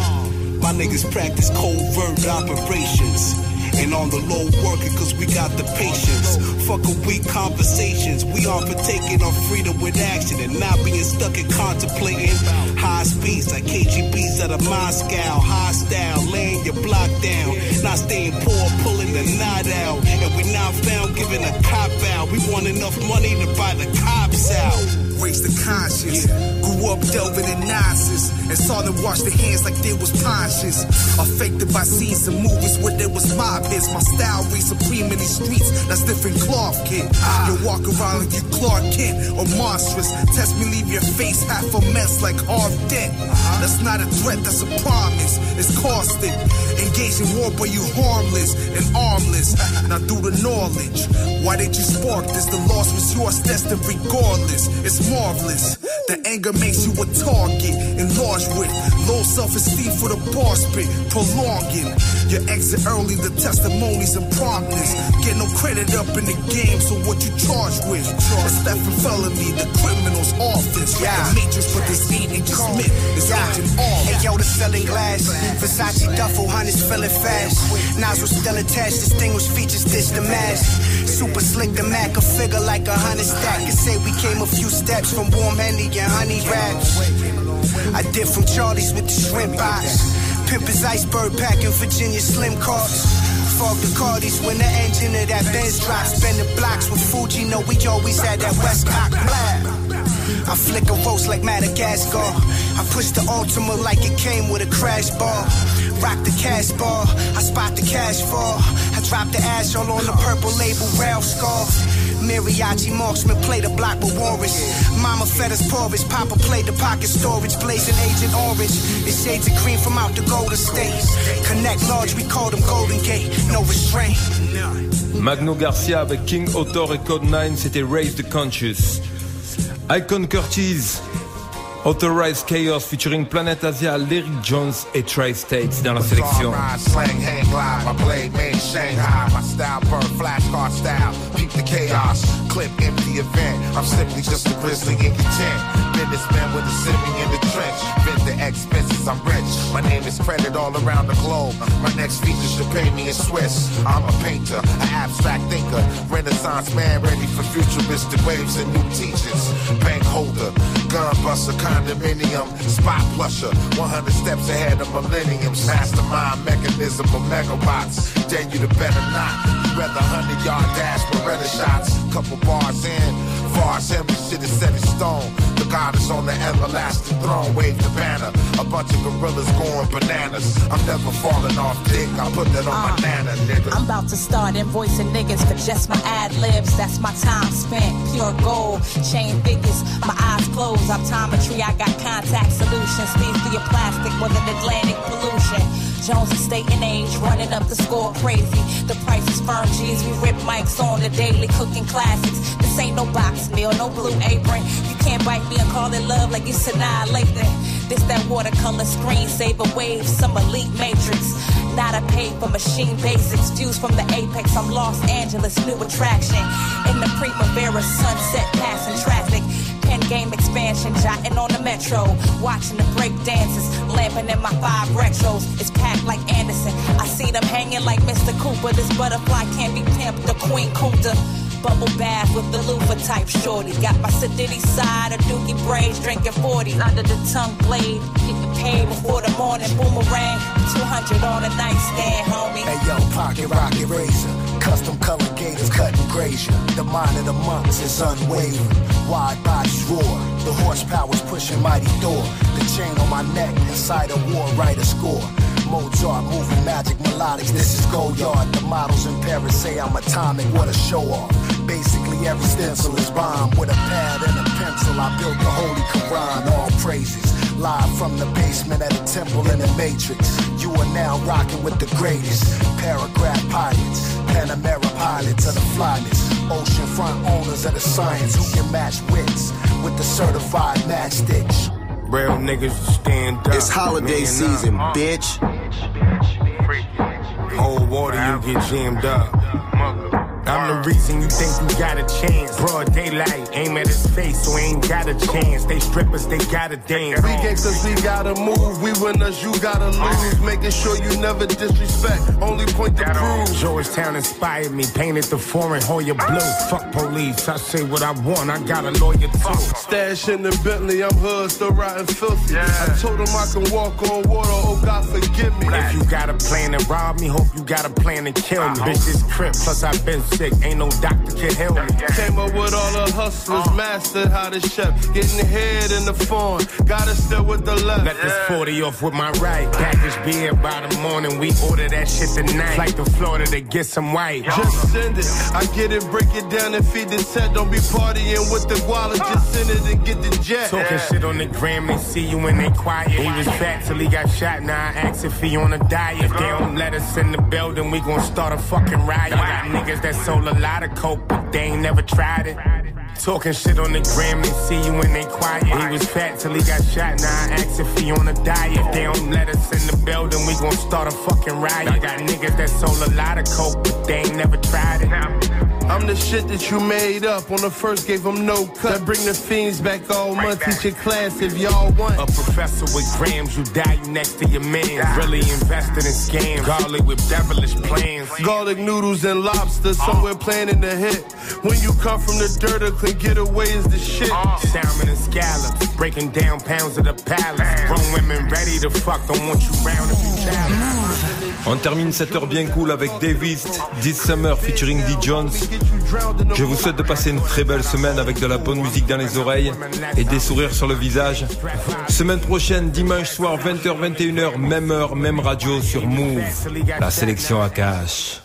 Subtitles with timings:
[0.65, 3.50] My niggas practice covert operations.
[3.81, 6.37] And on the low working cause we got the patience.
[6.69, 8.25] Fuck a weak conversations.
[8.25, 12.37] We for taking our freedom with action and not being stuck in contemplating
[12.77, 15.41] high speeds like KGBs out of Moscow.
[15.41, 17.57] Hostile, laying your block down.
[17.83, 20.05] Not staying poor, pulling the knot out.
[20.05, 22.31] And we not found giving a cop out.
[22.31, 25.10] We want enough money to buy the cops out.
[25.21, 26.27] Raised the conscience.
[26.65, 28.33] Grew up delving in nonsense.
[28.49, 30.83] And saw them wash their hands like they was conscious.
[31.21, 33.93] Affected by scenes and movies where there was mob hits.
[33.93, 35.71] My style reads supreme in these streets.
[35.87, 37.05] That's different cloth, kid.
[37.47, 40.11] You walk around like you Clark Kent or monstrous.
[40.33, 43.13] Test me, leave your face half a mess like Harv Dent.
[43.61, 45.37] That's not a threat, that's a promise.
[45.61, 46.33] It's caustic.
[46.81, 49.53] Engage in war, but you harmless and armless.
[49.85, 51.07] now do the knowledge.
[51.45, 52.47] Why did you spark this?
[52.47, 54.69] The loss was yours, destined regardless.
[54.85, 55.77] It's marvelous.
[56.07, 58.71] The anger makes you a target, enlarged with
[59.11, 61.91] low self-esteem for the bar spit, prolonging
[62.31, 63.19] your exit early.
[63.19, 64.95] The testimonies and promptness
[65.27, 66.79] get no credit up in the game.
[66.79, 68.07] So what you charged with?
[68.07, 70.99] It's theft and felony, the criminal's office.
[71.03, 72.95] Yeah, the matrix, but this ain't ain't just myth.
[73.19, 74.03] It's Agent all.
[74.07, 75.31] Hey yo, the selling glass.
[75.59, 77.59] Versace duffel, hunters feeling fast.
[77.99, 80.67] Nozzle still attached, distinguished features, ditch the mask.
[81.07, 83.61] Super slick, the Mac, a figure like a hundred stack.
[83.67, 86.99] Can say we came a few steps from warm Henny and honey raps.
[87.95, 90.03] I did from Charlie's with the shrimp box.
[90.51, 93.07] Pimp his iceberg packing Virginia slim cards.
[93.57, 96.17] Fog the Cardis when the engine of that Benz drops.
[96.17, 99.63] Spending blocks with Fuji, know we always had that Westcott blab.
[100.49, 102.19] I flick a roast like Madagascar.
[102.77, 105.45] I push the Ultima like it came with a crash bar.
[106.03, 107.05] Rock the cash bar,
[107.37, 108.59] I spot the cash fall.
[108.97, 111.69] I drop the ash all on the purple label Ralph scarf.
[112.21, 114.57] Mariachi marksman play the block with Warris.
[115.03, 118.77] Mama fed us porridge, Papa played the pocket storage, blazing Agent Orange.
[119.09, 121.03] It's shades of green from out the Golden State.
[121.47, 124.17] Connect large, we call them Golden Gate, no restraint.
[125.15, 129.01] Magno Garcia avec King Author et Code 9, c'était Raise the Conscious.
[129.91, 131.01] Icon Curtis,
[131.85, 136.53] Authorized Chaos featuring Planet Asia, Lyric Jones et Tri-States dans la sélection.
[142.51, 143.77] Clip empty event.
[143.77, 145.81] I'm simply just a grizzly incontent.
[145.95, 147.81] Businessman with a in the trench.
[148.27, 149.51] The expenses, I'm rich.
[149.73, 151.55] My name is credit all around the globe.
[151.81, 153.71] My next feature should pay me in Swiss.
[153.87, 155.81] I'm a painter, an abstract thinker.
[156.13, 159.49] Renaissance man ready for futuristic waves and new teachings.
[159.81, 160.51] Bank holder,
[160.93, 163.55] gun buster, condominium, spot plusher.
[163.79, 165.67] 100 steps ahead of millenniums.
[165.67, 168.13] Mastermind mechanism for megabots.
[168.29, 169.35] Then you the better not.
[169.67, 171.91] You rather 100 yard dash Beretta shots.
[172.13, 173.15] Couple bars in,
[173.55, 175.50] far every shit is set in stone.
[175.71, 177.55] God is on the everlasting throne.
[177.55, 178.33] Wave the banner.
[178.59, 180.59] A bunch of gorillas going bananas.
[180.67, 182.09] I'm never falling off dick.
[182.19, 183.71] I put that on my uh, nana, nigga.
[183.73, 186.77] I'm about to start invoicing niggas for just my ad libs.
[186.77, 187.95] That's my time spent.
[188.11, 189.81] Pure gold, chain figures.
[190.03, 190.83] My eyes closed.
[190.91, 193.09] Optometry, I got contact solutions.
[193.15, 195.63] Speeds through your plastic more than Atlantic pollution.
[196.03, 198.63] Jones is state and age, running up the score crazy.
[198.91, 200.03] The price is firm, G's.
[200.03, 202.57] We rip mics on the daily, cooking classics.
[202.57, 204.65] This ain't no box meal, no blue apron.
[204.89, 207.53] You can't bite me and call it love like it's annihilating.
[207.89, 211.37] This that watercolor screen screensaver wave, some elite matrix.
[211.77, 214.57] Not a pay for machine basics, views from the apex.
[214.57, 216.43] I'm Los Angeles, new attraction.
[216.89, 219.43] In the primavera, sunset, passing traffic.
[219.83, 222.05] Pen game expansion, jotting on the metro.
[222.41, 225.45] Watching the break dances, lamping in my five retros.
[225.61, 226.73] It's packed like Anderson.
[226.99, 228.33] I see them hanging like Mr.
[228.41, 228.73] Cooper.
[228.75, 231.15] This butterfly can't be pimped, the Queen Kunta.
[231.63, 233.73] Bubble bath with the loofah type shorty.
[233.83, 238.01] Got my Sadiddy side of dookie braids, drinking 40 under the tongue blade.
[238.25, 240.41] Getting paid before the morning boomerang.
[240.73, 242.65] 200 on a nightstand, homie.
[242.65, 244.61] Hey yo, pocket rocket razor.
[244.61, 246.53] Custom color gators cutting grazier.
[246.77, 249.09] The mind of the monks is unwavering.
[249.09, 250.17] Wide bodies roar.
[250.45, 252.23] The horsepower's pushing mighty door.
[252.57, 255.21] The chain on my neck inside a war writer score.
[255.71, 258.53] Mozart, movie magic, melodics, this is Goyard.
[258.53, 261.31] The models in Paris say I'm atomic, what a show off.
[261.65, 263.51] Basically every stencil is bomb.
[263.51, 267.31] With a pad and a pencil, I built the holy Quran, all praises.
[267.57, 270.35] Live from the basement at a temple in the Matrix.
[270.61, 272.43] You are now rocking with the greatest.
[272.81, 276.21] Paragraph pilots, Panamera pilots of the flyness.
[276.51, 279.53] Oceanfront owners of the science who can match wits
[279.85, 281.80] with the certified matchsticks.
[282.11, 283.55] Real niggas stand up.
[283.55, 284.97] It's holiday uh, season, up.
[284.97, 285.39] bitch.
[287.57, 290.20] Cold water, you get jammed up.
[290.47, 292.57] I'm the reason you think you got a chance.
[292.57, 295.65] Broad daylight, aim at his face, so ain't got a chance.
[295.65, 297.23] They strippers, they gotta dance.
[297.23, 298.83] We gangsters, we gotta move.
[298.83, 300.41] We winners, you gotta lose.
[300.41, 302.23] Making sure you never disrespect.
[302.41, 303.57] Only point to prove.
[303.57, 306.41] Georgetown inspired me, painted the foreign Hoya blue.
[306.69, 309.55] Fuck police, I say what I want, I got a lawyer too.
[309.77, 312.57] Stash in the Bentley, I'm hood, still riding filthy.
[312.59, 315.69] I told him I can walk on water, oh God forgive me.
[315.71, 318.63] If you got a plan to rob me, hope you got a plan to kill
[318.63, 318.71] me.
[318.71, 318.89] Uh-huh.
[318.89, 322.07] Bitch, this crip, plus I've been ain't no doctor can help me.
[322.17, 323.75] Came up with all the hustlers, uh.
[323.75, 324.93] mastered how to chef.
[325.15, 328.05] Getting head in the phone, gotta still with the left.
[328.05, 329.71] Let this 40 off with my right.
[329.73, 332.75] Package beer by the morning, we order that shit tonight.
[332.75, 334.45] Flight to Florida to get some white.
[334.45, 334.87] Just uh-huh.
[334.89, 335.27] send it.
[335.55, 337.55] I get it, break it down and feed the set.
[337.55, 339.17] Don't be partying with the guala.
[339.17, 340.71] Just send it and get the jet.
[340.71, 343.11] Talking shit on the gram, they see you when they quiet.
[343.11, 346.25] He was fat till he got shot, now I ask if he on a diet.
[346.25, 349.33] If they don't let us in the building, we gon' start a fucking riot.
[349.33, 352.57] Got niggas that sold a lot of coke, but they ain't never tried it.
[353.17, 355.65] Talking shit on the gram, they see you when they quiet.
[355.67, 358.79] He was fat till he got shot, now I ask if he on a diet.
[358.79, 361.89] If they don't let us in the building, we gon' start a fucking riot.
[361.89, 365.80] I got niggas that sold a lot of coke, but they ain't never tried it.
[365.91, 367.51] I'm the shit that you made up.
[367.51, 368.99] On the first, gave them no cut.
[368.99, 370.65] That bring the fiends back all month.
[370.65, 372.15] Teach your class if y'all want.
[372.15, 375.03] A professor with grams, you die, you next to your man.
[375.19, 376.65] Really invested in scams.
[376.65, 378.31] Garlic with devilish plans.
[378.39, 380.39] Garlic noodles and lobster, somewhere uh.
[380.39, 381.25] planning to hit.
[381.65, 384.31] When you come from the dirt, a clean getaway is the shit.
[384.33, 384.59] Uh.
[384.59, 387.81] Salmon and scallops, breaking down pounds of the palace.
[387.89, 390.77] Grown women ready to fuck, don't want you round if you challenge.
[390.77, 391.20] Mm.
[391.67, 393.65] On termine cette heure bien cool avec Davis,
[394.01, 395.15] This Summer featuring D.
[395.21, 395.51] Jones.
[396.55, 399.17] Je vous souhaite de passer une très belle semaine avec de la bonne musique dans
[399.17, 399.73] les oreilles
[400.17, 401.47] et des sourires sur le visage.
[402.09, 406.41] Semaine prochaine, dimanche soir, 20h, 21h, même heure, même radio sur Move.
[406.99, 408.41] La sélection à cash.